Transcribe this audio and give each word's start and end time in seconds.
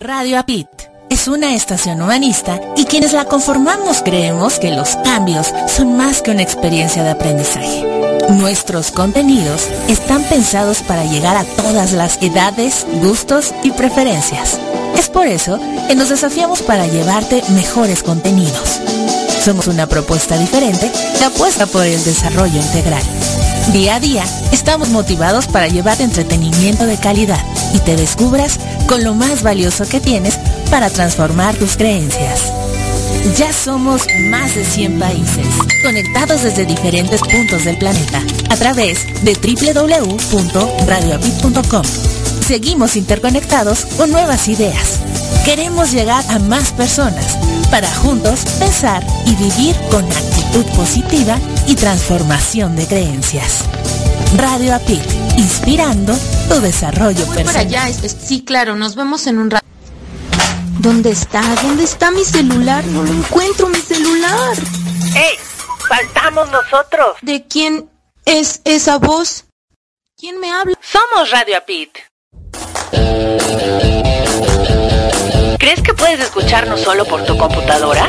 Radio 0.00 0.38
Apit 0.38 0.68
es 1.10 1.26
una 1.26 1.56
estación 1.56 2.00
humanista 2.00 2.60
y 2.76 2.84
quienes 2.84 3.12
la 3.12 3.24
conformamos 3.24 4.00
creemos 4.04 4.60
que 4.60 4.70
los 4.70 4.94
cambios 5.02 5.52
son 5.66 5.96
más 5.96 6.22
que 6.22 6.30
una 6.30 6.42
experiencia 6.42 7.02
de 7.02 7.10
aprendizaje. 7.10 7.84
Nuestros 8.30 8.92
contenidos 8.92 9.66
están 9.88 10.22
pensados 10.22 10.82
para 10.82 11.04
llegar 11.04 11.36
a 11.36 11.42
todas 11.42 11.94
las 11.94 12.22
edades, 12.22 12.86
gustos 13.02 13.52
y 13.64 13.72
preferencias. 13.72 14.60
Es 14.96 15.08
por 15.08 15.26
eso 15.26 15.58
que 15.88 15.96
nos 15.96 16.10
desafiamos 16.10 16.62
para 16.62 16.86
llevarte 16.86 17.42
mejores 17.48 18.04
contenidos. 18.04 18.80
Somos 19.42 19.66
una 19.66 19.88
propuesta 19.88 20.38
diferente 20.38 20.92
que 21.18 21.24
apuesta 21.24 21.66
por 21.66 21.84
el 21.84 22.04
desarrollo 22.04 22.60
integral. 22.60 23.02
Día 23.72 23.96
a 23.96 24.00
día 24.00 24.24
estamos 24.52 24.90
motivados 24.90 25.48
para 25.48 25.66
llevar 25.66 26.00
entretenimiento 26.00 26.86
de 26.86 26.98
calidad 26.98 27.44
y 27.74 27.80
te 27.80 27.96
descubras 27.96 28.60
con 28.88 29.04
lo 29.04 29.14
más 29.14 29.44
valioso 29.44 29.86
que 29.86 30.00
tienes 30.00 30.38
para 30.70 30.88
transformar 30.90 31.54
tus 31.56 31.76
creencias. 31.76 32.40
Ya 33.36 33.52
somos 33.52 34.06
más 34.30 34.54
de 34.54 34.64
100 34.64 34.98
países, 34.98 35.44
conectados 35.84 36.42
desde 36.42 36.64
diferentes 36.64 37.20
puntos 37.20 37.64
del 37.64 37.76
planeta, 37.78 38.22
a 38.48 38.56
través 38.56 39.04
de 39.22 39.34
www.radioapit.com. 39.34 41.82
Seguimos 42.46 42.96
interconectados 42.96 43.84
con 43.96 44.10
nuevas 44.10 44.48
ideas. 44.48 45.00
Queremos 45.44 45.92
llegar 45.92 46.24
a 46.30 46.38
más 46.38 46.72
personas 46.72 47.36
para 47.70 47.94
juntos 47.94 48.40
pensar 48.58 49.06
y 49.26 49.34
vivir 49.36 49.76
con 49.90 50.02
actitud 50.04 50.64
positiva 50.74 51.38
y 51.66 51.74
transformación 51.74 52.74
de 52.76 52.86
creencias. 52.86 53.64
Radio 54.36 54.74
Apit, 54.74 55.02
inspirando 55.36 56.14
tu 56.48 56.60
desarrollo 56.60 57.24
Voy 57.26 57.36
personal. 57.36 57.44
para 57.46 57.60
allá, 57.60 57.88
es- 57.88 58.04
es- 58.04 58.16
sí, 58.24 58.44
claro, 58.44 58.76
nos 58.76 58.94
vemos 58.94 59.26
en 59.26 59.38
un 59.38 59.50
rato. 59.50 59.64
¿Dónde 60.78 61.10
está? 61.10 61.42
¿Dónde 61.62 61.84
está 61.84 62.10
mi 62.10 62.24
celular? 62.24 62.84
No 62.86 63.02
lo 63.02 63.12
encuentro, 63.12 63.68
mi 63.68 63.80
celular. 63.80 64.56
¡Ey! 65.16 65.36
¡Faltamos 65.88 66.48
nosotros! 66.50 67.16
¿De 67.22 67.44
quién 67.46 67.88
es 68.26 68.60
esa 68.64 68.98
voz? 68.98 69.44
¿Quién 70.16 70.38
me 70.40 70.52
habla? 70.52 70.74
Somos 70.82 71.30
Radio 71.30 71.56
Apit. 71.56 71.90
¿Crees 75.58 75.82
que 75.82 75.94
puedes 75.94 76.20
escucharnos 76.20 76.80
solo 76.80 77.04
por 77.06 77.24
tu 77.24 77.36
computadora? 77.36 78.08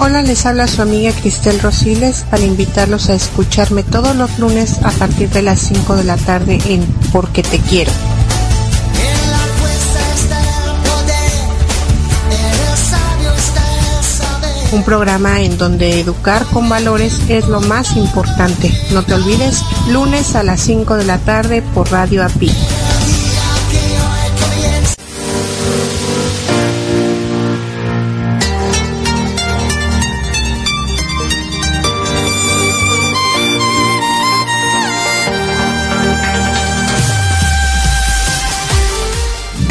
Hola, 0.00 0.22
les 0.22 0.44
habla 0.44 0.66
su 0.66 0.82
amiga 0.82 1.12
Cristel 1.12 1.60
Rosiles 1.60 2.24
para 2.28 2.42
invitarlos 2.42 3.08
a 3.10 3.14
escucharme 3.14 3.84
todos 3.84 4.16
los 4.16 4.38
lunes 4.38 4.80
a 4.82 4.90
partir 4.90 5.30
de 5.30 5.42
las 5.42 5.60
5 5.60 5.96
de 5.96 6.04
la 6.04 6.16
tarde 6.16 6.58
en 6.66 6.84
Porque 7.12 7.42
Te 7.42 7.58
Quiero. 7.58 7.92
Un 14.72 14.82
programa 14.82 15.40
en 15.40 15.56
donde 15.56 16.00
educar 16.00 16.44
con 16.46 16.68
valores 16.68 17.20
es 17.28 17.46
lo 17.46 17.60
más 17.60 17.96
importante. 17.96 18.72
No 18.92 19.04
te 19.04 19.14
olvides, 19.14 19.62
lunes 19.88 20.34
a 20.34 20.42
las 20.42 20.60
5 20.62 20.96
de 20.96 21.04
la 21.04 21.18
tarde 21.18 21.62
por 21.62 21.90
Radio 21.92 22.24
API. 22.24 22.50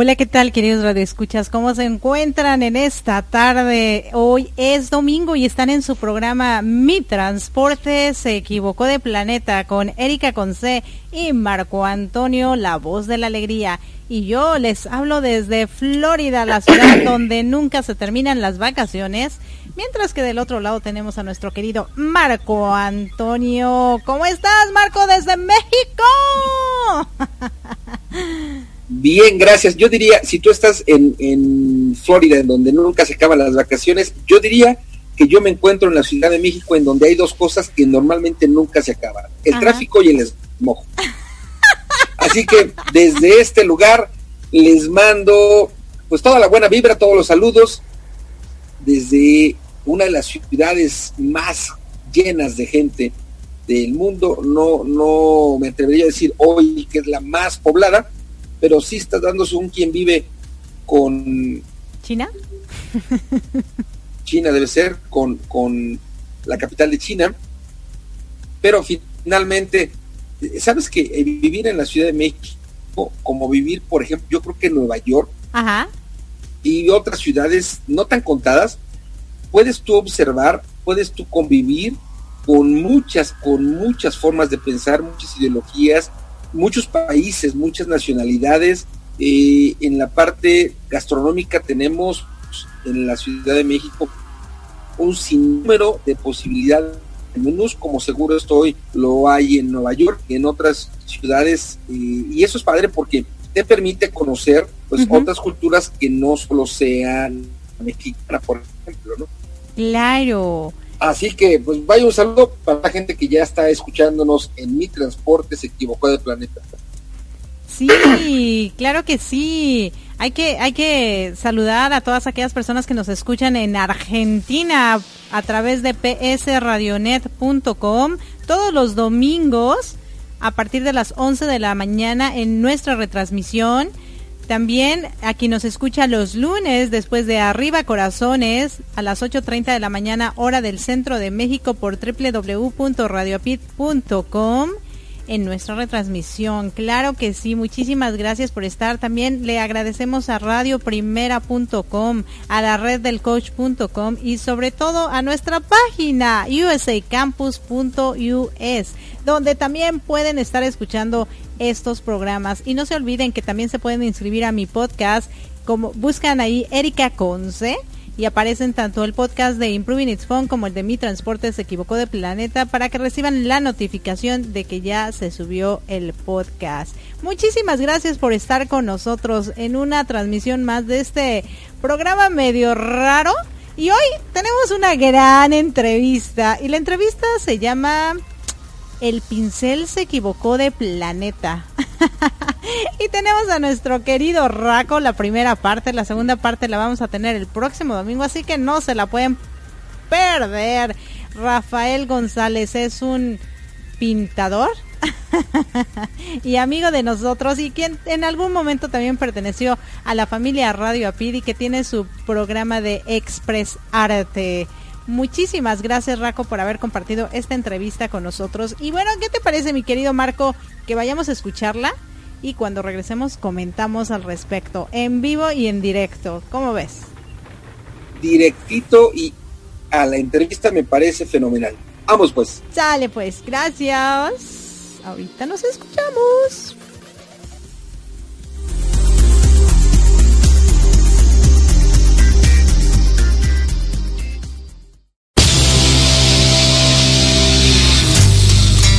Hola, 0.00 0.14
¿qué 0.14 0.26
tal, 0.26 0.52
queridos 0.52 0.84
radioescuchas? 0.84 1.50
¿Cómo 1.50 1.74
se 1.74 1.82
encuentran 1.82 2.62
en 2.62 2.76
esta 2.76 3.20
tarde? 3.22 4.10
Hoy 4.12 4.52
es 4.56 4.90
domingo 4.90 5.34
y 5.34 5.44
están 5.44 5.70
en 5.70 5.82
su 5.82 5.96
programa 5.96 6.62
Mi 6.62 7.00
Transporte 7.00 8.14
se 8.14 8.36
equivocó 8.36 8.84
de 8.84 9.00
planeta 9.00 9.64
con 9.64 9.92
Erika 9.96 10.32
Conce 10.32 10.84
y 11.10 11.32
Marco 11.32 11.84
Antonio, 11.84 12.54
la 12.54 12.76
voz 12.76 13.08
de 13.08 13.18
la 13.18 13.26
alegría. 13.26 13.80
Y 14.08 14.26
yo 14.26 14.56
les 14.60 14.86
hablo 14.86 15.20
desde 15.20 15.66
Florida, 15.66 16.46
la 16.46 16.60
ciudad 16.60 16.98
donde 17.04 17.42
nunca 17.42 17.82
se 17.82 17.96
terminan 17.96 18.40
las 18.40 18.58
vacaciones. 18.58 19.38
Mientras 19.74 20.14
que 20.14 20.22
del 20.22 20.38
otro 20.38 20.60
lado 20.60 20.78
tenemos 20.78 21.18
a 21.18 21.24
nuestro 21.24 21.50
querido 21.50 21.88
Marco 21.96 22.72
Antonio. 22.72 24.00
¿Cómo 24.04 24.26
estás, 24.26 24.70
Marco, 24.72 25.04
desde 25.08 25.36
México? 25.36 26.04
Bien, 28.88 29.36
gracias. 29.38 29.76
Yo 29.76 29.88
diría, 29.88 30.20
si 30.24 30.38
tú 30.38 30.50
estás 30.50 30.82
en, 30.86 31.14
en 31.18 31.94
Florida, 31.94 32.38
en 32.38 32.46
donde 32.46 32.72
nunca 32.72 33.04
se 33.04 33.14
acaban 33.14 33.38
las 33.38 33.54
vacaciones, 33.54 34.14
yo 34.26 34.40
diría 34.40 34.78
que 35.14 35.26
yo 35.26 35.40
me 35.40 35.50
encuentro 35.50 35.88
en 35.88 35.96
la 35.96 36.02
Ciudad 36.02 36.30
de 36.30 36.38
México, 36.38 36.76
en 36.76 36.84
donde 36.84 37.08
hay 37.08 37.14
dos 37.16 37.34
cosas 37.34 37.68
que 37.68 37.84
normalmente 37.84 38.46
nunca 38.46 38.80
se 38.80 38.92
acaban, 38.92 39.24
el 39.44 39.58
tráfico 39.58 40.00
y 40.00 40.10
el 40.10 40.26
smog. 40.26 40.78
Así 42.18 42.46
que 42.46 42.72
desde 42.92 43.40
este 43.40 43.64
lugar 43.64 44.10
les 44.52 44.88
mando 44.88 45.70
pues 46.08 46.22
toda 46.22 46.38
la 46.38 46.46
buena 46.46 46.68
vibra, 46.68 46.96
todos 46.96 47.16
los 47.16 47.26
saludos 47.26 47.82
desde 48.86 49.56
una 49.84 50.04
de 50.04 50.10
las 50.10 50.26
ciudades 50.26 51.12
más 51.18 51.68
llenas 52.12 52.56
de 52.56 52.66
gente 52.66 53.12
del 53.66 53.94
mundo. 53.94 54.40
No, 54.42 54.84
no 54.84 55.58
me 55.58 55.68
atrevería 55.68 56.04
a 56.04 56.08
decir 56.08 56.32
hoy 56.38 56.86
que 56.90 57.00
es 57.00 57.06
la 57.06 57.20
más 57.20 57.58
poblada, 57.58 58.08
pero 58.60 58.80
sí 58.80 58.96
está 58.96 59.18
dándose 59.20 59.56
un 59.56 59.68
quien 59.68 59.92
vive 59.92 60.24
con 60.86 61.62
China. 62.02 62.28
China 64.24 64.50
debe 64.52 64.66
ser, 64.66 64.96
con, 65.08 65.36
con 65.48 65.98
la 66.44 66.58
capital 66.58 66.90
de 66.90 66.98
China. 66.98 67.34
Pero 68.60 68.82
finalmente, 68.82 69.92
¿sabes 70.58 70.90
que 70.90 71.02
vivir 71.02 71.66
en 71.66 71.76
la 71.76 71.84
Ciudad 71.84 72.08
de 72.08 72.12
México, 72.12 73.12
como 73.22 73.48
vivir, 73.48 73.82
por 73.82 74.02
ejemplo, 74.02 74.26
yo 74.30 74.40
creo 74.40 74.58
que 74.58 74.66
en 74.66 74.74
Nueva 74.74 74.98
York 74.98 75.30
y 76.62 76.88
otras 76.88 77.20
ciudades 77.20 77.80
no 77.86 78.06
tan 78.06 78.20
contadas, 78.20 78.78
puedes 79.50 79.80
tú 79.80 79.94
observar, 79.94 80.62
puedes 80.84 81.12
tú 81.12 81.28
convivir 81.28 81.94
con 82.44 82.74
muchas, 82.82 83.32
con 83.32 83.76
muchas 83.76 84.16
formas 84.16 84.50
de 84.50 84.58
pensar, 84.58 85.02
muchas 85.02 85.36
ideologías, 85.38 86.10
muchos 86.52 86.86
países, 86.86 87.54
muchas 87.54 87.86
nacionalidades. 87.86 88.86
Eh, 89.18 89.74
en 89.80 89.98
la 89.98 90.08
parte 90.08 90.74
gastronómica 90.88 91.60
tenemos 91.60 92.24
en 92.84 93.06
la 93.06 93.16
Ciudad 93.16 93.54
de 93.54 93.64
México 93.64 94.08
un 94.96 95.14
sinnúmero 95.14 96.00
de 96.06 96.14
posibilidades 96.14 96.96
de 97.34 97.40
menús, 97.40 97.74
como 97.74 98.00
seguro 98.00 98.36
estoy, 98.36 98.76
lo 98.94 99.28
hay 99.28 99.58
en 99.58 99.70
Nueva 99.70 99.92
York 99.92 100.20
y 100.28 100.36
en 100.36 100.46
otras 100.46 100.90
ciudades, 101.06 101.78
eh, 101.88 101.92
y 101.92 102.42
eso 102.42 102.58
es 102.58 102.64
padre 102.64 102.88
porque 102.88 103.24
te 103.52 103.64
permite 103.64 104.10
conocer 104.10 104.66
pues 104.88 105.06
otras 105.08 105.38
culturas 105.38 105.90
que 105.90 106.08
no 106.08 106.36
solo 106.36 106.66
sean 106.66 107.44
mexicanas, 107.80 108.42
por 108.44 108.62
ejemplo, 108.86 109.14
¿no? 109.18 109.26
Claro. 109.76 110.72
Así 110.98 111.32
que, 111.32 111.60
pues 111.60 111.84
vaya 111.86 112.04
un 112.04 112.12
saludo 112.12 112.52
para 112.64 112.80
la 112.80 112.90
gente 112.90 113.14
que 113.14 113.28
ya 113.28 113.42
está 113.42 113.70
escuchándonos 113.70 114.50
en 114.56 114.76
Mi 114.76 114.88
Transporte 114.88 115.56
se 115.56 115.68
equivocó 115.68 116.08
de 116.08 116.18
planeta. 116.18 116.60
Sí, 117.68 118.72
claro 118.76 119.04
que 119.04 119.18
sí. 119.18 119.92
Hay 120.18 120.32
que, 120.32 120.58
hay 120.58 120.72
que 120.72 121.34
saludar 121.36 121.92
a 121.92 122.00
todas 122.00 122.26
aquellas 122.26 122.52
personas 122.52 122.86
que 122.86 122.94
nos 122.94 123.08
escuchan 123.08 123.54
en 123.54 123.76
Argentina 123.76 125.00
a 125.30 125.42
través 125.42 125.84
de 125.84 125.94
psradionet.com 125.94 128.16
todos 128.46 128.74
los 128.74 128.96
domingos 128.96 129.94
a 130.40 130.50
partir 130.50 130.82
de 130.82 130.92
las 130.92 131.14
11 131.16 131.46
de 131.46 131.60
la 131.60 131.76
mañana 131.76 132.36
en 132.36 132.60
nuestra 132.60 132.96
retransmisión. 132.96 133.90
También 134.48 135.06
aquí 135.20 135.46
nos 135.46 135.64
escucha 135.66 136.06
los 136.06 136.34
lunes 136.34 136.90
después 136.90 137.26
de 137.26 137.38
Arriba 137.38 137.84
Corazones 137.84 138.78
a 138.96 139.02
las 139.02 139.20
8.30 139.20 139.74
de 139.74 139.78
la 139.78 139.90
mañana 139.90 140.32
hora 140.36 140.62
del 140.62 140.78
centro 140.78 141.18
de 141.18 141.30
México 141.30 141.74
por 141.74 141.98
www.radiopit.com 141.98 144.70
en 145.28 145.44
nuestra 145.44 145.76
retransmisión. 145.76 146.70
Claro 146.70 147.12
que 147.12 147.34
sí, 147.34 147.54
muchísimas 147.54 148.16
gracias 148.16 148.50
por 148.50 148.64
estar. 148.64 148.98
También 148.98 149.46
le 149.46 149.60
agradecemos 149.60 150.28
a 150.28 150.38
radioprimera.com, 150.38 152.24
a 152.48 152.62
la 152.62 152.76
red 152.76 153.00
del 153.00 153.20
coach.com 153.20 154.16
y 154.22 154.38
sobre 154.38 154.72
todo 154.72 155.08
a 155.08 155.22
nuestra 155.22 155.60
página 155.60 156.46
usacampus.us, 156.48 158.88
donde 159.24 159.54
también 159.54 160.00
pueden 160.00 160.38
estar 160.38 160.62
escuchando 160.62 161.28
estos 161.58 162.00
programas. 162.00 162.62
Y 162.64 162.74
no 162.74 162.86
se 162.86 162.96
olviden 162.96 163.32
que 163.32 163.42
también 163.42 163.68
se 163.68 163.78
pueden 163.78 164.02
inscribir 164.02 164.44
a 164.44 164.52
mi 164.52 164.66
podcast, 164.66 165.30
como 165.64 165.92
buscan 165.92 166.40
ahí 166.40 166.66
Erika 166.70 167.10
Conce 167.10 167.76
y 168.18 168.24
aparecen 168.24 168.74
tanto 168.74 169.04
el 169.04 169.14
podcast 169.14 169.58
de 169.58 169.70
Improving 169.70 170.08
Its 170.08 170.26
Phone 170.26 170.48
como 170.48 170.66
el 170.66 170.74
de 170.74 170.82
Mi 170.82 170.98
Transporte 170.98 171.52
se 171.52 171.62
equivocó 171.62 171.94
de 171.94 172.08
planeta 172.08 172.66
para 172.66 172.88
que 172.88 172.98
reciban 172.98 173.46
la 173.46 173.60
notificación 173.60 174.52
de 174.52 174.64
que 174.64 174.80
ya 174.80 175.12
se 175.12 175.30
subió 175.30 175.80
el 175.86 176.12
podcast. 176.12 176.96
Muchísimas 177.22 177.80
gracias 177.80 178.18
por 178.18 178.32
estar 178.32 178.66
con 178.66 178.86
nosotros 178.86 179.52
en 179.56 179.76
una 179.76 180.04
transmisión 180.04 180.64
más 180.64 180.88
de 180.88 180.98
este 180.98 181.44
programa 181.80 182.28
medio 182.28 182.74
raro. 182.74 183.32
Y 183.76 183.90
hoy 183.90 184.06
tenemos 184.32 184.72
una 184.76 184.96
gran 184.96 185.52
entrevista 185.52 186.58
y 186.60 186.66
la 186.66 186.76
entrevista 186.76 187.26
se 187.38 187.60
llama 187.60 188.16
El 189.00 189.20
pincel 189.20 189.86
se 189.86 190.02
equivocó 190.02 190.58
de 190.58 190.70
planeta. 190.70 191.64
y 192.98 193.08
tenemos 193.08 193.48
a 193.48 193.58
nuestro 193.58 194.02
querido 194.02 194.48
Raco, 194.48 195.00
la 195.00 195.12
primera 195.12 195.56
parte, 195.56 195.92
la 195.92 196.04
segunda 196.04 196.36
parte 196.36 196.68
la 196.68 196.78
vamos 196.78 197.00
a 197.02 197.08
tener 197.08 197.36
el 197.36 197.46
próximo 197.46 197.94
domingo, 197.94 198.24
así 198.24 198.44
que 198.44 198.58
no 198.58 198.80
se 198.80 198.94
la 198.94 199.06
pueden 199.06 199.36
perder. 200.08 200.96
Rafael 201.34 202.06
González 202.06 202.74
es 202.74 203.02
un 203.02 203.38
pintador 203.98 204.70
y 206.42 206.56
amigo 206.56 206.90
de 206.90 207.02
nosotros 207.02 207.58
y 207.58 207.70
quien 207.70 207.98
en 208.06 208.24
algún 208.24 208.52
momento 208.52 208.88
también 208.88 209.16
perteneció 209.16 209.78
a 210.04 210.14
la 210.14 210.26
familia 210.26 210.72
Radio 210.72 211.08
Apidi 211.08 211.42
que 211.42 211.54
tiene 211.54 211.84
su 211.84 212.06
programa 212.26 212.80
de 212.80 213.02
Express 213.06 213.78
Arte. 213.92 214.66
Muchísimas 215.08 215.80
gracias 215.80 216.18
Raco 216.18 216.44
por 216.44 216.60
haber 216.60 216.78
compartido 216.78 217.30
esta 217.32 217.54
entrevista 217.54 218.10
con 218.10 218.22
nosotros. 218.22 218.76
Y 218.78 218.90
bueno, 218.90 219.10
¿qué 219.18 219.30
te 219.30 219.40
parece 219.40 219.72
mi 219.72 219.82
querido 219.82 220.12
Marco 220.12 220.54
que 220.86 220.94
vayamos 220.94 221.30
a 221.30 221.32
escucharla? 221.32 221.94
Y 222.42 222.52
cuando 222.52 222.82
regresemos 222.82 223.38
comentamos 223.38 224.10
al 224.10 224.22
respecto, 224.22 224.86
en 224.92 225.22
vivo 225.22 225.50
y 225.50 225.66
en 225.66 225.80
directo. 225.80 226.42
¿Cómo 226.50 226.74
ves? 226.74 226.98
Directito 228.20 229.10
y 229.14 229.32
a 229.90 230.04
la 230.04 230.18
entrevista 230.18 230.70
me 230.70 230.84
parece 230.84 231.24
fenomenal. 231.24 231.74
Vamos 232.06 232.30
pues. 232.30 232.62
Sale 232.70 233.08
pues, 233.08 233.42
gracias. 233.44 235.00
Ahorita 235.04 235.46
nos 235.46 235.64
escuchamos. 235.64 236.77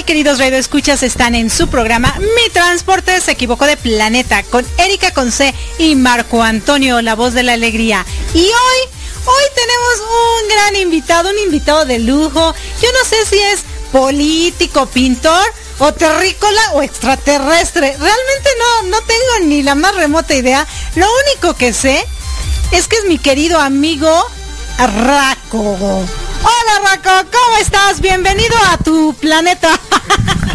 Tal, 0.00 0.04
queridos 0.04 0.38
radio 0.38 0.56
escuchas? 0.56 1.02
Están 1.02 1.34
en 1.34 1.50
su 1.50 1.68
programa 1.68 2.14
Mi 2.18 2.50
Transporte 2.52 3.20
se 3.20 3.32
equivocó 3.32 3.66
de 3.66 3.76
planeta 3.76 4.42
con 4.44 4.64
Erika 4.78 5.10
Conce 5.12 5.54
y 5.78 5.94
Marco 5.94 6.42
Antonio, 6.42 7.02
la 7.02 7.14
voz 7.14 7.34
de 7.34 7.42
la 7.42 7.54
alegría. 7.54 8.04
Y 8.34 8.44
hoy, 8.44 8.78
hoy 9.24 9.44
tenemos 9.54 10.00
un 10.00 10.48
gran 10.48 10.76
invitado, 10.76 11.30
un 11.30 11.38
invitado 11.38 11.84
de 11.84 11.98
lujo. 11.98 12.54
Yo 12.82 12.88
no 12.92 13.08
sé 13.08 13.26
si 13.26 13.38
es 13.38 13.62
político, 13.92 14.86
pintor 14.86 15.44
o 15.78 15.92
terrícola 15.92 16.60
o 16.74 16.82
extraterrestre. 16.82 17.96
Realmente 17.98 18.50
no, 18.58 18.88
no 18.88 18.98
tengo 19.02 19.46
ni 19.46 19.62
la 19.62 19.74
más 19.74 19.94
remota 19.94 20.34
idea. 20.34 20.66
Lo 20.94 21.06
único 21.26 21.54
que 21.56 21.72
sé 21.72 22.04
es 22.72 22.86
que 22.86 22.96
es 22.96 23.04
mi 23.06 23.18
querido 23.18 23.58
amigo 23.58 24.10
Raco. 24.78 26.06
Hola 26.42 26.90
Raco, 26.90 27.28
¿cómo 27.30 27.56
estás? 27.58 28.00
Bienvenido 28.00 28.56
a 28.70 28.78
tu 28.78 29.14
planeta. 29.14 29.78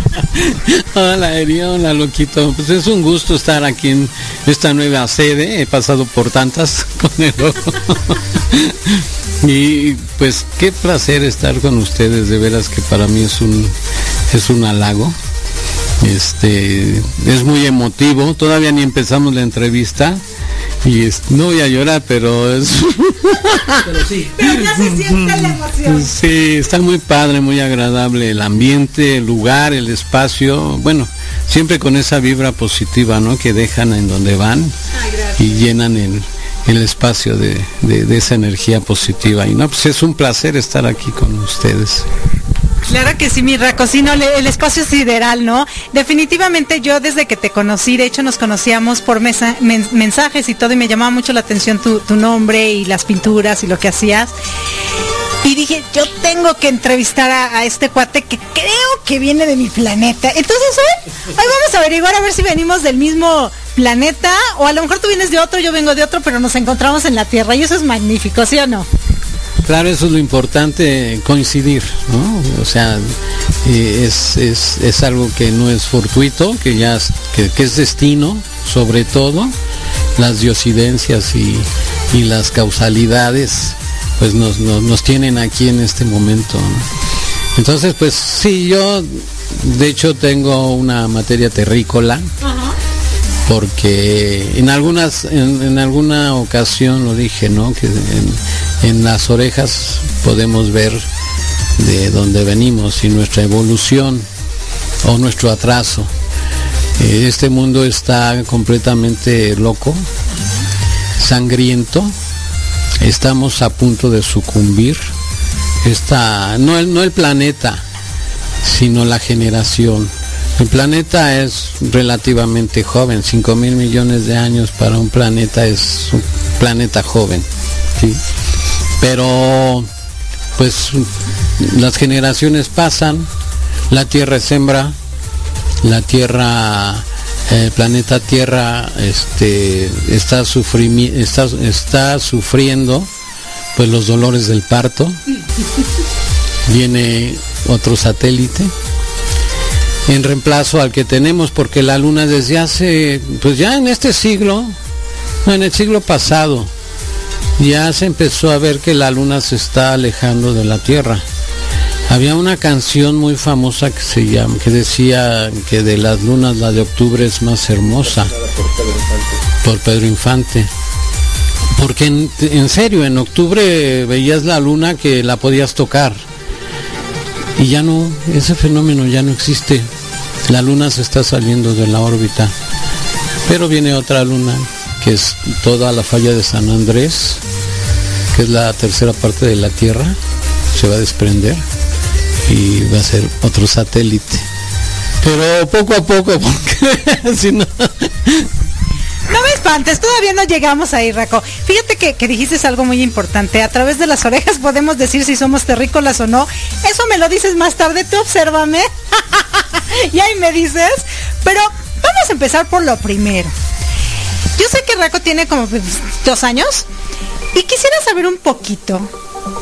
hola 0.96 1.40
Eri, 1.40 1.62
hola 1.62 1.94
Loquito. 1.94 2.54
Pues 2.54 2.70
es 2.70 2.88
un 2.88 3.02
gusto 3.02 3.36
estar 3.36 3.64
aquí 3.64 3.90
en 3.90 4.10
esta 4.48 4.74
nueva 4.74 5.08
sede. 5.08 5.62
He 5.62 5.66
pasado 5.68 6.06
por 6.06 6.32
tantas 6.32 6.86
con 7.02 7.12
el 7.18 7.34
ojo. 7.42 7.72
y 9.48 9.94
pues 10.18 10.46
qué 10.60 10.72
placer 10.72 11.24
estar 11.24 11.60
con 11.60 11.78
ustedes. 11.78 12.30
De 12.30 12.40
veras 12.40 12.70
que 12.70 12.82
para 12.82 13.08
mí 13.08 13.24
es 13.24 13.42
un 13.42 13.70
es 14.34 14.50
un 14.50 14.66
halago. 14.66 15.14
Este 16.04 17.02
es 17.26 17.44
muy 17.44 17.66
emotivo. 17.66 18.34
Todavía 18.34 18.72
ni 18.72 18.84
empezamos 18.84 19.34
la 19.34 19.42
entrevista 19.42 20.16
Y 20.86 21.10
no 21.30 21.46
voy 21.46 21.62
a 21.62 21.68
llorar, 21.68 22.04
pero 22.08 22.54
es... 22.56 22.84
pero 23.86 24.06
sí. 24.06 24.30
Pero 24.38 24.62
ya 24.62 24.76
se 24.76 24.96
siente 24.96 25.42
la 25.42 25.50
emoción. 25.50 26.04
Sí, 26.04 26.56
está 26.56 26.80
muy 26.80 27.00
padre, 27.00 27.42
muy 27.42 27.60
agradable 27.60 28.32
el 28.32 28.42
ambiente, 28.42 29.18
el 29.18 29.26
lugar, 29.26 29.74
el 29.74 29.88
espacio. 29.90 30.78
Bueno, 30.78 31.08
siempre 31.48 31.80
con 31.80 31.96
esa 31.96 32.20
vibra 32.20 32.52
positiva, 32.52 33.20
¿no? 33.20 33.38
Que 33.38 33.54
dejan 33.54 33.94
en 33.94 34.08
donde 34.08 34.36
van 34.36 34.72
y 35.40 35.54
llenan 35.56 35.98
el, 35.98 36.22
el 36.68 36.78
espacio 36.78 37.36
de, 37.36 37.60
de, 37.82 38.18
esa 38.18 38.36
energía 38.36 38.80
positiva. 38.80 39.48
Y 39.48 39.56
no, 39.56 39.68
pues 39.68 39.86
es 39.86 40.04
un 40.04 40.14
placer 40.14 40.56
estar 40.56 40.86
aquí 40.86 41.12
con 41.12 41.38
ustedes. 41.40 42.04
Claro 42.90 43.18
que 43.18 43.30
sí, 43.30 43.42
mi 43.42 43.58
racocino, 43.58 44.14
el 44.14 44.48
espacio 44.48 44.84
es 44.84 44.90
sideral, 44.90 45.44
¿no? 45.44 45.66
Definitivamente 45.92 46.82
yo 46.82 47.00
desde 47.00 47.26
que 47.26 47.36
te 47.36 47.50
conocí, 47.50 47.98
de 47.98 48.06
hecho 48.06 48.24
nos 48.24 48.38
conocíamos 48.38 49.02
por 49.02 49.20
mensajes 49.20 50.50
y 50.50 50.56
todo, 50.56 50.74
y 50.74 50.76
me 50.76 50.88
llamaba 50.88 51.12
mucho 51.12 51.34
la 51.34 51.40
atención 51.40 51.80
tu, 51.80 52.16
nombre 52.16 52.72
y 52.72 52.86
las 52.86 53.04
pinturas 53.06 53.64
y 53.64 53.68
lo 53.68 53.80
que 53.80 53.88
hacías. 53.88 54.30
Y 55.44 55.56
dije, 55.56 55.84
yo 55.94 56.04
tengo 56.22 56.56
que 56.56 56.68
entrevistar 56.70 57.30
a, 57.30 57.66
este 57.66 57.90
cuate 57.90 58.24
que 58.24 58.38
creo 58.38 59.04
que 59.04 59.20
viene 59.20 59.46
de 59.46 59.56
mi 59.56 59.70
planeta. 59.70 60.30
Entonces 60.30 60.78
hoy, 60.78 61.12
hoy 61.30 61.36
vamos 61.36 61.76
a 61.76 61.80
averiguar 61.80 62.16
a 62.16 62.22
ver 62.22 62.34
si 62.34 62.42
venimos 62.42 62.82
del 62.82 62.98
mismo 62.98 63.52
planeta 63.76 64.34
o 64.58 64.66
a 64.66 64.74
lo 64.74 64.82
mejor 64.82 65.00
tú 65.00 65.08
vienes 65.08 65.32
de 65.32 65.40
otro, 65.40 65.60
yo 65.60 65.72
vengo 65.72 65.94
de 65.94 66.04
otro, 66.04 66.22
pero 66.22 66.40
nos 66.40 66.56
encontramos 66.56 67.06
en 67.06 67.16
la 67.16 67.26
Tierra 67.26 67.56
y 67.56 67.64
eso 67.64 67.76
es 67.76 67.84
magnífico, 67.84 68.46
¿sí 68.46 68.58
o 68.58 68.68
no? 68.68 68.86
Claro, 69.66 69.90
eso 69.90 70.06
es 70.06 70.12
lo 70.12 70.20
importante, 70.20 71.20
coincidir, 71.24 71.82
¿no? 72.12 72.62
O 72.62 72.66
sea, 72.66 73.00
eh, 73.68 74.06
es, 74.08 74.38
es, 74.38 75.04
algo 75.04 75.30
que 75.36 75.52
no 75.52 75.72
es 75.72 75.86
fortuito, 75.86 76.56
que 76.62 76.78
ya 76.78 76.98
es, 76.98 77.12
que, 77.36 77.64
es 77.64 77.76
destino, 77.76 78.38
sobre 78.72 79.06
todo, 79.06 79.50
las 80.20 80.42
diosidencias 80.42 81.36
y, 81.36 81.58
las 82.24 82.50
causalidades, 82.50 83.74
pues 84.20 84.34
nos, 84.34 84.60
nos, 84.60 85.04
tienen 85.04 85.38
aquí 85.38 85.68
en 85.68 85.82
este 85.82 86.06
momento. 86.06 86.58
Entonces, 87.58 87.94
pues 87.98 88.14
sí, 88.14 88.68
yo 88.68 89.04
de 89.64 89.88
hecho 89.88 90.16
tengo 90.16 90.74
una 90.76 91.08
materia 91.08 91.50
terrícola. 91.50 92.22
porque 93.48 94.54
en 94.56 94.70
algunas 94.70 95.26
en, 95.26 95.78
alguna 95.78 96.34
ocasión 96.36 97.06
lo 97.06 97.14
dije 97.14 97.48
no 97.48 97.74
que 97.74 97.86
en 97.86 98.26
las 98.84 99.30
orejas 99.30 100.00
podemos 100.24 100.72
ver 100.72 100.92
de 101.80 102.10
dónde 102.12 102.44
venimos 102.44 103.04
y 103.04 103.10
nuestra 103.10 103.44
evolución 103.44 104.22
o 105.06 105.18
nuestro 105.18 105.52
atraso. 105.52 106.06
Eh, 107.02 107.26
este 107.28 107.50
mundo 107.50 107.84
está 107.84 108.44
completamente 108.46 109.56
loco, 109.56 109.94
sangriento, 111.20 112.04
estamos 113.02 113.62
a 113.62 113.70
punto 113.70 114.10
de 114.10 114.22
sucumbir. 114.24 114.98
No, 116.60 116.80
el, 116.80 116.94
no 116.94 117.04
el 117.04 117.12
planeta, 117.12 117.78
sino 118.64 119.06
la 119.06 119.20
generación. 119.20 120.10
El 120.60 120.68
planeta 120.68 121.44
es 121.44 121.72
relativamente 121.92 122.84
joven, 122.84 123.22
5 123.22 123.56
mil 123.56 123.76
millones 123.76 124.26
de 124.26 124.38
años 124.38 124.72
para 124.72 124.98
un 124.98 125.10
planeta 125.10 125.68
es 125.68 126.10
un 126.12 126.24
planeta 126.60 127.04
joven. 127.04 127.44
Pero 129.08 129.84
pues 130.58 130.90
las 131.78 131.96
generaciones 131.96 132.70
pasan, 132.70 133.24
la 133.92 134.06
Tierra 134.06 134.38
es 134.38 134.52
hembra, 134.52 134.94
la 135.84 136.02
Tierra, 136.02 136.96
el 137.52 137.72
planeta 137.72 138.20
Tierra 138.20 138.90
este, 138.98 139.92
está, 140.10 140.42
está, 140.42 141.46
está 141.62 142.18
sufriendo 142.18 143.08
pues 143.78 143.90
los 143.90 144.08
dolores 144.08 144.48
del 144.48 144.64
parto, 144.64 145.08
viene 146.70 147.36
otro 147.68 147.96
satélite 147.96 148.64
en 150.08 150.24
reemplazo 150.24 150.82
al 150.82 150.92
que 150.92 151.06
tenemos 151.06 151.52
porque 151.52 151.84
la 151.84 152.00
luna 152.00 152.26
desde 152.26 152.58
hace 152.58 153.22
pues 153.40 153.60
ya 153.60 153.76
en 153.76 153.88
este 153.88 154.14
siglo 154.14 154.66
en 155.46 155.62
el 155.62 155.72
siglo 155.72 156.02
pasado 156.02 156.66
ya 157.60 157.92
se 157.94 158.06
empezó 158.06 158.52
a 158.52 158.58
ver 158.58 158.80
que 158.80 158.94
la 158.94 159.12
luna 159.12 159.42
se 159.42 159.56
está 159.56 159.94
alejando 159.94 160.54
de 160.54 160.66
la 160.66 160.78
Tierra. 160.80 161.22
Había 162.10 162.36
una 162.36 162.58
canción 162.58 163.16
muy 163.16 163.36
famosa 163.36 163.92
que 163.92 164.02
se 164.02 164.26
que 164.64 164.70
decía 164.70 165.52
que 165.70 165.82
de 165.82 165.98
las 165.98 166.22
lunas 166.22 166.58
la 166.58 166.72
de 166.72 166.82
octubre 166.82 167.26
es 167.26 167.42
más 167.42 167.70
hermosa. 167.70 168.26
Por 169.64 169.80
Pedro 169.80 170.06
Infante. 170.06 170.66
Porque 171.80 172.06
en, 172.06 172.70
serio, 172.70 173.06
en 173.06 173.18
octubre 173.18 174.06
veías 174.06 174.44
la 174.44 174.60
luna 174.60 174.96
que 174.96 175.24
la 175.24 175.38
podías 175.38 175.74
tocar. 175.74 176.14
Y 177.58 177.68
ya 177.68 177.84
no, 177.84 178.10
ese 178.34 178.56
fenómeno 178.56 179.06
ya 179.06 179.22
no 179.22 179.32
existe. 179.32 179.82
La 180.50 180.62
luna 180.62 180.92
se 180.92 181.02
está 181.02 181.24
saliendo 181.24 181.74
de 181.74 181.88
la 181.88 182.00
órbita. 182.00 182.50
Pero 183.48 183.68
viene 183.68 183.94
otra 183.94 184.24
luna 184.24 184.56
que 185.04 185.14
es 185.14 185.36
toda 185.64 185.92
la 185.92 186.02
falla 186.02 186.32
de 186.32 186.42
San 186.42 186.68
Andrés, 186.70 187.38
que 188.36 188.42
es 188.42 188.50
la 188.50 188.74
tercera 188.74 189.14
parte 189.14 189.46
de 189.46 189.56
la 189.56 189.70
Tierra, 189.70 190.06
se 190.78 190.90
va 190.90 190.96
a 190.96 191.00
desprender 191.00 191.56
y 192.50 192.82
va 192.92 193.00
a 193.00 193.04
ser 193.04 193.24
otro 193.44 193.66
satélite. 193.66 194.38
Pero 195.24 195.68
poco 195.70 195.94
a 195.96 196.06
poco, 196.06 196.38
porque 196.40 197.36
si 197.36 197.52
no... 197.54 197.66
No 199.32 199.42
me 199.42 199.50
espantes, 199.56 200.00
todavía 200.00 200.34
no 200.34 200.44
llegamos 200.44 200.94
ahí, 200.94 201.12
Raco. 201.12 201.42
Fíjate 201.42 201.96
que, 201.96 202.14
que, 202.14 202.28
dijiste 202.28 202.68
algo 202.68 202.86
muy 202.86 203.02
importante. 203.02 203.64
A 203.64 203.70
través 203.70 203.98
de 203.98 204.06
las 204.06 204.24
orejas 204.26 204.60
podemos 204.60 204.98
decir 204.98 205.26
si 205.26 205.36
somos 205.36 205.64
terrícolas 205.64 206.20
o 206.20 206.28
no. 206.28 206.48
Eso 206.88 207.04
me 207.08 207.18
lo 207.18 207.28
dices 207.28 207.56
más 207.56 207.76
tarde, 207.76 208.04
tú 208.04 208.18
obsérvame. 208.20 208.82
y 210.14 210.20
ahí 210.20 210.36
me 210.36 210.52
dices. 210.52 210.92
Pero 211.44 211.60
vamos 211.62 212.30
a 212.30 212.34
empezar 212.34 212.68
por 212.68 212.84
lo 212.84 212.98
primero. 212.98 213.50
Yo 214.60 214.66
sé 214.70 214.84
que 214.86 214.96
Raco 214.96 215.20
tiene 215.22 215.48
como 215.48 215.68
dos 216.24 216.44
años 216.44 216.86
y 217.56 217.64
quisiera 217.64 217.96
saber 218.04 218.28
un 218.28 218.38
poquito. 218.38 219.00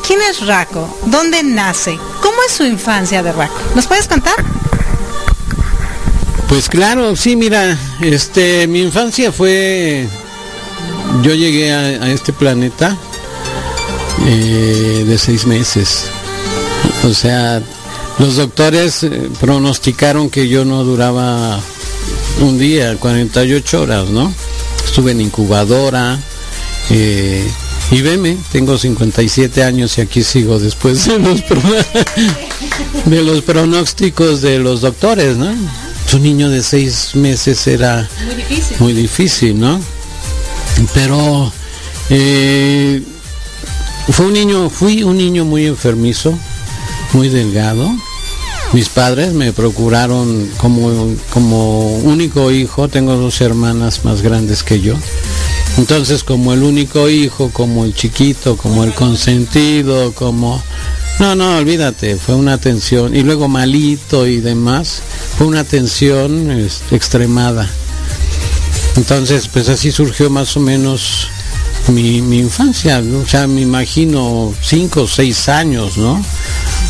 ¿Quién 0.06 0.20
es 0.30 0.46
Raco? 0.46 0.98
¿Dónde 1.06 1.42
nace? 1.42 1.98
¿Cómo 2.20 2.36
es 2.46 2.52
su 2.52 2.64
infancia 2.64 3.22
de 3.22 3.32
Raco? 3.32 3.54
¿Nos 3.74 3.86
puedes 3.86 4.08
contar? 4.08 4.34
Pues 6.48 6.68
claro, 6.68 7.16
sí, 7.16 7.36
mira, 7.36 7.78
este, 8.00 8.66
mi 8.66 8.82
infancia 8.82 9.32
fue, 9.32 10.06
yo 11.22 11.34
llegué 11.34 11.72
a, 11.72 12.10
este 12.10 12.32
planeta 12.32 12.96
eh, 14.26 15.04
de 15.06 15.18
seis 15.18 15.46
meses. 15.46 16.06
O 17.04 17.14
sea, 17.14 17.62
los 18.18 18.36
doctores 18.36 19.02
eh, 19.04 19.30
pronosticaron 19.40 20.30
que 20.30 20.48
yo 20.48 20.64
no 20.64 20.84
duraba 20.84 21.58
un 22.40 22.58
día, 22.58 22.96
48 22.96 23.82
horas, 23.82 24.08
¿no? 24.08 24.32
estuve 24.94 25.10
en 25.10 25.22
incubadora. 25.22 26.16
Eh, 26.90 27.50
y 27.90 28.00
veme, 28.02 28.36
tengo 28.50 28.76
57 28.78 29.62
años 29.62 29.98
y 29.98 30.00
aquí 30.00 30.22
sigo 30.22 30.58
después 30.58 31.06
de 31.06 31.18
los, 31.18 31.42
de 33.04 33.22
los 33.22 33.42
pronósticos 33.42 34.42
de 34.42 34.58
los 34.58 34.80
doctores, 34.80 35.36
¿no? 35.36 35.54
Un 36.12 36.22
niño 36.22 36.48
de 36.48 36.62
seis 36.62 37.14
meses 37.14 37.66
era 37.66 38.08
muy 38.24 38.34
difícil, 38.36 38.76
muy 38.78 38.92
difícil 38.92 39.58
¿no? 39.58 39.80
Pero 40.92 41.52
eh, 42.10 43.02
fue 44.10 44.26
un 44.26 44.32
niño, 44.32 44.70
fui 44.70 45.02
un 45.02 45.16
niño 45.16 45.44
muy 45.44 45.66
enfermizo, 45.66 46.38
muy 47.12 47.28
delgado, 47.28 47.90
mis 48.72 48.88
padres 48.88 49.32
me 49.32 49.52
procuraron 49.52 50.50
como, 50.56 51.14
como 51.30 51.96
único 51.98 52.50
hijo, 52.50 52.88
tengo 52.88 53.14
dos 53.14 53.40
hermanas 53.40 54.04
más 54.04 54.20
grandes 54.20 54.62
que 54.62 54.80
yo. 54.80 54.96
Entonces 55.76 56.22
como 56.22 56.52
el 56.52 56.62
único 56.62 57.08
hijo, 57.08 57.50
como 57.50 57.84
el 57.84 57.94
chiquito, 57.94 58.56
como 58.56 58.84
el 58.84 58.92
consentido, 58.94 60.12
como... 60.12 60.62
No, 61.20 61.34
no, 61.34 61.58
olvídate, 61.58 62.16
fue 62.16 62.34
una 62.34 62.54
atención. 62.54 63.14
Y 63.14 63.22
luego 63.22 63.48
malito 63.48 64.26
y 64.26 64.40
demás, 64.40 65.00
fue 65.36 65.46
una 65.46 65.60
atención 65.60 66.50
extremada. 66.90 67.68
Entonces, 68.96 69.48
pues 69.48 69.68
así 69.68 69.90
surgió 69.90 70.30
más 70.30 70.56
o 70.56 70.60
menos 70.60 71.28
mi, 71.88 72.22
mi 72.22 72.38
infancia. 72.38 73.02
O 73.22 73.26
sea, 73.28 73.46
me 73.46 73.60
imagino 73.60 74.54
cinco 74.62 75.02
o 75.02 75.08
seis 75.08 75.48
años, 75.48 75.96
¿no? 75.96 76.24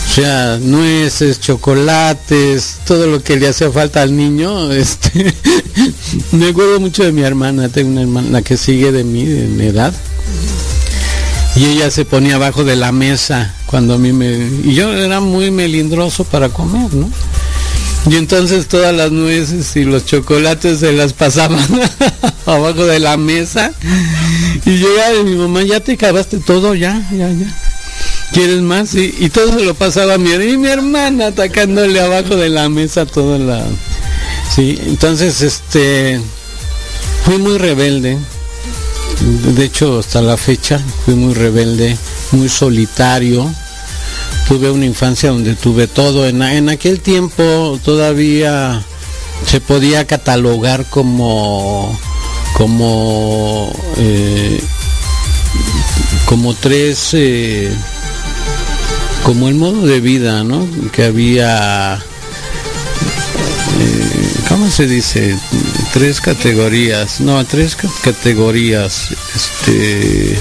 O 0.07 0.13
sea, 0.15 0.59
nueces, 0.61 1.41
chocolates, 1.41 2.77
todo 2.87 3.07
lo 3.07 3.23
que 3.23 3.37
le 3.37 3.49
hacía 3.49 3.71
falta 3.71 4.03
al 4.03 4.17
niño. 4.17 4.73
Este, 4.73 5.35
me 6.33 6.49
acuerdo 6.49 6.79
mucho 6.79 7.03
de 7.03 7.13
mi 7.13 7.23
hermana, 7.23 7.69
tengo 7.69 7.91
una 7.91 8.03
hermana 8.03 8.43
que 8.43 8.57
sigue 8.57 8.93
de 8.93 9.03
mí, 9.03 9.25
de 9.25 9.47
mi 9.47 9.67
edad. 9.67 9.93
Y 11.57 11.67
ella 11.67 11.91
se 11.91 12.05
ponía 12.05 12.35
abajo 12.35 12.65
de 12.65 12.77
la 12.77 12.93
mesa 12.93 13.55
cuando 13.67 13.95
a 13.95 13.99
mí 13.99 14.13
me... 14.13 14.51
Y 14.65 14.75
yo 14.75 14.93
era 14.93 15.21
muy 15.21 15.51
melindroso 15.51 16.25
para 16.25 16.49
comer, 16.49 16.93
¿no? 16.95 17.09
Y 18.11 18.17
entonces 18.17 18.69
todas 18.69 18.95
las 18.95 19.11
nueces 19.11 19.75
y 19.77 19.85
los 19.85 20.05
chocolates 20.05 20.81
se 20.81 20.93
las 20.93 21.13
pasaban 21.13 21.65
abajo 22.47 22.85
de 22.85 22.99
la 22.99 23.17
mesa. 23.17 23.73
Y 24.67 24.71
llegaba 24.79 25.23
mi 25.25 25.37
mamá, 25.37 25.63
ya 25.63 25.81
te 25.81 25.93
acabaste 25.93 26.39
todo, 26.39 26.75
ya, 26.75 27.01
ya, 27.13 27.31
ya. 27.31 27.74
¿Quieres 28.35 28.61
más? 28.61 28.95
Y, 28.95 29.31
todo 29.31 29.59
se 29.59 29.65
lo 29.65 29.75
pasaba 29.75 30.15
a 30.15 30.19
mi, 30.19 30.33
y 30.33 30.57
mi 30.57 30.69
hermana 30.69 31.29
atacándole 31.29 32.01
abajo 32.01 32.37
de 32.37 32.49
la 32.51 32.69
mesa 32.69 33.07
toda 33.07 33.39
la... 33.39 33.65
Sí, 34.55 34.79
entonces 34.87 35.41
este... 35.41 36.21
Fui 37.25 37.39
muy 37.39 37.57
rebelde. 37.57 38.19
De 39.55 39.65
hecho, 39.65 40.01
hasta 40.01 40.21
la 40.21 40.37
fecha 40.37 40.79
fui 41.05 41.15
muy 41.15 41.33
rebelde, 41.33 41.97
muy 42.33 42.49
solitario 42.49 43.51
tuve 44.49 44.71
una 44.71 44.85
infancia 44.85 45.31
donde 45.31 45.55
tuve 45.55 45.87
todo. 45.87 46.27
En, 46.27 46.43
en 46.43 46.69
aquel 46.69 47.01
tiempo 47.01 47.79
todavía 47.83 48.85
se 49.47 49.61
podía 49.61 50.07
catalogar 50.07 50.87
como 50.87 51.99
como 52.55 53.73
eh, 53.97 54.61
como 56.27 56.55
tres 56.55 57.11
eh, 57.13 57.73
como 59.25 59.49
el 59.49 59.55
modo 59.55 59.87
de 59.87 60.01
vida 60.01 60.45
no 60.45 60.69
que 60.93 61.05
había 61.05 61.97
eh, 61.97 62.01
cómo 64.49 64.71
se 64.71 64.87
dice 64.87 65.37
tres 65.95 66.21
categorías 66.21 67.21
no 67.21 67.43
tres 67.47 67.75
categorías 68.03 69.09
este 69.35 70.39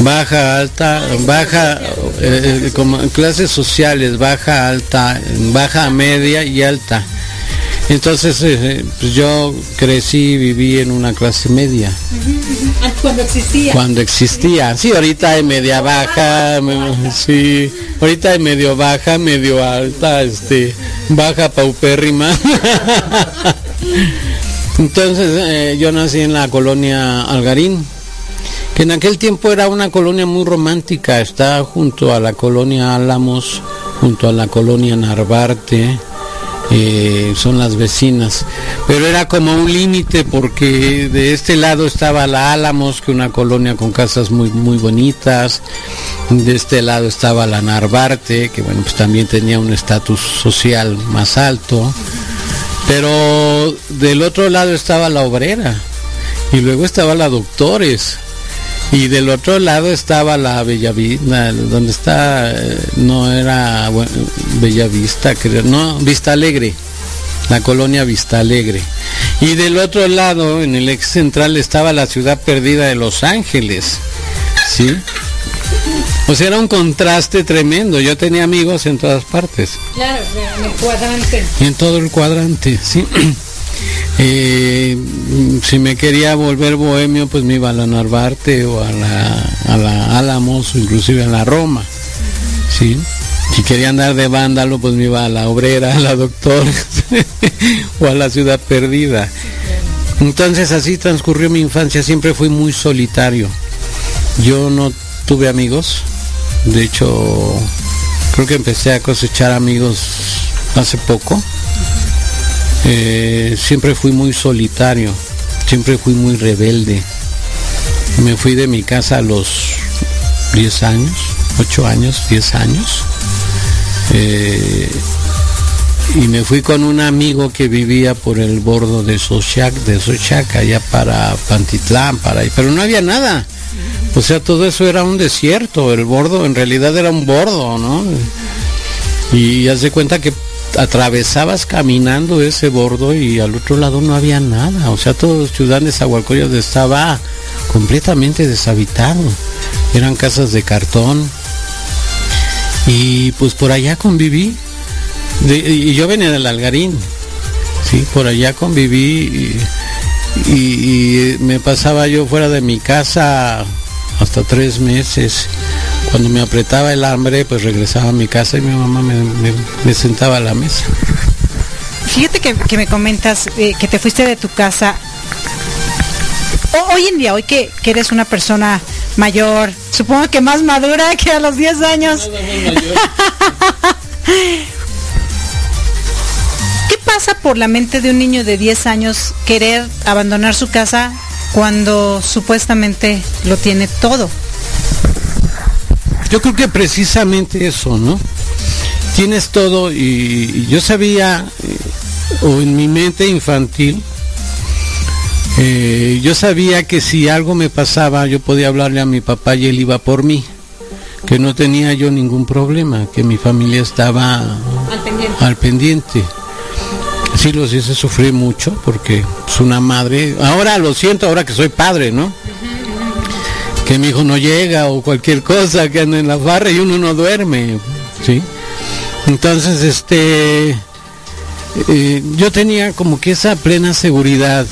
baja 0.00 0.60
alta 0.60 1.02
baja 1.26 1.80
eh, 2.20 2.70
como 2.72 2.98
clases 3.08 3.50
sociales 3.50 4.16
baja 4.16 4.68
alta 4.68 5.20
baja 5.52 5.90
media 5.90 6.44
y 6.44 6.62
alta 6.62 7.04
entonces 7.88 8.40
eh, 8.42 8.84
pues 8.98 9.14
yo 9.14 9.54
crecí 9.76 10.36
viví 10.36 10.78
en 10.78 10.90
una 10.90 11.12
clase 11.12 11.48
media. 11.48 11.92
Cuando 13.02 13.22
existía. 13.22 13.72
Cuando 13.72 14.00
existía. 14.00 14.76
Sí 14.76 14.92
ahorita 14.92 15.30
hay 15.30 15.42
media 15.42 15.80
baja 15.80 16.60
sí. 17.12 17.70
Ahorita 18.00 18.30
hay 18.30 18.38
medio 18.38 18.76
baja 18.76 19.18
medio 19.18 19.62
alta 19.62 20.22
este 20.22 20.74
baja 21.10 21.48
paupérrima. 21.50 22.30
Entonces 24.78 25.40
eh, 25.46 25.76
yo 25.78 25.92
nací 25.92 26.20
en 26.20 26.32
la 26.32 26.48
colonia 26.48 27.22
Algarín 27.22 27.84
que 28.74 28.82
en 28.82 28.90
aquel 28.90 29.18
tiempo 29.18 29.52
era 29.52 29.68
una 29.68 29.90
colonia 29.90 30.26
muy 30.26 30.44
romántica, 30.44 31.20
está 31.20 31.62
junto 31.62 32.12
a 32.12 32.18
la 32.18 32.32
colonia 32.32 32.96
Álamos, 32.96 33.62
junto 34.00 34.28
a 34.28 34.32
la 34.32 34.48
colonia 34.48 34.96
Narvarte, 34.96 35.96
eh, 36.70 37.34
son 37.36 37.58
las 37.58 37.76
vecinas, 37.76 38.44
pero 38.86 39.06
era 39.06 39.28
como 39.28 39.54
un 39.54 39.70
límite 39.70 40.24
porque 40.24 41.08
de 41.08 41.32
este 41.32 41.56
lado 41.56 41.86
estaba 41.86 42.26
la 42.26 42.52
Álamos, 42.52 43.00
que 43.00 43.10
una 43.10 43.30
colonia 43.30 43.76
con 43.76 43.92
casas 43.92 44.30
muy 44.30 44.50
muy 44.50 44.78
bonitas, 44.78 45.62
de 46.30 46.54
este 46.54 46.82
lado 46.82 47.06
estaba 47.06 47.46
la 47.46 47.62
Narvarte, 47.62 48.48
que 48.48 48.62
bueno, 48.62 48.82
pues 48.82 48.94
también 48.94 49.26
tenía 49.26 49.58
un 49.58 49.72
estatus 49.72 50.20
social 50.20 50.96
más 50.96 51.36
alto, 51.36 51.92
pero 52.88 53.74
del 53.90 54.22
otro 54.22 54.48
lado 54.48 54.72
estaba 54.72 55.08
la 55.08 55.22
Obrera 55.22 55.80
y 56.52 56.60
luego 56.60 56.84
estaba 56.84 57.14
la 57.14 57.28
Doctores 57.28 58.18
y 58.94 59.08
del 59.08 59.28
otro 59.28 59.58
lado 59.58 59.90
estaba 59.92 60.36
la 60.36 60.62
Bellavista, 60.62 61.52
donde 61.52 61.90
está, 61.90 62.52
eh, 62.52 62.78
no 62.96 63.30
era 63.32 63.90
Bellavista, 64.60 65.34
creo, 65.34 65.64
no, 65.64 65.98
Vista 65.98 66.32
Alegre, 66.32 66.74
la 67.50 67.60
colonia 67.60 68.04
Vista 68.04 68.38
Alegre. 68.38 68.80
Y 69.40 69.56
del 69.56 69.78
otro 69.78 70.06
lado, 70.06 70.62
en 70.62 70.76
el 70.76 70.88
ex 70.88 71.08
central, 71.08 71.56
estaba 71.56 71.92
la 71.92 72.06
ciudad 72.06 72.40
perdida 72.40 72.86
de 72.86 72.94
Los 72.94 73.24
Ángeles, 73.24 73.98
¿sí? 74.68 74.96
O 76.28 76.34
sea, 76.36 76.46
era 76.46 76.58
un 76.58 76.68
contraste 76.68 77.42
tremendo. 77.42 78.00
Yo 78.00 78.16
tenía 78.16 78.44
amigos 78.44 78.86
en 78.86 78.98
todas 78.98 79.24
partes. 79.24 79.72
Claro, 79.94 80.22
en 80.58 80.64
el 80.64 80.70
cuadrante. 80.72 81.44
En 81.60 81.74
todo 81.74 81.98
el 81.98 82.10
cuadrante, 82.10 82.78
sí. 82.82 83.04
Eh, 84.18 84.96
si 85.62 85.78
me 85.78 85.96
quería 85.96 86.34
volver 86.34 86.76
bohemio, 86.76 87.26
pues 87.26 87.44
me 87.44 87.54
iba 87.54 87.70
a 87.70 87.72
la 87.72 87.86
Narvarte 87.86 88.64
o 88.64 88.82
a 88.82 88.92
la, 88.92 89.42
a 89.68 89.76
la 89.76 90.18
Álamos 90.18 90.74
o 90.74 90.78
inclusive 90.78 91.24
a 91.24 91.26
la 91.26 91.44
Roma. 91.44 91.84
Si 92.78 93.62
quería 93.62 93.90
andar 93.90 94.14
de 94.14 94.26
vándalo, 94.26 94.78
pues 94.78 94.94
me 94.94 95.04
iba 95.04 95.24
a 95.24 95.28
la 95.28 95.48
Obrera, 95.48 95.96
a 95.96 96.00
la 96.00 96.16
Doctor 96.16 96.64
o 98.00 98.06
a 98.06 98.14
la 98.14 98.28
Ciudad 98.28 98.58
Perdida. 98.58 99.28
Entonces 100.20 100.72
así 100.72 100.98
transcurrió 100.98 101.50
mi 101.50 101.60
infancia, 101.60 102.02
siempre 102.02 102.34
fui 102.34 102.48
muy 102.48 102.72
solitario. 102.72 103.48
Yo 104.42 104.70
no 104.70 104.92
tuve 105.26 105.48
amigos, 105.48 106.02
de 106.64 106.82
hecho 106.82 107.54
creo 108.34 108.46
que 108.46 108.54
empecé 108.54 108.92
a 108.92 109.00
cosechar 109.00 109.52
amigos 109.52 109.98
hace 110.74 110.98
poco 110.98 111.40
eh, 112.84 113.56
siempre 113.58 113.94
fui 113.94 114.12
muy 114.12 114.32
solitario, 114.32 115.12
siempre 115.66 115.98
fui 115.98 116.14
muy 116.14 116.36
rebelde. 116.36 117.02
Me 118.22 118.36
fui 118.36 118.54
de 118.54 118.66
mi 118.66 118.82
casa 118.82 119.18
a 119.18 119.22
los 119.22 119.76
10 120.52 120.82
años, 120.82 121.12
8 121.58 121.86
años, 121.86 122.22
10 122.28 122.54
años. 122.54 123.04
Eh, 124.12 124.90
y 126.16 126.28
me 126.28 126.44
fui 126.44 126.62
con 126.62 126.84
un 126.84 127.00
amigo 127.00 127.50
que 127.50 127.68
vivía 127.68 128.14
por 128.14 128.38
el 128.38 128.60
bordo 128.60 129.02
de 129.02 129.18
Sochac, 129.18 129.74
de 129.84 129.98
Sochac, 129.98 130.54
allá 130.54 130.80
para 130.90 131.34
Pantitlán, 131.48 132.18
para 132.18 132.40
ahí, 132.40 132.52
pero 132.54 132.70
no 132.70 132.82
había 132.82 133.00
nada. 133.00 133.46
O 134.14 134.22
sea, 134.22 134.38
todo 134.38 134.66
eso 134.66 134.86
era 134.86 135.02
un 135.02 135.18
desierto, 135.18 135.92
el 135.92 136.04
bordo 136.04 136.46
en 136.46 136.54
realidad 136.54 136.96
era 136.96 137.10
un 137.10 137.26
bordo, 137.26 137.78
¿no? 137.78 138.04
Y 139.32 139.66
hace 139.66 139.90
cuenta 139.90 140.20
que 140.20 140.32
atravesabas 140.78 141.66
caminando 141.66 142.42
ese 142.42 142.68
bordo 142.68 143.14
y 143.14 143.40
al 143.40 143.54
otro 143.54 143.76
lado 143.76 144.00
no 144.00 144.14
había 144.14 144.40
nada. 144.40 144.90
O 144.90 144.96
sea, 144.96 145.14
todo 145.14 145.46
Ciudad 145.46 145.80
de 145.80 145.92
Zahualcoyos 145.92 146.52
estaba 146.52 147.18
completamente 147.72 148.46
deshabitado. 148.46 149.22
Eran 149.94 150.16
casas 150.16 150.52
de 150.52 150.62
cartón. 150.62 151.28
Y 152.86 153.32
pues 153.32 153.54
por 153.54 153.72
allá 153.72 153.96
conviví. 153.96 154.56
y 155.46 155.94
yo 155.94 156.06
venía 156.06 156.30
del 156.30 156.46
Algarín. 156.46 156.96
Sí, 157.90 158.04
por 158.12 158.26
allá 158.26 158.54
conviví 158.54 159.56
y 160.46 161.36
me 161.40 161.60
pasaba 161.60 162.06
yo 162.06 162.26
fuera 162.26 162.48
de 162.48 162.60
mi 162.60 162.80
casa 162.80 163.64
hasta 164.20 164.42
tres 164.42 164.80
meses 164.80 165.48
cuando 166.14 166.30
me 166.30 166.40
apretaba 166.40 166.92
el 166.92 167.04
hambre, 167.04 167.44
pues 167.44 167.64
regresaba 167.64 168.10
a 168.10 168.12
mi 168.12 168.28
casa 168.28 168.56
y 168.56 168.60
mi 168.60 168.72
mamá 168.72 169.02
me, 169.02 169.94
sentaba 169.94 170.36
a 170.36 170.40
la 170.40 170.54
mesa. 170.54 170.84
Fíjate 172.06 172.38
que, 172.38 172.76
me 172.76 172.86
comentas 172.86 173.48
eh, 173.58 173.72
que 173.80 173.88
te 173.88 173.98
fuiste 173.98 174.24
de 174.24 174.36
tu 174.36 174.48
casa. 174.48 174.94
hoy 176.92 177.08
en 177.08 177.18
día, 177.18 177.34
hoy 177.34 177.42
que, 177.42 177.72
eres 177.84 178.12
una 178.12 178.24
persona 178.24 178.80
mayor, 179.16 179.72
supongo 179.90 180.30
que 180.30 180.40
más 180.40 180.62
madura 180.62 181.16
que 181.16 181.32
a 181.32 181.40
los 181.40 181.56
10 181.56 181.82
años. 181.82 182.30
¿Qué 186.88 186.98
pasa 187.04 187.34
por 187.42 187.58
la 187.58 187.66
mente 187.66 188.00
de 188.00 188.10
un 188.10 188.20
niño 188.20 188.44
de 188.44 188.56
10 188.56 188.86
años 188.86 189.34
querer 189.46 189.84
abandonar 190.06 190.54
su 190.54 190.70
casa 190.70 191.12
cuando 191.52 192.22
supuestamente 192.22 193.20
lo 193.46 193.56
tiene 193.56 193.88
todo? 193.88 194.30
Yo 196.34 196.42
creo 196.42 196.56
que 196.56 196.66
precisamente 196.66 197.64
eso, 197.64 197.96
¿no? 197.96 198.18
Tienes 199.14 199.50
todo 199.50 199.92
y, 199.92 200.66
yo 200.68 200.80
sabía, 200.80 201.46
eh, 201.62 201.76
o 202.42 202.60
en 202.60 202.74
mi 202.74 202.88
mente 202.88 203.28
infantil, 203.28 204.02
eh, 205.58 206.18
yo 206.20 206.34
sabía 206.34 206.88
que 206.88 207.00
si 207.00 207.28
algo 207.28 207.54
me 207.54 207.70
pasaba, 207.70 208.26
yo 208.26 208.40
podía 208.40 208.66
hablarle 208.66 209.00
a 209.00 209.06
mi 209.06 209.20
papá 209.20 209.54
y 209.54 209.66
él 209.66 209.78
iba 209.78 209.98
por 209.98 210.24
mí, 210.24 210.44
que 211.24 211.38
no 211.38 211.54
tenía 211.54 211.92
yo 211.92 212.10
ningún 212.10 212.46
problema, 212.46 213.06
que 213.14 213.22
mi 213.22 213.36
familia 213.36 213.80
estaba 213.82 214.58
al 215.38 215.54
pendiente. 215.54 216.24
Sí, 217.36 217.52
los 217.52 217.72
hice 217.72 217.94
sufrir 217.94 218.32
mucho 218.32 218.74
porque 218.84 219.24
es 219.46 219.60
una 219.60 219.78
madre. 219.78 220.36
Ahora 220.42 220.78
lo 220.78 220.94
siento, 220.94 221.28
ahora 221.28 221.46
que 221.46 221.52
soy 221.52 221.68
padre, 221.68 222.10
¿no? 222.10 222.32
Que 223.86 223.98
mi 223.98 224.08
hijo 224.08 224.24
no 224.24 224.36
llega 224.36 224.88
o 224.88 225.02
cualquier 225.02 225.42
cosa 225.42 225.88
que 225.88 226.00
anda 226.00 226.18
en 226.18 226.28
la 226.28 226.36
barra 226.36 226.70
y 226.70 226.78
uno 226.78 226.98
no 226.98 227.14
duerme, 227.14 227.78
¿sí? 228.24 228.42
Entonces, 229.26 229.82
este, 229.82 230.70
eh, 231.88 232.22
yo 232.36 232.50
tenía 232.50 232.92
como 232.92 233.20
que 233.20 233.32
esa 233.32 233.56
plena 233.56 233.94
seguridad 233.94 234.66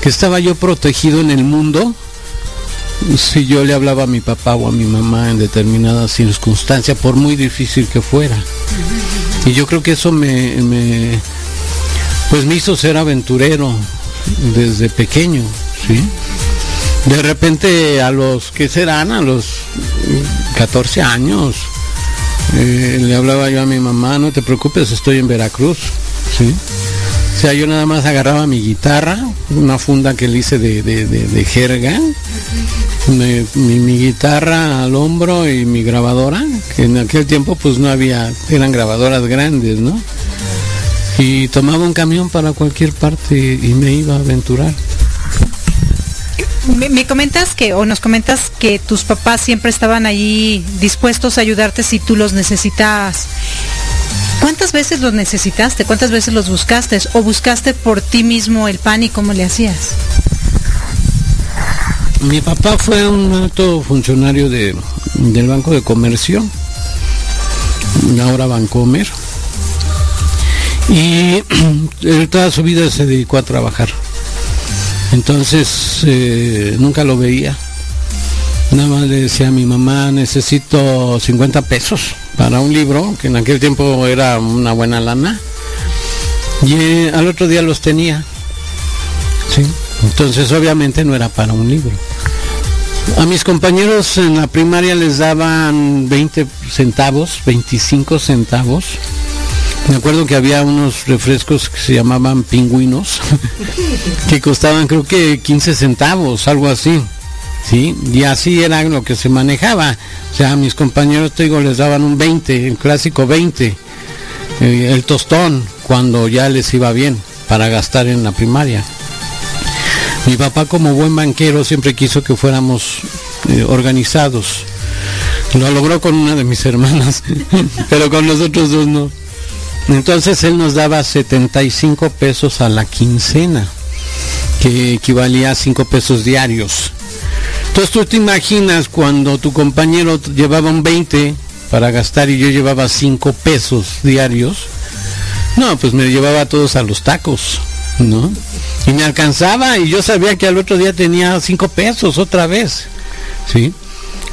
que 0.00 0.08
estaba 0.08 0.40
yo 0.40 0.54
protegido 0.54 1.20
en 1.20 1.30
el 1.30 1.44
mundo 1.44 1.94
si 3.16 3.46
yo 3.46 3.64
le 3.64 3.74
hablaba 3.74 4.04
a 4.04 4.06
mi 4.06 4.20
papá 4.20 4.54
o 4.54 4.68
a 4.68 4.72
mi 4.72 4.84
mamá 4.84 5.30
en 5.30 5.38
determinadas 5.38 6.12
circunstancias, 6.12 6.98
por 6.98 7.16
muy 7.16 7.36
difícil 7.36 7.86
que 7.86 8.00
fuera. 8.00 8.36
Y 9.46 9.52
yo 9.52 9.66
creo 9.66 9.82
que 9.82 9.92
eso 9.92 10.12
me, 10.12 11.18
pues 12.28 12.44
me 12.44 12.54
hizo 12.54 12.76
ser 12.76 12.96
aventurero 12.96 13.72
desde 14.54 14.90
pequeño, 14.90 15.42
¿sí? 15.86 16.02
De 17.06 17.22
repente 17.22 18.02
a 18.02 18.10
los 18.10 18.50
que 18.52 18.68
serán, 18.68 19.10
a 19.10 19.20
los 19.20 19.60
14 20.56 21.02
años, 21.02 21.56
eh, 22.56 22.98
le 23.00 23.14
hablaba 23.14 23.48
yo 23.48 23.62
a 23.62 23.66
mi 23.66 23.80
mamá, 23.80 24.18
no 24.18 24.32
te 24.32 24.42
preocupes, 24.42 24.92
estoy 24.92 25.18
en 25.18 25.28
Veracruz, 25.28 25.78
¿sí? 26.36 26.54
O 27.36 27.40
sea, 27.40 27.54
yo 27.54 27.66
nada 27.66 27.86
más 27.86 28.04
agarraba 28.04 28.46
mi 28.46 28.60
guitarra, 28.60 29.18
una 29.50 29.78
funda 29.78 30.14
que 30.14 30.28
le 30.28 30.38
hice 30.38 30.58
de, 30.58 31.44
jerga, 31.46 31.98
mi, 33.08 33.46
mi, 33.54 33.98
guitarra 33.98 34.82
al 34.84 34.94
hombro 34.94 35.48
y 35.48 35.64
mi 35.64 35.82
grabadora, 35.82 36.44
que 36.76 36.84
en 36.84 36.98
aquel 36.98 37.24
tiempo 37.24 37.54
pues 37.54 37.78
no 37.78 37.88
había, 37.88 38.30
eran 38.50 38.72
grabadoras 38.72 39.26
grandes, 39.26 39.78
¿no? 39.78 39.98
Y 41.18 41.48
tomaba 41.48 41.84
un 41.84 41.94
camión 41.94 42.28
para 42.28 42.52
cualquier 42.52 42.92
parte 42.92 43.38
y 43.38 43.74
me 43.74 43.92
iba 43.92 44.16
a 44.16 44.18
aventurar. 44.18 44.74
Me, 46.76 47.06
comentas 47.06 47.54
que, 47.54 47.74
o 47.74 47.84
nos 47.84 48.00
comentas 48.00 48.50
que 48.58 48.78
tus 48.78 49.04
papás 49.04 49.40
siempre 49.40 49.70
estaban 49.70 50.06
allí 50.06 50.64
dispuestos 50.80 51.36
a 51.36 51.40
ayudarte 51.40 51.82
si 51.82 51.98
tú 51.98 52.16
los 52.16 52.32
necesitabas. 52.32 53.26
¿Cuántas 54.40 54.72
veces 54.72 55.00
los 55.00 55.12
necesitaste? 55.12 55.84
¿Cuántas 55.84 56.10
veces 56.10 56.32
los 56.32 56.48
buscaste? 56.48 56.98
¿O 57.12 57.22
buscaste 57.22 57.74
por 57.74 58.00
ti 58.00 58.24
mismo 58.24 58.68
el 58.68 58.78
pan 58.78 59.02
y 59.02 59.08
cómo 59.08 59.32
le 59.32 59.44
hacías? 59.44 59.94
Mi 62.22 62.40
papá 62.40 62.76
fue 62.78 63.08
un 63.08 63.32
alto 63.34 63.82
funcionario 63.82 64.48
de, 64.48 64.76
del 65.14 65.48
Banco 65.48 65.72
de 65.72 65.82
Comercio, 65.82 66.44
ahora 68.22 68.46
Bancomer, 68.46 69.06
y 70.88 71.42
él 72.02 72.28
toda 72.28 72.50
su 72.50 72.62
vida 72.62 72.90
se 72.90 73.06
dedicó 73.06 73.38
a 73.38 73.42
trabajar. 73.42 73.88
Entonces 75.12 76.02
eh, 76.06 76.76
nunca 76.78 77.04
lo 77.04 77.16
veía. 77.16 77.56
Nada 78.72 78.88
más 78.88 79.02
le 79.08 79.22
decía 79.22 79.48
a 79.48 79.50
mi 79.50 79.66
mamá, 79.66 80.12
necesito 80.12 81.18
50 81.18 81.62
pesos 81.62 82.14
para 82.36 82.60
un 82.60 82.72
libro, 82.72 83.16
que 83.20 83.26
en 83.26 83.36
aquel 83.36 83.58
tiempo 83.58 84.06
era 84.06 84.38
una 84.38 84.72
buena 84.72 85.00
lana. 85.00 85.40
Y 86.62 86.74
eh, 86.74 87.12
al 87.12 87.26
otro 87.26 87.48
día 87.48 87.62
los 87.62 87.80
tenía. 87.80 88.24
¿sí? 89.54 89.62
Entonces 90.02 90.52
obviamente 90.52 91.04
no 91.04 91.14
era 91.14 91.28
para 91.28 91.52
un 91.52 91.68
libro. 91.68 91.92
A 93.18 93.26
mis 93.26 93.42
compañeros 93.42 94.18
en 94.18 94.36
la 94.36 94.46
primaria 94.46 94.94
les 94.94 95.18
daban 95.18 96.08
20 96.08 96.46
centavos, 96.70 97.40
25 97.44 98.18
centavos 98.20 98.84
me 99.88 99.96
acuerdo 99.96 100.26
que 100.26 100.36
había 100.36 100.62
unos 100.62 101.06
refrescos 101.06 101.68
que 101.68 101.78
se 101.78 101.94
llamaban 101.94 102.42
pingüinos, 102.42 103.20
que 104.28 104.40
costaban 104.40 104.86
creo 104.86 105.04
que 105.04 105.40
15 105.40 105.74
centavos, 105.74 106.48
algo 106.48 106.68
así. 106.68 107.02
¿Sí? 107.68 107.94
Y 108.10 108.22
así 108.24 108.62
era 108.62 108.82
lo 108.84 109.04
que 109.04 109.14
se 109.14 109.28
manejaba. 109.28 109.96
O 110.32 110.36
sea, 110.36 110.52
a 110.52 110.56
mis 110.56 110.74
compañeros, 110.74 111.32
te 111.32 111.42
digo, 111.42 111.60
les 111.60 111.76
daban 111.76 112.02
un 112.02 112.16
20, 112.16 112.66
el 112.66 112.76
clásico 112.76 113.26
20, 113.26 113.76
eh, 114.60 114.90
el 114.92 115.04
tostón, 115.04 115.62
cuando 115.82 116.26
ya 116.26 116.48
les 116.48 116.72
iba 116.72 116.90
bien, 116.92 117.20
para 117.48 117.68
gastar 117.68 118.06
en 118.06 118.24
la 118.24 118.32
primaria. 118.32 118.82
Mi 120.26 120.36
papá 120.36 120.66
como 120.66 120.94
buen 120.94 121.14
banquero 121.16 121.64
siempre 121.64 121.94
quiso 121.94 122.22
que 122.22 122.36
fuéramos 122.36 122.98
eh, 123.48 123.64
organizados. 123.68 124.64
Lo 125.54 125.70
logró 125.70 126.00
con 126.00 126.14
una 126.14 126.34
de 126.34 126.44
mis 126.44 126.64
hermanas, 126.64 127.22
pero 127.90 128.10
con 128.10 128.26
los 128.26 128.40
otros 128.40 128.70
dos 128.70 128.86
no. 128.86 129.10
Entonces 129.90 130.44
él 130.44 130.56
nos 130.56 130.74
daba 130.74 131.02
75 131.02 132.10
pesos 132.10 132.60
a 132.60 132.68
la 132.68 132.84
quincena, 132.84 133.66
que 134.62 134.94
equivalía 134.94 135.50
a 135.50 135.54
5 135.54 135.84
pesos 135.86 136.24
diarios. 136.24 136.92
Entonces 137.68 137.90
tú 137.90 138.04
te 138.04 138.16
imaginas 138.16 138.88
cuando 138.88 139.38
tu 139.38 139.52
compañero 139.52 140.20
llevaba 140.34 140.70
un 140.70 140.82
20 140.82 141.34
para 141.70 141.90
gastar 141.90 142.30
y 142.30 142.38
yo 142.38 142.48
llevaba 142.50 142.88
5 142.88 143.32
pesos 143.32 143.98
diarios. 144.02 144.58
No, 145.56 145.76
pues 145.76 145.92
me 145.92 146.08
llevaba 146.08 146.42
a 146.42 146.46
todos 146.46 146.76
a 146.76 146.82
los 146.82 147.02
tacos, 147.02 147.60
¿no? 147.98 148.32
Y 148.86 148.92
me 148.92 149.04
alcanzaba 149.04 149.76
y 149.78 149.88
yo 149.88 150.02
sabía 150.02 150.36
que 150.36 150.46
al 150.46 150.56
otro 150.56 150.78
día 150.78 150.92
tenía 150.92 151.40
5 151.40 151.68
pesos 151.68 152.18
otra 152.18 152.46
vez, 152.46 152.86
¿sí? 153.52 153.74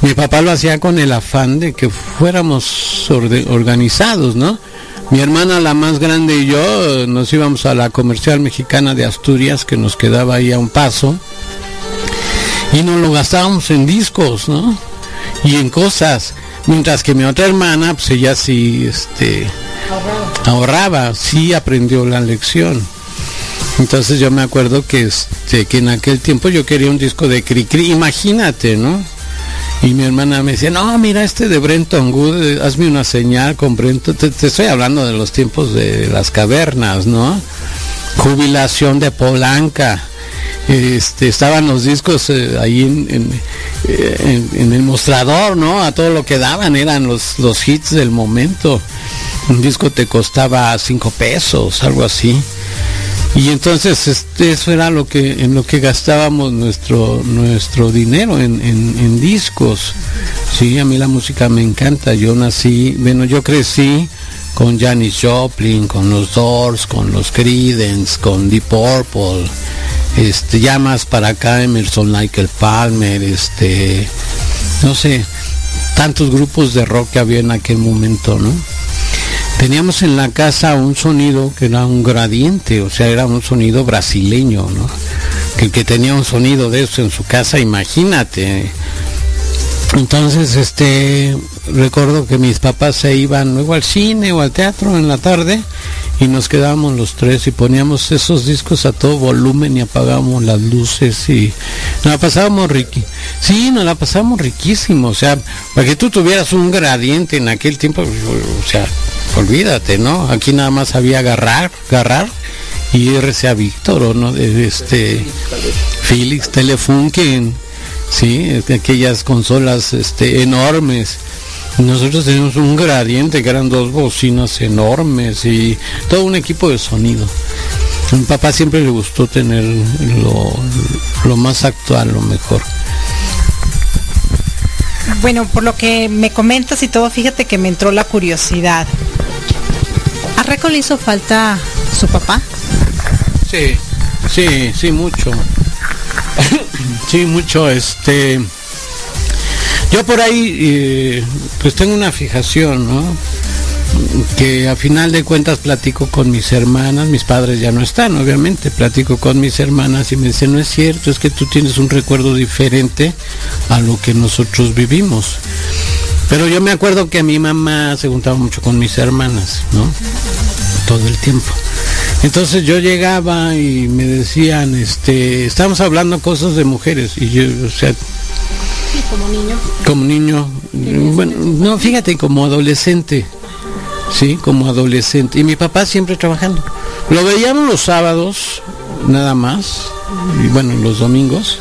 Mi 0.02 0.14
papá 0.14 0.40
lo 0.40 0.52
hacía 0.52 0.78
con 0.78 0.98
el 1.00 1.10
afán 1.12 1.58
de 1.58 1.72
que 1.72 1.90
fuéramos 1.90 3.10
organizados, 3.10 4.36
¿no? 4.36 4.58
Mi 5.10 5.20
hermana, 5.20 5.58
la 5.60 5.72
más 5.72 5.98
grande 5.98 6.36
y 6.36 6.46
yo, 6.46 7.06
nos 7.06 7.32
íbamos 7.32 7.64
a 7.64 7.74
la 7.74 7.88
comercial 7.88 8.40
mexicana 8.40 8.94
de 8.94 9.06
Asturias, 9.06 9.64
que 9.64 9.78
nos 9.78 9.96
quedaba 9.96 10.34
ahí 10.34 10.52
a 10.52 10.58
un 10.58 10.68
paso, 10.68 11.18
y 12.74 12.82
nos 12.82 13.00
lo 13.00 13.10
gastábamos 13.10 13.70
en 13.70 13.86
discos, 13.86 14.50
¿no? 14.50 14.76
Y 15.44 15.56
en 15.56 15.70
cosas. 15.70 16.34
Mientras 16.66 17.02
que 17.02 17.14
mi 17.14 17.24
otra 17.24 17.46
hermana, 17.46 17.94
pues 17.94 18.10
ella 18.10 18.34
sí, 18.34 18.86
este, 18.86 19.46
ahorraba, 20.44 21.14
sí 21.14 21.54
aprendió 21.54 22.04
la 22.04 22.20
lección. 22.20 22.86
Entonces 23.78 24.20
yo 24.20 24.30
me 24.30 24.42
acuerdo 24.42 24.86
que, 24.86 25.04
este, 25.04 25.64
que 25.64 25.78
en 25.78 25.88
aquel 25.88 26.20
tiempo 26.20 26.50
yo 26.50 26.66
quería 26.66 26.90
un 26.90 26.98
disco 26.98 27.28
de 27.28 27.42
Cricri, 27.42 27.92
imagínate, 27.92 28.76
¿no? 28.76 29.02
Y 29.82 29.94
mi 29.94 30.02
hermana 30.04 30.42
me 30.42 30.52
decía, 30.52 30.70
no, 30.70 30.98
mira 30.98 31.22
este 31.22 31.48
de 31.48 31.58
Brenton 31.58 32.12
Wood, 32.12 32.42
eh, 32.42 32.60
hazme 32.62 32.88
una 32.88 33.04
señal 33.04 33.54
con 33.54 33.76
Brenton. 33.76 34.16
Te, 34.16 34.46
estoy 34.46 34.66
hablando 34.66 35.06
de 35.06 35.12
los 35.12 35.30
tiempos 35.30 35.72
de 35.72 36.08
las 36.08 36.30
cavernas, 36.30 37.06
¿no? 37.06 37.40
Jubilación 38.16 38.98
de 38.98 39.12
Polanca. 39.12 40.02
Este, 40.66 41.28
estaban 41.28 41.66
los 41.66 41.84
discos 41.84 42.28
eh, 42.28 42.58
ahí 42.60 42.82
eh, 43.08 44.16
en, 44.18 44.50
en, 44.52 44.72
el 44.72 44.82
mostrador, 44.82 45.56
¿no? 45.56 45.82
A 45.82 45.92
todo 45.92 46.10
lo 46.10 46.26
que 46.26 46.38
daban, 46.38 46.76
eran 46.76 47.06
los, 47.06 47.38
los 47.38 47.66
hits 47.66 47.90
del 47.90 48.10
momento. 48.10 48.82
Un 49.48 49.62
disco 49.62 49.90
te 49.90 50.06
costaba 50.06 50.76
cinco 50.78 51.10
pesos, 51.10 51.82
algo 51.84 52.04
así. 52.04 52.38
Y 53.38 53.50
entonces 53.50 54.08
este, 54.08 54.50
eso 54.50 54.72
era 54.72 54.90
lo 54.90 55.06
que 55.06 55.44
en 55.44 55.54
lo 55.54 55.64
que 55.64 55.78
gastábamos 55.78 56.52
nuestro 56.52 57.22
nuestro 57.24 57.92
dinero 57.92 58.36
en, 58.36 59.20
discos. 59.20 59.92
Sí, 60.58 60.76
a 60.80 60.84
mí 60.84 60.98
la 60.98 61.06
música 61.06 61.48
me 61.48 61.62
encanta. 61.62 62.14
Yo 62.14 62.34
nací, 62.34 62.96
bueno, 62.98 63.24
yo 63.24 63.44
crecí 63.44 64.08
con 64.54 64.80
Janis 64.80 65.18
Joplin, 65.22 65.86
con 65.86 66.10
los 66.10 66.34
Doors, 66.34 66.88
con 66.88 67.12
los 67.12 67.30
Creedence, 67.30 68.18
con 68.18 68.50
Deep 68.50 68.64
Purple, 68.64 69.48
este, 70.16 70.58
ya 70.58 70.80
más 70.80 71.06
para 71.06 71.28
acá 71.28 71.62
Emerson 71.62 72.10
Michael 72.10 72.48
Palmer, 72.58 73.22
este, 73.22 74.08
no 74.82 74.96
sé, 74.96 75.24
tantos 75.94 76.32
grupos 76.32 76.74
de 76.74 76.84
rock 76.84 77.10
que 77.10 77.18
había 77.20 77.38
en 77.38 77.52
aquel 77.52 77.78
momento, 77.78 78.36
¿no? 78.36 78.52
Teníamos 79.58 80.02
en 80.02 80.16
la 80.16 80.28
casa 80.28 80.74
un 80.74 80.94
sonido 80.94 81.52
que 81.58 81.66
era 81.66 81.84
un 81.84 82.02
gradiente, 82.02 82.80
o 82.80 82.90
sea, 82.90 83.08
era 83.08 83.26
un 83.26 83.42
sonido 83.42 83.84
brasileño, 83.84 84.68
¿no? 84.70 84.88
Que 85.56 85.66
el 85.66 85.70
que 85.70 85.84
tenía 85.84 86.14
un 86.14 86.24
sonido 86.24 86.70
de 86.70 86.84
eso 86.84 87.02
en 87.02 87.10
su 87.10 87.24
casa, 87.24 87.58
imagínate. 87.58 88.70
Entonces, 89.94 90.54
este, 90.56 91.36
recuerdo 91.66 92.26
que 92.26 92.38
mis 92.38 92.58
papás 92.58 92.96
se 92.96 93.16
iban 93.16 93.54
luego 93.54 93.74
al 93.74 93.82
cine 93.82 94.32
o 94.32 94.40
al 94.40 94.52
teatro 94.52 94.96
en 94.96 95.08
la 95.08 95.18
tarde 95.18 95.60
y 96.20 96.28
nos 96.28 96.48
quedábamos 96.48 96.96
los 96.96 97.14
tres 97.14 97.46
y 97.46 97.52
poníamos 97.52 98.12
esos 98.12 98.44
discos 98.44 98.86
a 98.86 98.92
todo 98.92 99.16
volumen 99.16 99.76
y 99.76 99.80
apagábamos 99.80 100.42
las 100.44 100.60
luces 100.60 101.28
y 101.30 101.52
nos 102.04 102.12
la 102.12 102.18
pasábamos 102.18 102.70
riqui. 102.70 103.02
Sí, 103.40 103.70
nos 103.72 103.84
la 103.84 103.94
pasábamos 103.94 104.40
riquísimo, 104.40 105.08
o 105.08 105.14
sea, 105.14 105.38
para 105.74 105.86
que 105.86 105.96
tú 105.96 106.10
tuvieras 106.10 106.52
un 106.52 106.70
gradiente 106.70 107.38
en 107.38 107.48
aquel 107.48 107.78
tiempo, 107.78 108.02
o 108.02 108.68
sea, 108.68 108.86
olvídate, 109.36 109.98
¿no? 109.98 110.30
Aquí 110.30 110.52
nada 110.52 110.70
más 110.70 110.94
había 110.94 111.20
agarrar, 111.20 111.70
agarrar 111.88 112.28
y 112.92 113.16
RCA 113.16 113.54
Víctor, 113.54 114.02
¿o 114.02 114.14
no? 114.14 114.34
Este, 114.36 115.24
Felix 116.02 116.50
Telefunken, 116.50 117.54
sí, 118.10 118.62
aquellas 118.72 119.24
consolas 119.24 119.92
este, 119.92 120.42
enormes 120.42 121.18
nosotros 121.78 122.24
tenemos 122.24 122.56
un 122.56 122.74
gradiente 122.74 123.42
que 123.42 123.50
eran 123.50 123.68
dos 123.68 123.92
bocinas 123.92 124.60
enormes 124.60 125.44
y 125.44 125.78
todo 126.08 126.24
un 126.24 126.34
equipo 126.34 126.68
de 126.70 126.78
sonido. 126.78 127.26
A 128.12 128.16
mi 128.16 128.24
papá 128.24 128.52
siempre 128.52 128.80
le 128.80 128.90
gustó 128.90 129.28
tener 129.28 129.64
lo, 131.24 131.36
más 131.36 131.64
actual, 131.64 132.12
lo 132.12 132.20
mejor. 132.20 132.62
Bueno, 135.20 135.46
por 135.46 135.62
lo 135.62 135.76
que 135.76 136.08
me 136.08 136.30
comentas 136.30 136.82
y 136.82 136.88
todo, 136.88 137.10
fíjate 137.10 137.44
que 137.44 137.58
me 137.58 137.68
entró 137.68 137.92
la 137.92 138.04
curiosidad. 138.04 138.86
¿A 140.48 140.50
Reco 140.52 140.70
le 140.70 140.78
hizo 140.78 140.96
falta 140.96 141.58
su 142.00 142.06
papá? 142.06 142.40
Sí, 143.50 143.76
sí, 144.30 144.72
sí, 144.74 144.90
mucho. 144.90 145.30
sí, 147.06 147.26
mucho, 147.26 147.68
este 147.68 148.40
yo 149.92 150.06
por 150.06 150.18
ahí, 150.22 150.56
eh, 150.58 151.24
pues 151.60 151.74
tengo 151.74 151.92
una 151.92 152.10
fijación, 152.12 152.86
¿no? 152.86 153.14
que 154.38 154.68
a 154.68 154.76
final 154.76 155.12
de 155.12 155.22
cuentas 155.22 155.58
platico 155.58 156.06
con 156.06 156.30
mis 156.30 156.50
hermanas, 156.52 157.08
mis 157.08 157.24
padres 157.24 157.60
ya 157.60 157.70
no 157.70 157.82
están, 157.82 158.16
obviamente, 158.16 158.70
platico 158.70 159.18
con 159.18 159.40
mis 159.40 159.60
hermanas 159.60 160.12
y 160.12 160.16
me 160.16 160.28
dicen, 160.28 160.52
no 160.52 160.58
es 160.58 160.68
cierto, 160.68 161.10
es 161.10 161.18
que 161.18 161.28
tú 161.28 161.44
tienes 161.44 161.76
un 161.76 161.90
recuerdo 161.90 162.34
diferente 162.34 163.12
a 163.68 163.80
lo 163.80 164.00
que 164.00 164.14
nosotros 164.14 164.74
vivimos. 164.74 165.36
Pero 166.28 166.46
yo 166.46 166.60
me 166.60 166.70
acuerdo 166.70 167.08
que 167.08 167.22
mi 167.22 167.38
mamá 167.38 167.96
se 167.96 168.08
juntaba 168.08 168.36
mucho 168.36 168.60
con 168.60 168.78
mis 168.78 168.98
hermanas, 168.98 169.62
¿no? 169.72 169.84
Todo 170.86 171.06
el 171.06 171.16
tiempo. 171.18 171.50
Entonces 172.22 172.64
yo 172.64 172.78
llegaba 172.78 173.54
y 173.54 173.88
me 173.88 174.04
decían, 174.04 174.74
este, 174.74 175.46
estamos 175.46 175.80
hablando 175.80 176.18
cosas 176.18 176.56
de 176.56 176.64
mujeres 176.64 177.12
y 177.16 177.30
yo, 177.30 177.44
o 177.66 177.70
sea, 177.70 177.94
como 179.10 179.28
niño. 179.28 179.56
como 179.86 180.04
niño, 180.04 180.48
bueno, 181.14 181.36
no, 181.38 181.78
fíjate, 181.78 182.16
como 182.16 182.44
adolescente, 182.44 183.24
sí, 184.12 184.36
como 184.36 184.68
adolescente. 184.68 185.38
Y 185.38 185.44
mi 185.44 185.56
papá 185.56 185.86
siempre 185.86 186.16
trabajando. 186.16 186.62
Lo 187.08 187.24
veíamos 187.24 187.68
los 187.68 187.80
sábados, 187.80 188.62
nada 189.06 189.34
más, 189.34 189.86
y 190.44 190.48
bueno, 190.48 190.74
los 190.74 190.98
domingos, 190.98 191.58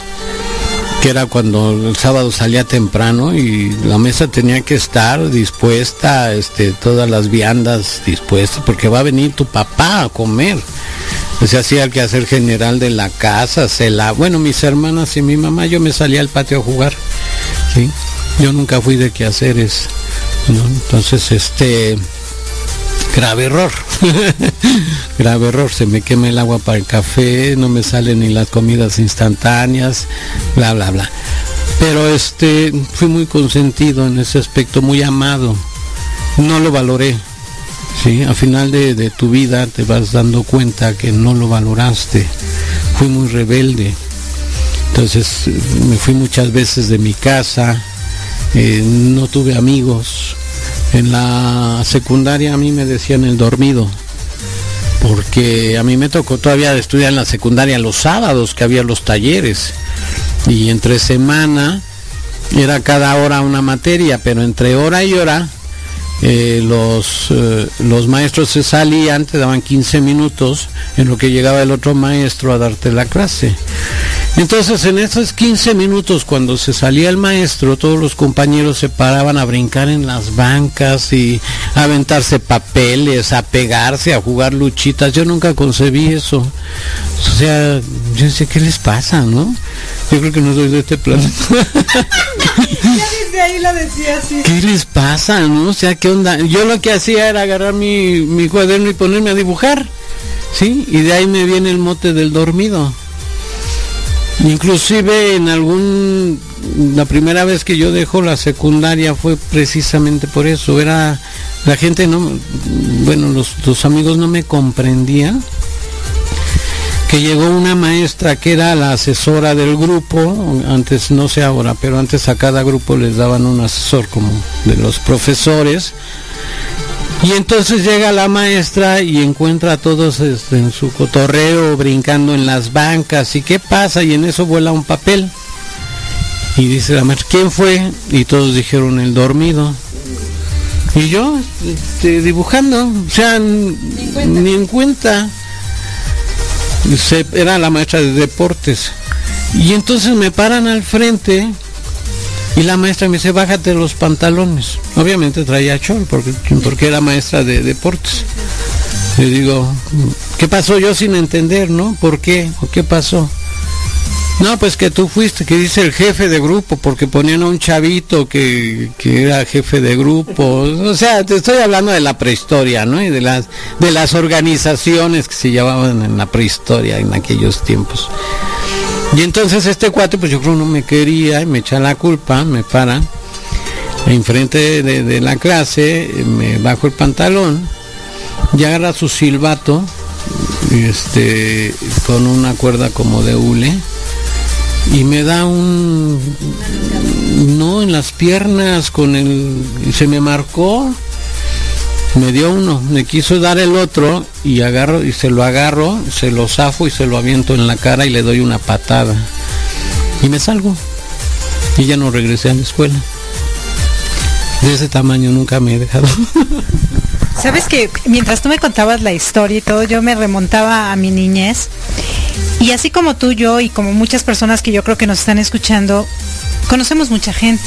era 1.10 1.26
cuando 1.26 1.72
el 1.72 1.96
sábado 1.96 2.32
salía 2.32 2.64
temprano 2.64 3.34
y 3.34 3.72
la 3.86 3.98
mesa 3.98 4.28
tenía 4.28 4.62
que 4.62 4.76
estar 4.76 5.30
dispuesta, 5.30 6.34
este, 6.34 6.72
todas 6.72 7.10
las 7.10 7.30
viandas 7.30 8.02
dispuestas, 8.06 8.64
porque 8.66 8.90
va 8.90 9.00
a 9.00 9.04
venir 9.04 9.34
tu 9.34 9.46
papá 9.46 10.04
a 10.04 10.10
comer. 10.10 10.58
Se 11.46 11.58
hacía 11.58 11.84
el 11.84 11.92
quehacer 11.92 12.26
general 12.26 12.80
de 12.80 12.90
la 12.90 13.10
casa, 13.10 13.70
se 13.70 13.90
la, 13.90 14.12
bueno, 14.12 14.40
mis 14.40 14.64
hermanas 14.64 15.16
y 15.18 15.22
mi 15.22 15.38
mamá, 15.38 15.66
yo 15.66 15.80
me 15.80 15.94
salía 15.94 16.20
al 16.20 16.30
patio 16.30 16.60
a 16.60 16.64
jugar. 16.64 16.94
Yo 18.40 18.52
nunca 18.54 18.82
fui 18.82 18.98
de 18.98 19.12
quehaceres, 19.12 19.88
¿no? 20.48 20.66
Entonces, 20.66 21.32
este, 21.32 21.98
grave 23.16 23.46
error, 23.46 23.72
grave 25.20 25.48
error, 25.50 25.72
se 25.72 25.86
me 25.86 26.02
quema 26.02 26.30
el 26.30 26.38
agua 26.38 26.60
para 26.60 26.78
el 26.78 26.86
café, 26.86 27.56
no 27.56 27.70
me 27.70 27.84
salen 27.84 28.20
ni 28.20 28.30
las 28.30 28.50
comidas 28.50 29.00
instantáneas, 29.00 30.08
bla, 30.56 30.74
bla, 30.74 30.92
bla. 30.92 31.10
Pero 31.80 32.08
este, 32.08 32.74
fui 32.94 33.08
muy 33.08 33.26
consentido 33.26 34.08
en 34.08 34.20
ese 34.20 34.40
aspecto, 34.40 34.82
muy 34.82 35.04
amado, 35.04 35.56
no 36.38 36.60
lo 36.60 36.72
valoré, 36.72 37.16
Sí, 38.04 38.22
al 38.22 38.36
final 38.36 38.72
de, 38.72 39.10
tu 39.10 39.30
vida 39.32 39.66
te 39.66 39.84
vas 39.84 40.12
dando 40.12 40.44
cuenta 40.44 40.96
que 40.96 41.12
no 41.12 41.34
lo 41.34 41.50
valoraste. 41.50 42.28
Fui 42.98 43.08
muy 43.08 43.28
rebelde. 43.28 43.94
Entonces 44.90 45.48
me 45.90 45.98
fui 45.98 46.14
muchas 46.14 46.52
veces 46.52 46.90
de 46.90 47.00
mi 47.00 47.14
casa. 47.14 47.82
Eh, 48.54 48.82
no 48.84 49.28
tuve 49.28 49.56
amigos. 49.56 50.36
En 50.94 51.12
la 51.12 51.82
secundaria 51.84 52.54
a 52.54 52.58
mí 52.58 52.72
me 52.72 52.86
decían 52.86 53.24
el 53.24 53.38
dormido. 53.38 53.88
Porque 55.02 55.78
a 55.78 55.84
mí 55.84 55.96
me 55.98 56.10
tocó 56.10 56.38
todavía 56.38 56.76
estudiar 56.76 57.10
en 57.10 57.16
la 57.16 57.26
secundaria 57.26 57.80
los 57.80 57.96
sábados 57.96 58.56
que 58.56 58.64
había 58.64 58.84
los 58.84 59.04
talleres. 59.04 59.74
Y 60.48 60.70
entre 60.70 61.00
semana 61.00 61.82
era 62.56 62.80
cada 62.80 63.16
hora 63.16 63.42
una 63.42 63.62
materia, 63.62 64.18
pero 64.24 64.42
entre 64.42 64.76
hora 64.76 65.04
y 65.04 65.14
hora 65.14 65.48
eh, 66.22 66.62
los, 66.64 67.28
eh, 67.30 67.68
los 67.80 68.08
maestros 68.08 68.50
se 68.50 68.64
salían, 68.64 69.26
te 69.26 69.38
daban 69.38 69.62
15 69.62 70.02
minutos 70.02 70.68
en 70.98 71.08
lo 71.08 71.18
que 71.18 71.30
llegaba 71.30 71.62
el 71.62 71.72
otro 71.72 71.94
maestro 71.94 72.52
a 72.54 72.58
darte 72.58 72.92
la 72.92 73.06
clase. 73.06 73.56
Entonces 74.36 74.84
en 74.86 74.98
esos 74.98 75.34
15 75.34 75.76
minutos 75.76 76.26
cuando 76.26 76.58
se 76.58 76.74
salía 76.74 77.10
el 77.10 77.18
maestro, 77.18 77.78
todos 77.78 78.00
los 78.00 78.16
compañeros 78.16 78.78
se 78.80 78.90
paraban 78.90 79.38
a 79.38 79.46
brincar 79.46 79.90
en 79.90 80.08
las 80.08 80.36
bancas 80.36 81.14
y 81.14 81.40
a 81.76 81.84
aventarse 81.84 82.40
papeles, 82.40 83.32
a 83.34 83.44
pegarse, 83.44 84.14
a 84.14 84.22
jugar 84.22 84.54
luchitas. 84.54 85.14
Yo 85.14 85.24
nunca 85.24 85.54
concebí 85.54 86.08
eso. 86.14 86.40
O 86.40 87.38
sea, 87.38 87.80
yo 88.16 88.30
sé 88.30 88.48
qué 88.48 88.60
les 88.60 88.80
pasa, 88.80 89.22
¿no? 89.22 89.56
Yo 90.12 90.20
creo 90.20 90.32
que 90.32 90.42
no 90.42 90.54
soy 90.54 90.70
de 90.70 90.80
este 90.80 90.98
planeta. 90.98 91.32
¿Qué 94.44 94.62
les 94.62 94.86
pasa, 94.86 95.42
no? 95.42 95.70
O 95.70 95.74
sea, 95.74 95.96
¿qué 95.96 96.10
onda? 96.10 96.38
Yo 96.40 96.66
lo 96.66 96.82
que 96.82 96.92
hacía 96.92 97.30
era 97.30 97.42
agarrar 97.42 97.74
mi, 97.74 98.22
mi 98.22 98.48
cuaderno 98.50 98.90
y 98.90 98.94
ponerme 98.94 99.30
a 99.30 99.36
dibujar, 99.36 99.88
¿sí? 100.54 100.86
Y 100.88 101.02
de 101.02 101.14
ahí 101.14 101.28
me 101.28 101.46
viene 101.46 101.70
el 101.70 101.78
mote 101.78 102.14
del 102.14 102.32
dormido. 102.34 102.92
Inclusive 104.44 105.36
en 105.36 105.50
algún 105.50 106.40
la 106.96 107.06
primera 107.06 107.46
vez 107.46 107.64
que 107.64 107.78
yo 107.78 107.92
dejo 107.92 108.22
la 108.22 108.38
secundaria 108.38 109.16
fue 109.16 109.36
precisamente 109.38 110.28
por 110.28 110.48
eso. 110.48 110.80
Era 110.80 111.20
la 111.66 111.76
gente 111.76 112.08
no 112.08 112.32
bueno, 113.04 113.30
los, 113.30 113.56
los 113.66 113.86
amigos 113.86 114.18
no 114.18 114.28
me 114.28 114.44
comprendían 114.44 115.44
que 117.10 117.22
llegó 117.22 117.50
una 117.50 117.76
maestra 117.76 118.36
que 118.36 118.52
era 118.54 118.76
la 118.76 118.92
asesora 118.92 119.56
del 119.56 119.78
grupo, 119.78 120.62
antes 120.68 121.10
no 121.10 121.30
sé 121.30 121.42
ahora, 121.42 121.74
pero 121.80 121.98
antes 121.98 122.28
a 122.28 122.36
cada 122.36 122.64
grupo 122.64 122.98
les 122.98 123.16
daban 123.16 123.46
un 123.46 123.62
asesor 123.62 124.08
como 124.10 124.30
de 124.66 124.76
los 124.76 125.00
profesores. 125.00 125.94
Y 127.24 127.32
entonces 127.32 127.84
llega 127.84 128.12
la 128.12 128.28
maestra 128.28 129.02
y 129.02 129.18
encuentra 129.18 129.74
a 129.74 129.78
todos 129.78 130.20
este, 130.20 130.58
en 130.58 130.72
su 130.72 130.92
cotorreo 130.92 131.76
brincando 131.78 132.36
en 132.36 132.46
las 132.46 132.74
bancas. 132.74 133.36
¿Y 133.36 133.42
qué 133.42 133.58
pasa? 133.60 134.04
Y 134.04 134.14
en 134.14 134.26
eso 134.26 134.46
vuela 134.46 134.72
un 134.72 134.84
papel. 134.84 135.32
Y 136.58 136.68
dice 136.68 136.94
la 136.94 137.04
maestra, 137.04 137.28
¿quién 137.32 137.52
fue? 137.52 137.92
Y 138.12 138.26
todos 138.26 138.54
dijeron 138.54 139.00
el 139.00 139.14
dormido. 139.14 139.74
Y 140.94 141.10
yo 141.10 141.40
este, 141.66 142.22
dibujando, 142.22 142.88
o 142.88 143.10
sea, 143.10 143.40
ni 143.40 144.54
en 144.54 144.68
cuenta. 144.68 145.30
Era 147.34 147.58
la 147.58 147.70
maestra 147.70 148.02
de 148.02 148.14
deportes. 148.14 148.92
Y 149.54 149.74
entonces 149.74 150.16
me 150.16 150.32
paran 150.32 150.68
al 150.68 150.84
frente 150.84 151.48
y 152.56 152.64
la 152.64 152.76
maestra 152.76 153.08
me 153.08 153.18
dice, 153.18 153.32
bájate 153.32 153.74
los 153.74 153.94
pantalones. 153.94 154.80
Obviamente 154.96 155.44
traía 155.44 155.80
chol 155.80 156.08
porque, 156.10 156.34
porque 156.64 156.88
era 156.88 157.02
maestra 157.02 157.44
de 157.44 157.62
deportes. 157.62 158.24
Le 159.18 159.26
digo, 159.26 159.72
¿qué 160.38 160.48
pasó 160.48 160.80
yo 160.80 160.94
sin 160.94 161.16
entender, 161.16 161.70
no? 161.70 161.98
¿Por 162.00 162.20
qué? 162.20 162.52
¿O 162.62 162.70
qué 162.70 162.84
pasó? 162.84 163.30
No, 164.40 164.58
pues 164.60 164.78
que 164.78 164.92
tú 164.92 165.08
fuiste, 165.08 165.46
que 165.46 165.58
dice 165.58 165.82
el 165.82 165.92
jefe 165.92 166.28
de 166.28 166.40
grupo, 166.40 166.78
porque 166.78 167.08
ponían 167.08 167.42
a 167.42 167.48
un 167.48 167.58
chavito 167.58 168.30
que, 168.30 168.92
que, 168.98 169.24
era 169.24 169.44
jefe 169.46 169.82
de 169.82 169.98
grupo. 169.98 170.44
O 170.44 170.94
sea, 170.96 171.26
te 171.26 171.38
estoy 171.38 171.58
hablando 171.58 171.92
de 171.92 172.02
la 172.02 172.20
prehistoria, 172.20 172.86
¿no? 172.86 173.02
Y 173.02 173.10
de 173.10 173.22
las, 173.22 173.48
de 173.80 173.92
las 173.92 174.14
organizaciones 174.14 175.28
que 175.28 175.34
se 175.34 175.50
llevaban 175.50 176.04
en 176.04 176.18
la 176.18 176.28
prehistoria 176.28 177.00
en 177.00 177.16
aquellos 177.16 177.64
tiempos. 177.64 178.10
Y 179.16 179.22
entonces 179.22 179.66
este 179.66 179.90
cuate, 179.90 180.20
pues 180.20 180.32
yo 180.32 180.40
creo 180.40 180.56
no 180.56 180.66
me 180.66 180.84
quería 180.84 181.42
y 181.42 181.48
me 181.48 181.60
echa 181.60 181.80
la 181.80 181.96
culpa, 181.96 182.44
me 182.44 182.64
para 182.64 183.02
enfrente 184.06 184.84
de, 184.84 185.04
de 185.04 185.20
la 185.20 185.38
clase, 185.38 186.12
me 186.26 186.60
bajo 186.60 186.86
el 186.86 186.94
pantalón 186.94 187.68
y 188.56 188.64
agarra 188.64 188.94
su 188.94 189.10
silbato 189.10 189.84
este 190.72 191.74
con 192.06 192.28
una 192.28 192.54
cuerda 192.54 192.90
como 192.90 193.24
de 193.24 193.36
hule 193.36 193.74
y 194.94 195.04
me 195.04 195.24
da 195.24 195.46
un 195.46 196.20
no 197.58 197.82
en 197.82 197.92
las 197.92 198.12
piernas 198.12 198.92
con 198.92 199.16
el 199.16 199.64
se 199.94 200.08
me 200.08 200.20
marcó 200.20 200.94
me 202.16 202.32
dio 202.32 202.52
uno, 202.52 202.82
me 202.82 203.06
quiso 203.06 203.40
dar 203.40 203.60
el 203.60 203.76
otro 203.76 204.26
y 204.44 204.62
agarro 204.62 205.04
y 205.04 205.12
se 205.12 205.30
lo 205.30 205.44
agarro, 205.44 206.00
se 206.12 206.32
lo 206.32 206.48
zafo 206.48 206.88
y 206.88 206.92
se 206.92 207.06
lo 207.06 207.18
aviento 207.18 207.54
en 207.54 207.68
la 207.68 207.76
cara 207.76 208.06
y 208.06 208.10
le 208.10 208.24
doy 208.24 208.40
una 208.40 208.58
patada. 208.58 209.16
Y 210.24 210.30
me 210.30 210.40
salgo. 210.40 210.76
Y 211.78 211.86
ya 211.86 211.96
no 211.96 212.10
regresé 212.10 212.50
a 212.50 212.56
la 212.56 212.62
escuela. 212.64 212.96
De 214.62 214.74
ese 214.74 214.90
tamaño 214.90 215.32
nunca 215.32 215.60
me 215.60 215.76
he 215.76 215.80
dejado. 215.80 216.08
Sabes 217.42 217.66
que 217.66 217.90
mientras 218.06 218.42
tú 218.42 218.50
me 218.50 218.58
contabas 218.58 219.02
la 219.02 219.14
historia 219.14 219.58
y 219.58 219.62
todo, 219.62 219.84
yo 219.84 220.02
me 220.02 220.16
remontaba 220.16 220.92
a 220.92 220.96
mi 220.96 221.12
niñez. 221.12 221.70
Y 222.60 222.72
así 222.72 222.90
como 222.90 223.16
tú, 223.16 223.32
yo 223.32 223.60
y 223.60 223.70
como 223.70 223.94
muchas 223.94 224.24
personas 224.24 224.62
que 224.64 224.72
yo 224.72 224.84
creo 224.84 224.98
que 224.98 225.06
nos 225.06 225.20
están 225.20 225.38
escuchando, 225.38 226.08
conocemos 226.68 227.12
mucha 227.12 227.34
gente 227.34 227.64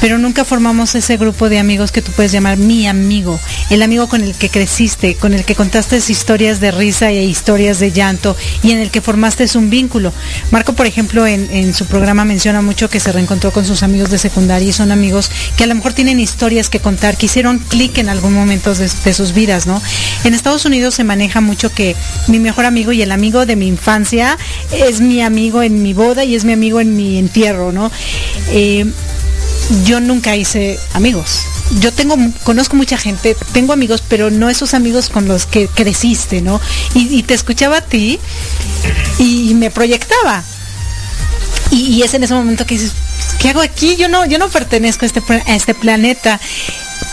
pero 0.00 0.18
nunca 0.18 0.44
formamos 0.44 0.94
ese 0.94 1.16
grupo 1.16 1.48
de 1.48 1.58
amigos 1.58 1.92
que 1.92 2.02
tú 2.02 2.12
puedes 2.12 2.32
llamar 2.32 2.56
mi 2.56 2.86
amigo, 2.86 3.40
el 3.70 3.82
amigo 3.82 4.08
con 4.08 4.22
el 4.22 4.34
que 4.34 4.48
creciste, 4.48 5.14
con 5.14 5.34
el 5.34 5.44
que 5.44 5.54
contaste 5.54 5.98
historias 6.08 6.60
de 6.60 6.70
risa 6.70 7.10
e 7.10 7.24
historias 7.24 7.78
de 7.80 7.92
llanto 7.92 8.36
y 8.62 8.72
en 8.72 8.78
el 8.78 8.90
que 8.90 9.00
formaste 9.00 9.46
un 9.56 9.70
vínculo. 9.70 10.12
Marco, 10.50 10.72
por 10.72 10.86
ejemplo, 10.86 11.26
en, 11.26 11.72
su 11.74 11.86
programa 11.86 12.24
menciona 12.24 12.60
mucho 12.62 12.90
que 12.90 13.00
se 13.00 13.12
reencontró 13.12 13.52
con 13.52 13.64
sus 13.64 13.82
amigos 13.82 14.10
de 14.10 14.18
secundaria 14.18 14.68
y 14.68 14.72
son 14.72 14.90
amigos 14.90 15.30
que 15.56 15.64
a 15.64 15.66
lo 15.66 15.74
mejor 15.74 15.92
tienen 15.92 16.20
historias 16.20 16.68
que 16.68 16.80
contar, 16.80 17.16
que 17.16 17.26
hicieron 17.26 17.58
clic 17.58 17.98
en 17.98 18.08
algún 18.08 18.34
momento 18.34 18.74
de, 18.74 18.90
de, 19.04 19.14
sus 19.14 19.32
vidas, 19.32 19.66
¿no? 19.66 19.80
En 20.24 20.34
Estados 20.34 20.64
Unidos 20.64 20.94
se 20.94 21.04
maneja 21.04 21.40
mucho 21.40 21.72
que 21.72 21.94
mi 22.26 22.38
mejor 22.38 22.64
amigo 22.64 22.92
y 22.92 23.02
el 23.02 23.12
amigo 23.12 23.46
de 23.46 23.56
mi 23.56 23.66
infancia 23.66 24.38
es 24.72 25.00
mi 25.00 25.22
amigo 25.22 25.62
en 25.62 25.82
mi 25.82 25.94
boda 25.94 26.24
y 26.24 26.34
es 26.34 26.44
mi 26.44 26.52
amigo 26.52 26.80
en 26.80 26.96
mi 26.96 27.18
entierro, 27.18 27.72
¿no? 27.72 27.90
Eh, 28.48 28.86
yo 29.84 30.00
nunca 30.00 30.36
hice 30.36 30.78
amigos. 30.94 31.42
yo 31.80 31.92
tengo, 31.92 32.16
conozco 32.44 32.76
mucha 32.76 32.96
gente, 32.96 33.36
tengo 33.52 33.72
amigos, 33.72 34.02
pero 34.06 34.30
no 34.30 34.48
esos 34.48 34.74
amigos 34.74 35.10
con 35.10 35.28
los 35.28 35.46
que 35.46 35.68
creciste, 35.68 36.40
¿no? 36.40 36.60
Y, 36.94 37.22
te 37.22 37.34
escuchaba 37.34 37.78
a 37.78 37.80
ti 37.82 38.18
y, 39.18 39.54
me 39.54 39.70
proyectaba. 39.70 40.42
Y, 41.70 42.02
es 42.02 42.14
en 42.14 42.24
ese 42.24 42.34
momento 42.34 42.64
que 42.64 42.76
dices, 42.76 42.92
¿qué 43.40 43.50
hago 43.50 43.60
aquí? 43.60 43.96
Yo 43.96 44.08
no, 44.08 44.24
yo 44.24 44.38
no 44.38 44.48
pertenezco 44.48 45.04
a 45.04 45.06
este, 45.06 45.22
a 45.46 45.54
este 45.54 45.74
planeta. 45.74 46.40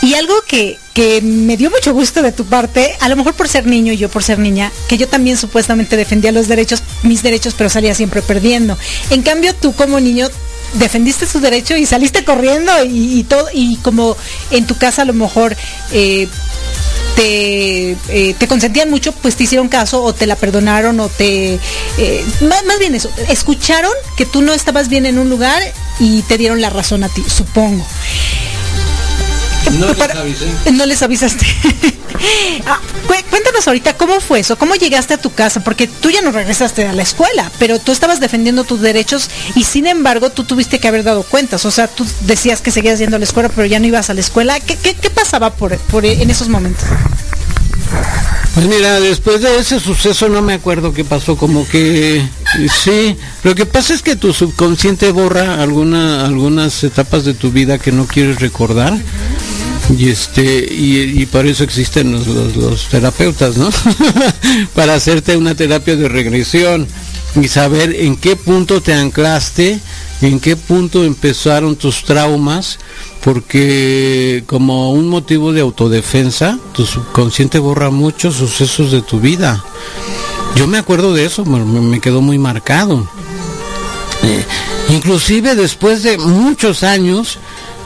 Y 0.02 0.14
algo 0.14 0.34
que, 0.46 0.78
que 0.94 1.20
me 1.22 1.56
dio 1.56 1.70
mucho 1.70 1.92
gusto 1.92 2.22
de 2.22 2.32
tu 2.32 2.46
parte, 2.46 2.96
a 3.00 3.08
lo 3.08 3.16
mejor 3.16 3.34
por 3.34 3.48
ser 3.48 3.66
niño 3.66 3.92
y 3.92 3.96
yo 3.96 4.08
por 4.08 4.22
ser 4.22 4.38
niña, 4.38 4.72
que 4.88 4.98
yo 4.98 5.08
también 5.08 5.36
supuestamente 5.36 5.96
defendía 5.96 6.32
los 6.32 6.48
derechos, 6.48 6.82
mis 7.02 7.22
derechos, 7.22 7.54
pero 7.56 7.70
salía 7.70 7.94
siempre 7.94 8.22
perdiendo. 8.22 8.78
En 9.10 9.22
cambio, 9.22 9.54
tú 9.54 9.74
como 9.74 10.00
niño 10.00 10.28
defendiste 10.74 11.26
su 11.26 11.40
derecho 11.40 11.76
y 11.76 11.86
saliste 11.86 12.24
corriendo 12.24 12.72
y, 12.84 13.24
todo 13.24 13.48
y 13.52 13.76
como 13.76 14.16
en 14.50 14.66
tu 14.66 14.76
casa 14.76 15.02
a 15.02 15.04
lo 15.04 15.12
mejor 15.12 15.56
eh, 15.92 16.28
te, 17.16 17.96
eh, 18.08 18.34
te, 18.38 18.46
consentían 18.46 18.90
mucho, 18.90 19.12
pues 19.12 19.36
te 19.36 19.44
hicieron 19.44 19.68
caso 19.68 20.02
o 20.02 20.12
te 20.12 20.26
la 20.26 20.36
perdonaron 20.36 21.00
o 21.00 21.08
te... 21.08 21.58
Eh, 21.98 22.24
más, 22.42 22.64
más, 22.66 22.78
bien 22.78 22.94
eso, 22.94 23.10
escucharon 23.28 23.92
que 24.16 24.26
tú 24.26 24.42
no 24.42 24.52
estabas 24.52 24.88
bien 24.88 25.06
en 25.06 25.18
un 25.18 25.30
lugar 25.30 25.62
y 25.98 26.22
te 26.22 26.36
dieron 26.36 26.60
la 26.60 26.68
razón 26.68 27.04
a 27.04 27.08
ti, 27.08 27.24
supongo. 27.26 27.86
No, 29.72 29.92
les, 29.92 30.10
avisé. 30.10 30.46
no 30.72 30.86
les 30.86 31.02
avisaste. 31.02 31.46
Ah, 32.66 32.80
cuéntanos 33.30 33.66
ahorita 33.68 33.96
cómo 33.96 34.20
fue 34.20 34.40
eso, 34.40 34.56
cómo 34.56 34.74
llegaste 34.74 35.14
a 35.14 35.18
tu 35.18 35.32
casa, 35.32 35.62
porque 35.62 35.86
tú 35.86 36.10
ya 36.10 36.22
no 36.22 36.32
regresaste 36.32 36.86
a 36.86 36.92
la 36.92 37.02
escuela, 37.02 37.50
pero 37.58 37.78
tú 37.78 37.92
estabas 37.92 38.20
defendiendo 38.20 38.64
tus 38.64 38.80
derechos 38.80 39.28
y 39.54 39.64
sin 39.64 39.86
embargo 39.86 40.30
tú 40.30 40.44
tuviste 40.44 40.78
que 40.78 40.88
haber 40.88 41.04
dado 41.04 41.22
cuentas, 41.22 41.64
o 41.64 41.70
sea, 41.70 41.88
tú 41.88 42.06
decías 42.22 42.60
que 42.62 42.70
seguías 42.70 42.98
yendo 42.98 43.16
a 43.16 43.18
la 43.18 43.24
escuela, 43.24 43.48
pero 43.48 43.66
ya 43.66 43.78
no 43.78 43.86
ibas 43.86 44.10
a 44.10 44.14
la 44.14 44.20
escuela. 44.20 44.58
¿Qué, 44.60 44.76
qué, 44.76 45.10
pasaba 45.10 45.54
por, 45.54 45.76
por, 45.78 46.04
en 46.06 46.30
esos 46.30 46.48
momentos? 46.48 46.84
Pues 48.54 48.66
mira, 48.66 48.98
después 49.00 49.42
de 49.42 49.58
ese 49.58 49.78
suceso 49.80 50.28
no 50.28 50.40
me 50.40 50.54
acuerdo 50.54 50.94
qué 50.94 51.04
pasó, 51.04 51.36
como 51.36 51.68
que 51.68 52.26
sí, 52.82 53.16
lo 53.42 53.54
que 53.54 53.66
pasa 53.66 53.92
es 53.92 54.02
que 54.02 54.16
tu 54.16 54.32
subconsciente 54.32 55.10
borra 55.10 55.62
alguna, 55.62 56.24
algunas 56.24 56.82
etapas 56.82 57.24
de 57.24 57.34
tu 57.34 57.52
vida 57.52 57.78
que 57.78 57.92
no 57.92 58.06
quieres 58.06 58.40
recordar 58.40 58.96
y 59.90 60.08
este 60.08 60.66
y, 60.68 61.24
para 61.26 61.48
eso 61.48 61.64
existen 61.64 62.12
los, 62.12 62.88
terapeutas 62.88 63.56
no 63.56 63.70
para 64.74 64.94
hacerte 64.94 65.36
una 65.36 65.54
terapia 65.54 65.96
de 65.96 66.08
regresión 66.08 66.86
y 67.40 67.48
saber 67.48 67.94
en 67.94 68.16
qué 68.16 68.36
punto 68.36 68.80
te 68.80 68.94
anclaste 68.94 69.78
en 70.22 70.40
qué 70.40 70.56
punto 70.56 71.04
empezaron 71.04 71.76
tus 71.76 72.04
traumas 72.04 72.78
porque 73.22 74.44
como 74.46 74.92
un 74.92 75.08
motivo 75.08 75.52
de 75.52 75.60
autodefensa 75.60 76.58
tu 76.72 76.86
subconsciente 76.86 77.58
borra 77.58 77.90
muchos 77.90 78.36
sucesos 78.36 78.92
de 78.92 79.02
tu 79.02 79.18
vida. 79.18 79.64
Yo 80.54 80.68
me 80.68 80.78
acuerdo 80.78 81.12
de 81.12 81.24
eso 81.24 81.44
me, 81.44 82.00
quedó 82.00 82.20
muy 82.20 82.38
marcado. 82.38 83.06
Eh, 84.22 84.44
inclusive 84.90 85.56
después 85.56 86.04
de 86.04 86.18
muchos 86.18 86.84
años 86.84 87.38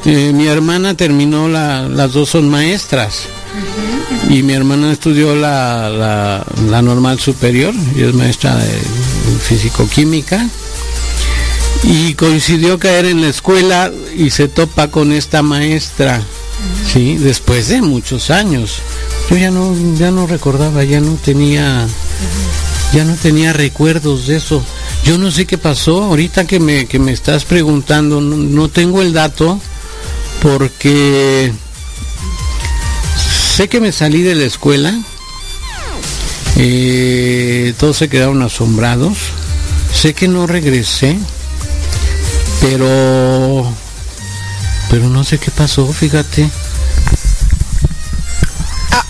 eh, 0.04 0.32
mi 0.32 0.46
hermana 0.46 0.94
terminó 0.94 1.48
la, 1.48 1.88
las 1.88 2.12
dos 2.12 2.30
son 2.30 2.48
maestras. 2.48 3.24
Y 4.28 4.42
mi 4.42 4.52
hermana 4.52 4.92
estudió 4.92 5.34
la, 5.34 5.90
la, 5.90 6.82
normal 6.82 7.18
superior 7.18 7.74
y 7.96 8.02
es 8.02 8.14
maestra 8.14 8.56
de 8.56 8.78
físico-química. 9.42 10.46
Y 11.82 12.14
coincidió 12.14 12.78
caer 12.78 13.06
en 13.06 13.22
la 13.22 13.28
escuela 13.28 13.90
y 14.16 14.30
se 14.30 14.48
topa 14.48 14.88
con 14.88 15.12
esta 15.12 15.42
maestra 15.42 16.22
sí 16.92 17.16
después 17.16 17.68
de 17.68 17.82
muchos 17.82 18.30
años. 18.30 18.78
Yo 19.30 19.36
ya 19.36 19.50
no 19.50 19.74
ya 19.96 20.10
no 20.10 20.26
recordaba 20.26 20.84
ya 20.84 21.00
no 21.00 21.14
tenía 21.14 21.86
ya 22.92 23.04
no 23.04 23.14
tenía 23.14 23.52
recuerdos 23.52 24.26
de 24.26 24.36
eso. 24.36 24.62
Yo 25.04 25.16
no 25.16 25.30
sé 25.30 25.46
qué 25.46 25.56
pasó 25.56 26.04
ahorita 26.04 26.46
que 26.46 26.60
me 26.60 26.86
que 26.86 26.98
me 26.98 27.12
estás 27.12 27.44
preguntando 27.44 28.20
no 28.20 28.68
tengo 28.68 29.02
el 29.02 29.12
dato 29.12 29.58
porque 30.42 31.52
sé 33.56 33.68
que 33.68 33.80
me 33.80 33.92
salí 33.92 34.22
de 34.22 34.34
la 34.34 34.44
escuela, 34.44 34.98
eh, 36.56 37.74
todos 37.78 37.96
se 37.96 38.08
quedaron 38.08 38.42
asombrados, 38.42 39.18
sé 39.94 40.14
que 40.14 40.28
no 40.28 40.46
regresé, 40.46 41.18
pero, 42.60 43.70
pero 44.90 45.08
no 45.08 45.24
sé 45.24 45.38
qué 45.38 45.50
pasó, 45.50 45.92
fíjate. 45.92 46.48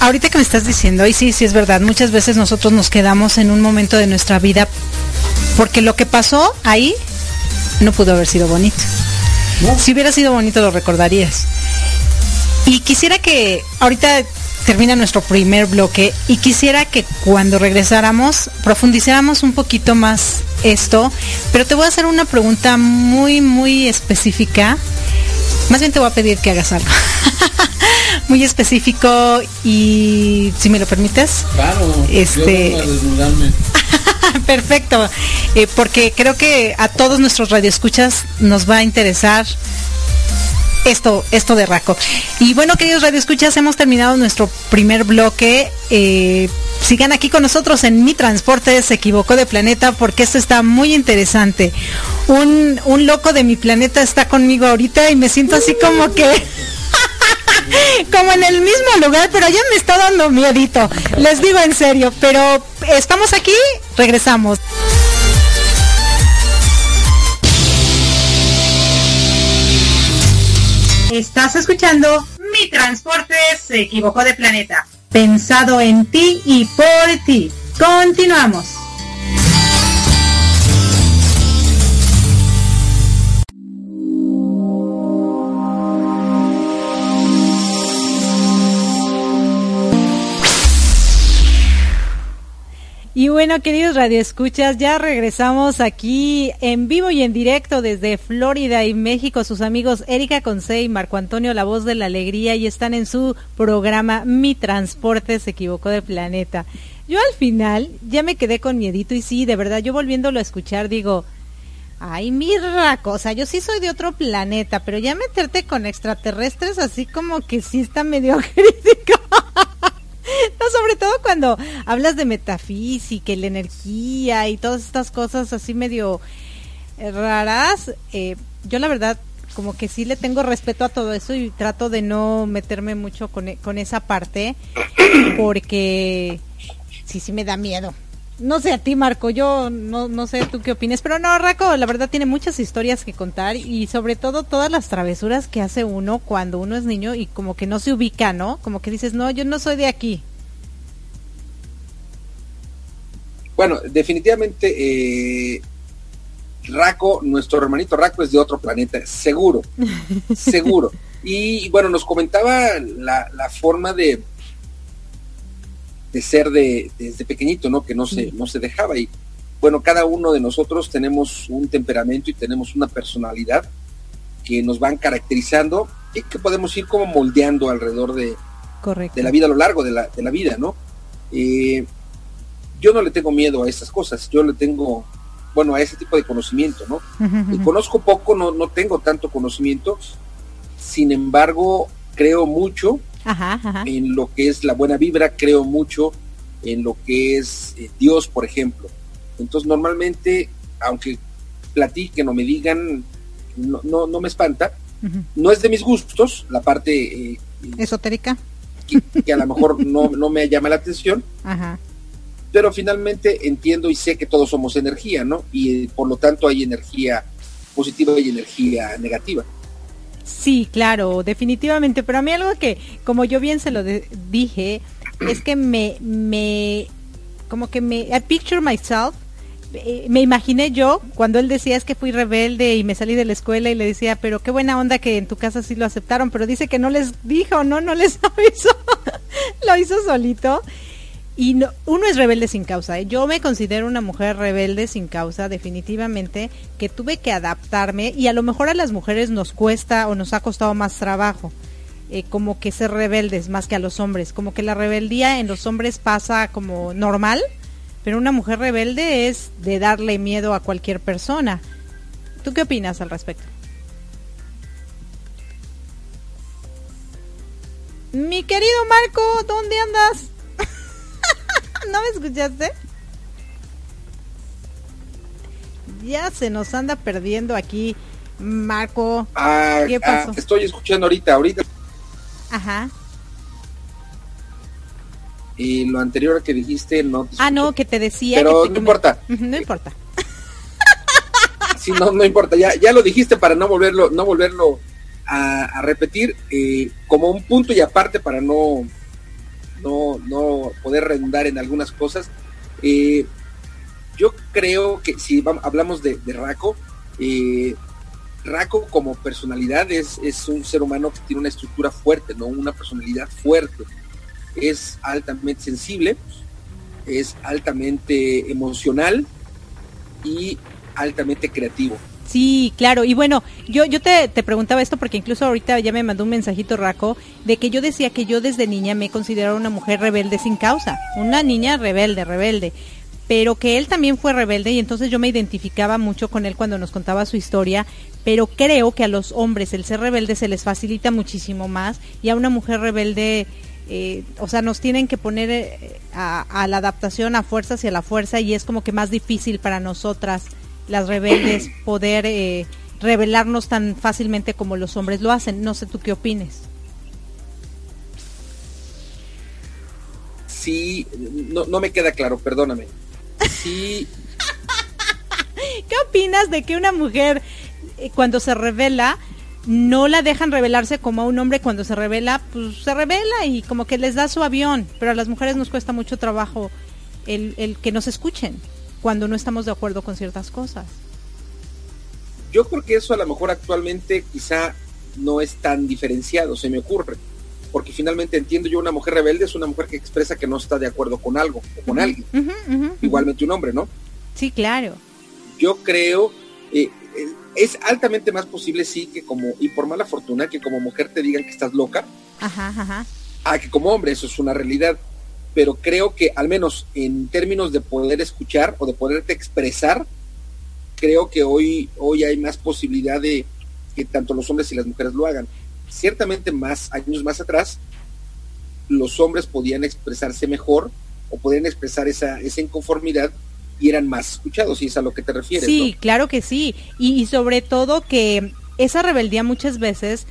ahorita 0.00 0.30
que 0.30 0.38
me 0.38 0.42
estás 0.42 0.64
diciendo, 0.64 1.06
y 1.06 1.12
sí, 1.12 1.32
sí 1.32 1.44
es 1.44 1.52
verdad, 1.52 1.80
muchas 1.80 2.10
veces 2.10 2.36
nosotros 2.36 2.72
nos 2.72 2.90
quedamos 2.90 3.38
en 3.38 3.50
un 3.50 3.60
momento 3.60 3.96
de 3.96 4.06
nuestra 4.06 4.38
vida 4.38 4.66
porque 5.56 5.82
lo 5.82 5.94
que 5.94 6.06
pasó 6.06 6.54
ahí 6.64 6.94
no 7.80 7.92
pudo 7.92 8.14
haber 8.14 8.26
sido 8.26 8.48
bonito. 8.48 8.82
Si 9.78 9.92
hubiera 9.92 10.12
sido 10.12 10.32
bonito 10.32 10.60
lo 10.60 10.70
recordarías. 10.70 11.46
Y 12.66 12.80
quisiera 12.80 13.18
que 13.18 13.62
ahorita 13.80 14.22
termina 14.64 14.94
nuestro 14.94 15.20
primer 15.22 15.66
bloque 15.66 16.12
y 16.28 16.36
quisiera 16.36 16.84
que 16.84 17.04
cuando 17.24 17.58
regresáramos 17.58 18.50
profundizáramos 18.62 19.42
un 19.42 19.52
poquito 19.52 19.94
más 19.94 20.42
esto, 20.62 21.10
pero 21.52 21.66
te 21.66 21.74
voy 21.74 21.86
a 21.86 21.88
hacer 21.88 22.06
una 22.06 22.24
pregunta 22.24 22.76
muy, 22.76 23.40
muy 23.40 23.88
específica. 23.88 24.76
Más 25.70 25.80
bien 25.80 25.92
te 25.92 25.98
voy 25.98 26.08
a 26.08 26.14
pedir 26.14 26.38
que 26.38 26.50
hagas 26.50 26.72
algo. 26.72 26.88
muy 28.28 28.44
específico 28.44 29.40
y 29.64 30.52
si 30.58 30.70
me 30.70 30.78
lo 30.78 30.86
permites. 30.86 31.44
Claro. 31.54 32.06
Este. 32.10 32.76
Perfecto, 34.46 35.08
eh, 35.54 35.66
porque 35.74 36.12
creo 36.14 36.36
que 36.36 36.74
a 36.78 36.88
todos 36.88 37.20
nuestros 37.20 37.50
radioescuchas 37.50 38.24
nos 38.40 38.68
va 38.68 38.78
a 38.78 38.82
interesar 38.82 39.46
esto, 40.84 41.24
esto 41.30 41.54
de 41.56 41.66
Raco. 41.66 41.96
Y 42.38 42.54
bueno, 42.54 42.76
queridos 42.76 43.02
radioescuchas, 43.02 43.56
hemos 43.56 43.76
terminado 43.76 44.16
nuestro 44.16 44.48
primer 44.70 45.04
bloque. 45.04 45.70
Eh, 45.90 46.48
sigan 46.80 47.12
aquí 47.12 47.28
con 47.28 47.42
nosotros 47.42 47.84
en 47.84 48.04
Mi 48.04 48.14
Transporte 48.14 48.80
se 48.82 48.94
equivocó 48.94 49.36
de 49.36 49.46
planeta 49.46 49.92
porque 49.92 50.22
esto 50.22 50.38
está 50.38 50.62
muy 50.62 50.94
interesante. 50.94 51.72
Un, 52.28 52.80
un 52.84 53.06
loco 53.06 53.32
de 53.32 53.44
mi 53.44 53.56
planeta 53.56 54.02
está 54.02 54.28
conmigo 54.28 54.66
ahorita 54.66 55.10
y 55.10 55.16
me 55.16 55.28
siento 55.28 55.56
así 55.56 55.76
como 55.80 56.12
que... 56.14 56.24
como 58.12 58.32
en 58.32 58.44
el 58.44 58.60
mismo 58.60 59.06
lugar, 59.06 59.28
pero 59.32 59.48
ya 59.48 59.60
me 59.70 59.76
está 59.76 59.98
dando 59.98 60.30
miedito. 60.30 60.88
Les 61.18 61.40
digo 61.40 61.58
en 61.58 61.74
serio, 61.74 62.12
pero 62.20 62.64
estamos 62.96 63.32
aquí, 63.32 63.54
regresamos. 63.96 64.58
Estás 71.12 71.56
escuchando 71.56 72.24
Mi 72.52 72.70
Transporte 72.70 73.34
se 73.60 73.80
equivocó 73.80 74.22
de 74.22 74.34
planeta. 74.34 74.86
Pensado 75.10 75.80
en 75.80 76.06
ti 76.06 76.40
y 76.44 76.64
por 76.66 77.24
ti. 77.26 77.50
Continuamos. 77.78 78.89
Y 93.20 93.28
bueno, 93.28 93.60
queridos 93.60 93.96
radioescuchas, 93.96 94.78
ya 94.78 94.96
regresamos 94.96 95.80
aquí 95.80 96.52
en 96.62 96.88
vivo 96.88 97.10
y 97.10 97.22
en 97.22 97.34
directo 97.34 97.82
desde 97.82 98.16
Florida 98.16 98.86
y 98.86 98.94
México. 98.94 99.44
Sus 99.44 99.60
amigos 99.60 100.04
Erika 100.06 100.40
Conce 100.40 100.80
y 100.80 100.88
Marco 100.88 101.18
Antonio, 101.18 101.52
la 101.52 101.64
voz 101.64 101.84
de 101.84 101.94
la 101.94 102.06
alegría, 102.06 102.54
y 102.54 102.66
están 102.66 102.94
en 102.94 103.04
su 103.04 103.36
programa 103.58 104.24
Mi 104.24 104.54
Transporte 104.54 105.38
se 105.38 105.50
equivocó 105.50 105.90
de 105.90 106.00
planeta. 106.00 106.64
Yo 107.08 107.18
al 107.18 107.36
final 107.36 107.90
ya 108.08 108.22
me 108.22 108.36
quedé 108.36 108.58
con 108.58 108.78
miedito 108.78 109.12
y 109.12 109.20
sí, 109.20 109.44
de 109.44 109.56
verdad, 109.56 109.80
yo 109.80 109.92
volviéndolo 109.92 110.38
a 110.38 110.42
escuchar 110.42 110.88
digo, 110.88 111.26
ay, 111.98 112.30
mira 112.30 112.98
cosa, 113.02 113.34
yo 113.34 113.44
sí 113.44 113.60
soy 113.60 113.80
de 113.80 113.90
otro 113.90 114.12
planeta, 114.12 114.82
pero 114.82 114.96
ya 114.96 115.14
meterte 115.14 115.64
con 115.64 115.84
extraterrestres 115.84 116.78
así 116.78 117.04
como 117.04 117.42
que 117.42 117.60
sí 117.60 117.80
está 117.80 118.02
medio 118.02 118.38
crítico. 118.54 119.20
No, 120.60 120.66
sobre 120.70 120.96
todo 120.96 121.10
cuando 121.22 121.58
hablas 121.86 122.16
de 122.16 122.24
metafísica 122.24 123.32
y 123.32 123.36
la 123.36 123.46
energía 123.46 124.48
y 124.48 124.56
todas 124.56 124.82
estas 124.82 125.10
cosas 125.10 125.52
así 125.52 125.74
medio 125.74 126.20
eh, 126.98 127.10
raras, 127.10 127.92
eh, 128.12 128.36
yo 128.64 128.78
la 128.78 128.88
verdad 128.88 129.18
como 129.54 129.76
que 129.76 129.88
sí 129.88 130.04
le 130.04 130.16
tengo 130.16 130.42
respeto 130.42 130.84
a 130.84 130.88
todo 130.88 131.12
eso 131.12 131.34
y 131.34 131.50
trato 131.50 131.90
de 131.90 132.02
no 132.02 132.46
meterme 132.46 132.94
mucho 132.94 133.28
con, 133.28 133.48
e, 133.48 133.56
con 133.56 133.78
esa 133.78 134.00
parte 134.00 134.54
porque 135.36 136.40
sí, 137.04 137.20
sí 137.20 137.32
me 137.32 137.44
da 137.44 137.56
miedo. 137.56 137.94
No 138.40 138.58
sé 138.58 138.72
a 138.72 138.78
ti, 138.78 138.96
Marco, 138.96 139.28
yo 139.28 139.68
no, 139.68 140.08
no 140.08 140.26
sé 140.26 140.46
tú 140.46 140.62
qué 140.62 140.72
opinas, 140.72 141.02
pero 141.02 141.18
no, 141.18 141.38
Raco, 141.38 141.76
la 141.76 141.84
verdad 141.84 142.08
tiene 142.08 142.24
muchas 142.24 142.58
historias 142.58 143.04
que 143.04 143.12
contar 143.12 143.56
y 143.56 143.86
sobre 143.86 144.16
todo 144.16 144.44
todas 144.44 144.70
las 144.70 144.88
travesuras 144.88 145.46
que 145.46 145.60
hace 145.60 145.84
uno 145.84 146.20
cuando 146.20 146.58
uno 146.58 146.74
es 146.74 146.84
niño 146.84 147.14
y 147.14 147.26
como 147.26 147.54
que 147.54 147.66
no 147.66 147.78
se 147.78 147.92
ubica, 147.92 148.32
¿no? 148.32 148.58
Como 148.62 148.80
que 148.80 148.90
dices, 148.90 149.12
no, 149.12 149.30
yo 149.30 149.44
no 149.44 149.58
soy 149.58 149.76
de 149.76 149.86
aquí. 149.86 150.22
Bueno, 153.56 153.78
definitivamente 153.84 155.56
eh, 155.56 155.62
Raco, 156.64 157.20
nuestro 157.22 157.62
hermanito 157.62 157.94
Raco 157.94 158.22
es 158.22 158.32
de 158.32 158.38
otro 158.38 158.58
planeta, 158.58 159.04
seguro, 159.04 159.60
seguro. 160.34 160.90
Y 161.22 161.68
bueno, 161.68 161.90
nos 161.90 162.06
comentaba 162.06 162.78
la, 162.80 163.28
la 163.34 163.50
forma 163.50 163.92
de, 163.92 164.22
de 166.12 166.22
ser 166.22 166.50
de, 166.50 166.90
desde 166.98 167.24
pequeñito, 167.24 167.70
¿no? 167.70 167.82
Que 167.82 167.94
no 167.94 168.06
se, 168.06 168.32
no 168.32 168.46
se 168.46 168.58
dejaba. 168.58 168.98
Y 168.98 169.08
bueno, 169.60 169.80
cada 169.82 170.04
uno 170.04 170.32
de 170.32 170.40
nosotros 170.40 170.90
tenemos 170.90 171.48
un 171.48 171.68
temperamento 171.68 172.30
y 172.30 172.34
tenemos 172.34 172.74
una 172.74 172.88
personalidad 172.88 173.68
que 174.44 174.62
nos 174.62 174.78
van 174.78 174.96
caracterizando 174.96 175.88
y 176.14 176.22
que 176.22 176.38
podemos 176.38 176.76
ir 176.76 176.86
como 176.86 177.06
moldeando 177.06 177.68
alrededor 177.68 178.14
de, 178.14 178.34
de 179.14 179.22
la 179.22 179.30
vida 179.30 179.46
a 179.46 179.48
lo 179.48 179.54
largo 179.54 179.84
de 179.84 179.92
la, 179.92 180.08
de 180.08 180.22
la 180.22 180.30
vida, 180.30 180.56
¿no? 180.58 180.74
Eh, 181.30 181.84
yo 182.80 182.92
no 182.92 183.02
le 183.02 183.10
tengo 183.10 183.30
miedo 183.30 183.64
a 183.64 183.68
esas 183.68 183.90
cosas, 183.90 184.28
yo 184.30 184.42
le 184.42 184.54
tengo, 184.54 185.04
bueno, 185.54 185.74
a 185.74 185.80
ese 185.82 185.96
tipo 185.96 186.16
de 186.16 186.24
conocimiento, 186.24 186.84
¿no? 186.88 187.00
Y 187.52 187.58
conozco 187.58 188.00
poco, 188.00 188.34
no, 188.34 188.50
no 188.50 188.68
tengo 188.68 188.98
tanto 188.98 189.30
conocimiento, 189.30 189.98
sin 190.78 191.12
embargo, 191.12 191.88
creo 192.14 192.46
mucho 192.46 192.98
en 193.84 194.14
lo 194.14 194.32
que 194.34 194.48
es 194.48 194.64
la 194.64 194.74
buena 194.74 194.96
vibra, 194.96 195.36
creo 195.36 195.64
mucho 195.64 196.12
en 196.62 196.82
lo 196.82 196.96
que 197.06 197.38
es 197.38 197.74
eh, 197.78 197.90
Dios, 197.98 198.28
por 198.28 198.44
ejemplo. 198.44 198.88
Entonces, 199.38 199.66
normalmente, 199.66 200.48
aunque 200.80 201.18
platiquen 201.72 202.28
o 202.28 202.34
me 202.34 202.42
digan, 202.42 203.04
no, 203.56 203.80
no, 203.82 204.06
no 204.06 204.20
me 204.20 204.28
espanta, 204.28 204.72
no 205.34 205.50
es 205.50 205.62
de 205.62 205.68
mis 205.68 205.82
gustos, 205.82 206.46
la 206.50 206.60
parte... 206.60 207.32
Eh, 207.32 207.38
Esotérica. 207.78 208.36
Que, 209.24 209.32
a 209.32 209.36
lo 209.36 209.46
mejor 209.46 209.84
no, 209.84 210.10
no 210.10 210.30
me 210.30 210.48
llama 210.48 210.68
la 210.68 210.76
atención, 210.76 211.22
pero 212.52 212.72
finalmente 212.72 213.46
entiendo 213.46 213.88
y 213.88 213.94
sé 213.94 214.16
que 214.16 214.26
todos 214.26 214.50
somos 214.50 214.74
energía, 214.76 215.24
¿no? 215.24 215.44
Y 215.52 215.86
por 215.88 216.08
lo 216.08 216.16
tanto 216.16 216.48
hay 216.48 216.64
energía 216.64 217.24
positiva 217.74 218.18
y 218.18 218.30
energía 218.30 218.98
negativa. 218.98 219.44
Sí, 220.30 220.68
claro, 220.70 221.22
definitivamente. 221.22 222.02
Pero 222.02 222.18
a 222.18 222.22
mí 222.22 222.32
algo 222.32 222.50
que, 222.58 222.78
como 223.04 223.24
yo 223.24 223.40
bien 223.40 223.60
se 223.60 223.70
lo 223.70 223.82
dije, 223.82 224.80
es 225.20 225.42
que 225.42 225.56
me, 225.56 225.96
me, 226.00 226.86
como 227.48 227.68
que 227.68 227.80
me, 227.80 228.00
I 228.00 228.20
picture 228.26 228.60
myself, 228.60 229.14
eh, 229.72 230.06
me 230.08 230.20
imaginé 230.20 230.72
yo 230.72 231.00
cuando 231.14 231.38
él 231.38 231.46
decía 231.46 231.76
es 231.76 231.84
que 231.84 231.94
fui 231.94 232.10
rebelde 232.10 232.74
y 232.74 232.82
me 232.82 232.96
salí 232.96 233.14
de 233.14 233.24
la 233.24 233.32
escuela 233.32 233.70
y 233.70 233.74
le 233.74 233.84
decía, 233.84 234.16
pero 234.16 234.40
qué 234.40 234.50
buena 234.50 234.78
onda 234.78 234.98
que 234.98 235.16
en 235.16 235.26
tu 235.26 235.36
casa 235.36 235.62
sí 235.62 235.74
lo 235.76 235.84
aceptaron, 235.84 236.30
pero 236.30 236.46
dice 236.46 236.66
que 236.66 236.78
no 236.78 236.90
les 236.90 237.12
dijo, 237.22 237.62
no, 237.62 237.80
no 237.80 237.94
les 237.94 238.18
avisó, 238.22 238.70
lo 239.66 239.76
hizo 239.76 239.94
solito. 240.04 240.62
Y 241.40 241.54
no, 241.54 241.70
uno 241.86 242.04
es 242.04 242.18
rebelde 242.18 242.48
sin 242.48 242.64
causa. 242.64 242.98
¿eh? 242.98 243.06
Yo 243.06 243.26
me 243.26 243.40
considero 243.40 243.86
una 243.86 244.02
mujer 244.02 244.36
rebelde 244.36 244.86
sin 244.86 245.08
causa, 245.08 245.48
definitivamente, 245.48 246.50
que 246.76 246.90
tuve 246.90 247.16
que 247.16 247.32
adaptarme 247.32 248.12
y 248.14 248.26
a 248.26 248.34
lo 248.34 248.42
mejor 248.42 248.68
a 248.68 248.74
las 248.74 248.92
mujeres 248.92 249.30
nos 249.30 249.54
cuesta 249.54 250.06
o 250.08 250.14
nos 250.14 250.34
ha 250.34 250.40
costado 250.40 250.74
más 250.74 250.96
trabajo. 250.96 251.50
Eh, 252.10 252.24
como 252.24 252.60
que 252.60 252.72
ser 252.72 252.90
rebeldes 252.90 253.48
más 253.48 253.68
que 253.68 253.74
a 253.74 253.78
los 253.78 254.00
hombres, 254.00 254.34
como 254.34 254.52
que 254.52 254.62
la 254.62 254.74
rebeldía 254.74 255.40
en 255.40 255.46
los 255.46 255.66
hombres 255.66 255.98
pasa 255.98 256.48
como 256.48 256.92
normal, 256.92 257.40
pero 258.04 258.18
una 258.18 258.32
mujer 258.32 258.58
rebelde 258.58 259.28
es 259.28 259.50
de 259.62 259.78
darle 259.78 260.18
miedo 260.18 260.52
a 260.52 260.60
cualquier 260.60 261.00
persona. 261.00 261.62
¿Tú 262.44 262.52
qué 262.52 262.62
opinas 262.62 263.00
al 263.00 263.08
respecto? 263.08 263.44
Mi 268.12 268.42
querido 268.42 268.84
Marco, 268.90 269.22
¿dónde 269.46 269.78
andas? 269.78 270.29
¿No 271.88 272.00
me 272.02 272.08
escuchaste? 272.08 272.72
Ya 276.04 276.30
se 276.30 276.50
nos 276.50 276.74
anda 276.74 276.96
perdiendo 276.96 277.54
aquí, 277.56 277.96
Marco. 278.38 279.26
Ah, 279.34 279.84
¿Qué 279.86 279.96
ah, 279.96 280.00
pasó? 280.00 280.32
estoy 280.36 280.64
escuchando 280.64 281.06
ahorita, 281.06 281.34
ahorita. 281.34 281.62
Ajá. 282.50 282.90
Y 285.56 285.84
lo 285.84 286.00
anterior 286.00 286.42
que 286.42 286.54
dijiste 286.54 287.02
no 287.02 287.28
Ah, 287.38 287.50
no, 287.50 287.72
que 287.72 287.84
te 287.84 287.98
decía. 287.98 288.38
Pero 288.38 288.66
no 288.66 288.78
importa. 288.78 289.20
No 289.28 289.56
importa. 289.58 289.92
Sí, 291.78 291.92
no, 291.92 292.12
no 292.12 292.24
importa. 292.24 292.56
Ya, 292.56 292.74
ya 292.74 292.92
lo 292.92 293.02
dijiste 293.02 293.36
para 293.36 293.54
no 293.54 293.68
volverlo, 293.68 294.10
no 294.10 294.24
volverlo 294.24 294.78
a, 295.26 295.82
repetir 295.82 296.36
eh, 296.50 296.90
como 297.06 297.30
un 297.30 297.42
punto 297.42 297.72
y 297.72 297.80
aparte 297.80 298.20
para 298.20 298.40
no 298.40 298.84
no, 299.82 300.20
no 300.26 300.72
poder 300.82 301.04
redundar 301.04 301.46
en 301.46 301.58
algunas 301.58 301.92
cosas. 301.92 302.30
Eh, 302.82 303.26
yo 304.16 304.34
creo 304.52 305.00
que 305.02 305.18
si 305.18 305.42
hablamos 305.62 306.02
de, 306.02 306.16
de 306.16 306.32
Raco, 306.32 306.76
eh, 307.18 307.74
Raco 308.44 308.86
como 308.86 309.14
personalidad 309.14 309.90
es, 309.90 310.18
es, 310.22 310.48
un 310.48 310.64
ser 310.64 310.82
humano 310.82 311.10
que 311.10 311.20
tiene 311.26 311.40
una 311.40 311.48
estructura 311.48 311.90
fuerte, 311.90 312.34
¿no? 312.34 312.46
Una 312.46 312.72
personalidad 312.72 313.28
fuerte. 313.28 313.84
Es 314.56 314.98
altamente 315.02 315.62
sensible, 315.62 316.16
es 317.06 317.36
altamente 317.42 318.50
emocional 318.50 319.26
y 320.24 320.58
altamente 320.94 321.50
creativo. 321.50 321.96
Sí, 322.30 322.72
claro. 322.76 323.02
Y 323.02 323.14
bueno, 323.14 323.42
yo, 323.66 323.84
yo 323.84 324.00
te, 324.00 324.28
te, 324.28 324.44
preguntaba 324.44 324.80
esto 324.80 324.96
porque 324.96 325.16
incluso 325.16 325.46
ahorita 325.46 325.80
ya 325.80 325.90
me 325.90 326.04
mandó 326.04 326.22
un 326.22 326.30
mensajito 326.30 326.76
Raco 326.76 327.16
de 327.44 327.56
que 327.56 327.70
yo 327.70 327.80
decía 327.80 328.10
que 328.10 328.24
yo 328.24 328.40
desde 328.40 328.68
niña 328.68 328.94
me 328.94 329.06
he 329.06 329.10
considerado 329.10 329.56
una 329.56 329.68
mujer 329.68 329.98
rebelde 329.98 330.38
sin 330.38 330.54
causa. 330.54 330.96
Una 331.16 331.42
niña 331.42 331.76
rebelde, 331.76 332.24
rebelde. 332.24 332.72
Pero 333.26 333.56
que 333.56 333.78
él 333.78 333.88
también 333.88 334.16
fue 334.16 334.32
rebelde 334.32 334.70
y 334.70 334.78
entonces 334.78 335.10
yo 335.10 335.18
me 335.18 335.26
identificaba 335.26 335.98
mucho 335.98 336.28
con 336.28 336.46
él 336.46 336.54
cuando 336.54 336.78
nos 336.78 336.92
contaba 336.92 337.26
su 337.26 337.36
historia. 337.36 337.84
Pero 338.22 338.46
creo 338.46 338.92
que 338.92 339.02
a 339.02 339.08
los 339.08 339.32
hombres 339.32 339.72
el 339.72 339.84
ser 339.84 339.98
rebelde 339.98 340.36
se 340.36 340.46
les 340.46 340.62
facilita 340.62 341.10
muchísimo 341.10 341.66
más 341.66 341.98
y 342.22 342.28
a 342.28 342.36
una 342.36 342.48
mujer 342.48 342.80
rebelde... 342.80 343.48
Eh, 343.92 344.22
o 344.38 344.46
sea, 344.46 344.62
nos 344.62 344.78
tienen 344.78 345.08
que 345.08 345.18
poner 345.18 345.50
eh, 345.50 346.00
a, 346.14 346.42
a 346.42 346.68
la 346.68 346.76
adaptación 346.76 347.34
a 347.34 347.42
fuerzas 347.42 347.82
y 347.82 347.88
a 347.88 347.90
la 347.90 348.02
fuerza 348.02 348.38
y 348.38 348.54
es 348.54 348.62
como 348.62 348.84
que 348.84 348.92
más 348.92 349.10
difícil 349.10 349.58
para 349.58 349.80
nosotras 349.80 350.44
las 350.90 351.08
rebeldes 351.08 351.70
poder 351.84 352.26
eh, 352.26 352.66
revelarnos 353.00 353.68
tan 353.68 353.96
fácilmente 353.96 354.52
como 354.52 354.76
los 354.76 354.96
hombres 354.96 355.22
lo 355.22 355.32
hacen. 355.32 355.62
No 355.62 355.72
sé 355.74 355.86
tú 355.86 355.98
qué 355.98 356.12
opines. 356.12 356.62
Sí, 360.46 361.06
no, 361.16 361.64
no 361.64 361.80
me 361.80 361.90
queda 361.90 362.12
claro, 362.12 362.38
perdóname. 362.38 362.86
Sí. 363.48 364.06
¿Qué 365.88 365.94
opinas 366.06 366.50
de 366.50 366.62
que 366.64 366.76
una 366.76 366.92
mujer 366.92 367.40
eh, 367.96 368.10
cuando 368.14 368.40
se 368.40 368.54
revela 368.54 369.18
no 369.66 370.08
la 370.08 370.22
dejan 370.22 370.52
revelarse 370.52 370.98
como 370.98 371.22
a 371.22 371.26
un 371.26 371.38
hombre 371.38 371.60
cuando 371.60 371.84
se 371.84 371.94
revela, 371.94 372.40
pues 372.52 372.82
se 372.82 372.94
revela 372.94 373.44
y 373.46 373.62
como 373.62 373.86
que 373.86 373.98
les 373.98 374.14
da 374.14 374.26
su 374.28 374.42
avión, 374.42 374.86
pero 374.98 375.12
a 375.12 375.14
las 375.14 375.28
mujeres 375.28 375.54
nos 375.54 375.68
cuesta 375.68 375.92
mucho 375.92 376.16
trabajo 376.16 376.70
el, 377.26 377.54
el 377.58 377.76
que 377.76 377.92
nos 377.92 378.06
escuchen 378.06 378.60
cuando 379.02 379.28
no 379.28 379.36
estamos 379.36 379.64
de 379.64 379.72
acuerdo 379.72 380.02
con 380.02 380.16
ciertas 380.16 380.50
cosas. 380.50 380.86
Yo 382.52 382.68
creo 382.68 382.82
que 382.82 382.96
eso 382.96 383.14
a 383.14 383.16
lo 383.16 383.26
mejor 383.26 383.50
actualmente 383.50 384.24
quizá 384.32 384.74
no 385.16 385.40
es 385.40 385.54
tan 385.56 385.86
diferenciado, 385.86 386.56
se 386.56 386.68
me 386.68 386.78
ocurre, 386.78 387.16
porque 387.72 387.92
finalmente 387.92 388.36
entiendo 388.36 388.68
yo 388.68 388.78
una 388.78 388.90
mujer 388.90 389.14
rebelde 389.14 389.44
es 389.44 389.54
una 389.54 389.66
mujer 389.66 389.86
que 389.86 389.96
expresa 389.96 390.36
que 390.36 390.46
no 390.46 390.56
está 390.56 390.78
de 390.78 390.86
acuerdo 390.86 391.18
con 391.18 391.36
algo 391.36 391.62
o 391.76 391.86
con 391.86 391.98
alguien, 391.98 392.24
igualmente 393.00 393.44
un 393.44 393.52
hombre, 393.52 393.72
¿no? 393.72 393.88
Sí, 394.34 394.50
claro. 394.50 394.94
Yo 395.58 395.76
creo, 395.76 396.32
eh, 396.72 396.90
eh, 397.16 397.26
es 397.54 397.78
altamente 397.82 398.32
más 398.32 398.46
posible, 398.46 398.84
sí, 398.84 399.06
que 399.06 399.24
como, 399.24 399.52
y 399.60 399.68
por 399.68 399.86
mala 399.86 400.06
fortuna, 400.06 400.48
que 400.48 400.60
como 400.60 400.80
mujer 400.80 401.10
te 401.12 401.22
digan 401.22 401.44
que 401.44 401.50
estás 401.50 401.72
loca, 401.72 402.04
ajá, 402.40 402.68
ajá. 402.68 403.06
a 403.44 403.58
que 403.58 403.70
como 403.70 403.90
hombre 403.90 404.12
eso 404.12 404.26
es 404.26 404.38
una 404.38 404.54
realidad 404.54 404.98
pero 405.54 405.74
creo 405.74 406.14
que 406.14 406.32
al 406.36 406.48
menos 406.48 406.86
en 406.94 407.28
términos 407.28 407.72
de 407.72 407.80
poder 407.80 408.20
escuchar 408.20 408.76
o 408.78 408.86
de 408.86 408.92
poderte 408.92 409.32
expresar, 409.32 410.06
creo 410.96 411.30
que 411.30 411.42
hoy, 411.42 411.88
hoy 411.98 412.24
hay 412.24 412.36
más 412.36 412.56
posibilidad 412.56 413.20
de 413.20 413.44
que 413.96 414.04
tanto 414.04 414.34
los 414.34 414.48
hombres 414.50 414.70
y 414.70 414.76
las 414.76 414.86
mujeres 414.86 415.14
lo 415.14 415.26
hagan. 415.26 415.48
Ciertamente 415.88 416.52
más 416.52 416.92
años 416.92 417.24
más 417.24 417.40
atrás, 417.40 417.78
los 418.88 419.18
hombres 419.18 419.46
podían 419.46 419.82
expresarse 419.82 420.46
mejor 420.46 420.90
o 421.30 421.38
podían 421.38 421.66
expresar 421.66 422.06
esa, 422.08 422.40
esa 422.40 422.60
inconformidad 422.60 423.32
y 423.80 423.88
eran 423.88 424.06
más 424.06 424.32
escuchados, 424.32 424.82
y 424.82 424.86
es 424.86 424.96
a 424.98 425.02
lo 425.02 425.14
que 425.14 425.22
te 425.22 425.32
refieres. 425.32 425.64
Sí, 425.64 425.96
claro 425.98 426.28
que 426.28 426.42
sí. 426.42 426.74
Y, 426.98 427.20
y 427.20 427.26
sobre 427.26 427.62
todo 427.62 428.02
que 428.02 428.52
esa 428.76 429.00
rebeldía 429.00 429.42
muchas 429.42 429.78
veces 429.78 430.26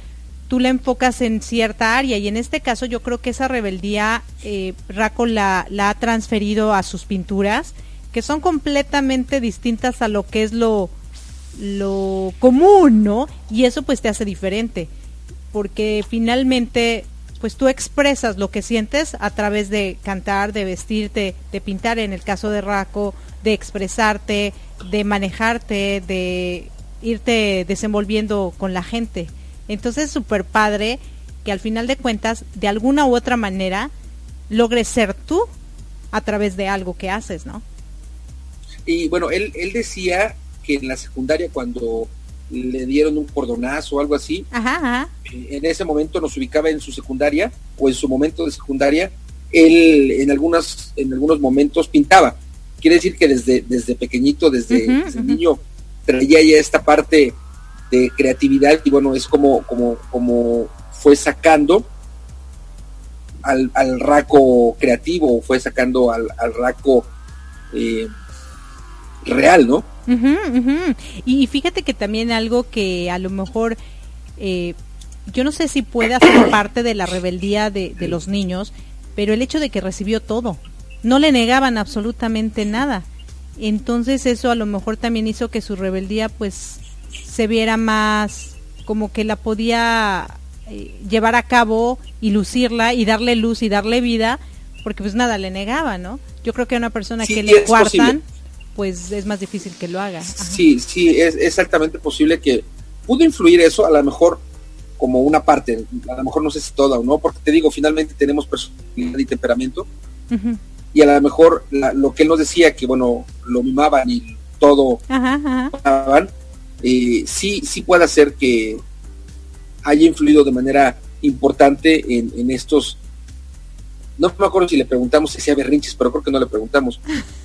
tú 0.50 0.60
la 0.60 0.70
enfocas 0.70 1.22
en 1.22 1.42
cierta 1.42 1.98
área 1.98 2.18
y 2.18 2.28
en 2.28 2.36
este 2.36 2.60
caso 2.60 2.86
yo 2.86 3.02
creo 3.02 3.22
que 3.22 3.30
esa 3.30 3.48
rebeldía 3.48 4.24
eh, 4.44 4.74
Raco 4.90 5.26
la, 5.26 5.68
ha 5.80 5.94
transferido 5.94 6.74
a 6.74 6.84
sus 6.84 7.06
pinturas 7.06 7.74
que 8.12 8.24
son 8.24 8.42
completamente 8.42 9.40
distintas 9.40 10.02
a 10.02 10.08
lo 10.08 10.26
que 10.26 10.42
es 10.42 10.52
lo, 10.52 10.90
lo 11.60 12.34
común, 12.40 13.04
¿no? 13.04 13.28
Y 13.52 13.66
eso 13.66 13.84
pues 13.84 14.02
te 14.02 14.10
hace 14.10 14.26
diferente, 14.26 14.90
porque 15.54 16.04
finalmente 16.10 17.06
pues 17.40 17.56
tú 17.56 17.68
expresas 17.68 18.38
lo 18.38 18.50
que 18.50 18.64
sientes 18.64 19.16
a 19.20 19.30
través 19.30 19.70
de 19.70 20.00
cantar, 20.04 20.52
de 20.52 20.66
vestirte, 20.66 21.36
de 21.52 21.62
pintar, 21.62 22.00
en 22.00 22.12
el 22.12 22.24
caso 22.24 22.50
de 22.50 22.62
Raco, 22.62 23.14
de 23.44 23.54
expresarte, 23.54 24.54
de 24.90 25.04
manejarte, 25.04 26.02
de 26.06 26.70
irte 27.04 27.64
desenvolviendo 27.68 28.52
con 28.58 28.74
la 28.74 28.82
gente. 28.82 29.28
Entonces 29.70 30.06
es 30.06 30.12
súper 30.12 30.44
padre 30.44 31.00
que 31.46 31.54
al 31.54 31.62
final 31.62 31.88
de 31.88 31.96
cuentas, 31.96 32.44
de 32.56 32.68
alguna 32.68 33.06
u 33.06 33.16
otra 33.16 33.38
manera, 33.38 33.90
logres 34.50 34.90
ser 34.90 35.14
tú 35.14 35.44
a 36.12 36.22
través 36.22 36.58
de 36.58 36.68
algo 36.68 36.98
que 36.98 37.10
haces, 37.10 37.46
¿no? 37.46 37.62
Y 38.86 39.08
bueno, 39.08 39.30
él, 39.30 39.54
él 39.56 39.72
decía 39.72 40.36
que 40.64 40.76
en 40.76 40.88
la 40.88 40.98
secundaria 40.98 41.50
cuando 41.54 42.08
le 42.50 42.86
dieron 42.86 43.18
un 43.18 43.26
cordonazo 43.26 43.98
o 43.98 44.00
algo 44.00 44.16
así, 44.16 44.46
eh, 44.52 45.48
en 45.52 45.66
ese 45.66 45.86
momento 45.86 46.20
nos 46.20 46.36
ubicaba 46.36 46.70
en 46.70 46.80
su 46.80 46.92
secundaria 46.92 47.52
o 47.78 47.88
en 47.88 47.94
su 47.94 48.08
momento 48.08 48.46
de 48.46 48.52
secundaria, 48.52 49.12
él 49.52 50.12
en 50.12 50.32
algunas 50.32 50.94
en 50.96 51.14
algunos 51.14 51.40
momentos 51.40 51.88
pintaba. 51.88 52.36
Quiere 52.82 52.96
decir 52.96 53.16
que 53.18 53.28
desde 53.28 53.64
desde 53.68 53.96
pequeñito, 53.96 54.50
desde, 54.50 54.88
niño 55.22 55.60
traía 56.06 56.42
ya 56.42 56.58
esta 56.58 56.84
parte 56.84 57.34
de 57.92 58.12
creatividad 58.16 58.80
y 58.84 58.90
bueno, 58.90 59.16
es 59.16 59.28
como 59.28 59.64
como 59.64 59.96
como 60.12 60.68
fue 60.92 61.16
sacando 61.16 61.86
al, 63.42 63.72
al 63.74 64.00
raco 64.00 64.76
creativo, 64.80 65.42
fue 65.42 65.60
sacando 65.60 66.12
al, 66.12 66.28
al 66.38 66.54
raco 66.54 67.06
eh, 67.74 68.08
real, 69.26 69.68
¿no? 69.68 69.84
Y 71.26 71.46
fíjate 71.48 71.84
que 71.84 71.94
también 71.94 72.32
algo 72.32 72.70
que 72.70 73.12
a 73.12 73.20
lo 73.20 73.30
mejor, 73.30 73.78
eh, 74.38 74.74
yo 75.32 75.44
no 75.44 75.52
sé 75.52 75.68
si 75.68 75.84
puede 75.84 76.18
ser 76.20 76.50
parte 76.52 76.84
de 76.84 76.96
la 76.96 77.06
rebeldía 77.06 77.70
de, 77.70 77.96
de 77.98 78.08
los 78.08 78.28
niños, 78.28 78.74
pero 79.16 79.34
el 79.34 79.42
hecho 79.42 79.60
de 79.60 79.70
que 79.70 79.82
recibió 79.82 80.20
todo, 80.20 80.58
no 81.04 81.20
le 81.20 81.32
negaban 81.32 81.78
absolutamente 81.78 82.66
nada. 82.66 83.04
Entonces 83.60 84.26
eso 84.26 84.50
a 84.52 84.56
lo 84.56 84.66
mejor 84.66 84.98
también 84.98 85.28
hizo 85.28 85.50
que 85.50 85.62
su 85.62 85.76
rebeldía 85.76 86.30
pues 86.30 86.80
se 87.12 87.48
viera 87.48 87.78
más 87.78 88.56
como 88.86 89.12
que 89.12 89.24
la 89.24 89.36
podía 89.36 90.28
eh, 90.70 90.96
llevar 91.10 91.36
a 91.36 91.44
cabo 91.44 92.00
y 92.22 92.32
lucirla 92.32 92.94
y 92.94 93.06
darle 93.06 93.36
luz 93.36 93.62
y 93.62 93.70
darle 93.70 94.02
vida, 94.02 94.40
porque 94.84 95.04
pues 95.04 95.16
nada 95.16 95.38
le 95.38 95.52
negaba, 95.52 95.98
¿no? 95.98 96.20
Yo 96.44 96.54
creo 96.54 96.68
que 96.68 96.76
a 96.76 96.78
una 96.80 96.90
persona 96.90 97.26
que 97.26 97.44
le 97.44 97.64
cuartan, 97.66 98.24
pues 98.76 99.12
es 99.12 99.26
más 99.26 99.40
difícil 99.40 99.74
que 99.80 99.88
lo 99.88 100.00
haga. 100.00 100.24
Sí, 100.24 100.80
sí, 100.80 101.20
es 101.20 101.36
exactamente 101.36 102.00
posible 102.00 102.40
que 102.40 102.64
pudo 103.06 103.24
influir 103.24 103.62
eso, 103.62 103.86
a 103.86 103.92
lo 103.92 104.04
mejor 104.04 104.40
como 104.98 105.22
una 105.22 105.44
parte, 105.44 105.86
a 106.10 106.16
lo 106.16 106.24
mejor 106.24 106.44
no 106.44 106.52
sé 106.52 106.60
si 106.60 106.74
toda 106.74 107.00
o 107.00 107.04
no, 107.04 107.18
porque 107.18 107.40
te 107.44 107.52
digo, 107.52 107.72
finalmente 107.72 108.14
tenemos 108.18 108.46
personalidad 108.46 109.18
y 109.18 109.26
temperamento, 109.26 109.88
y 110.94 111.02
a 111.02 111.06
lo 111.06 111.22
mejor 111.22 111.66
lo 111.72 112.14
que 112.14 112.24
él 112.24 112.30
nos 112.30 112.40
decía, 112.40 112.76
que 112.76 112.86
bueno, 112.86 113.26
lo 113.46 113.64
mimaban 113.64 114.10
y 114.10 114.38
todo, 114.60 115.00
eh, 116.84 117.24
sí, 117.26 117.62
sí 117.66 117.82
puede 117.82 118.04
hacer 118.04 118.34
que 118.34 118.78
haya 119.84 120.08
influido 120.08 120.44
de 120.44 120.52
manera 120.52 120.98
importante 121.22 122.04
en, 122.18 122.32
en 122.38 122.52
estos 122.52 122.98
no 124.20 124.34
me 124.38 124.46
acuerdo 124.46 124.68
si 124.68 124.76
le 124.76 124.86
preguntamos 124.86 125.32
si 125.32 125.38
hacía 125.38 125.56
berrinches, 125.56 125.96
pero 125.96 126.12
creo 126.12 126.24
que 126.24 126.32
no 126.32 126.40
le 126.40 126.46
preguntos. 126.46 127.00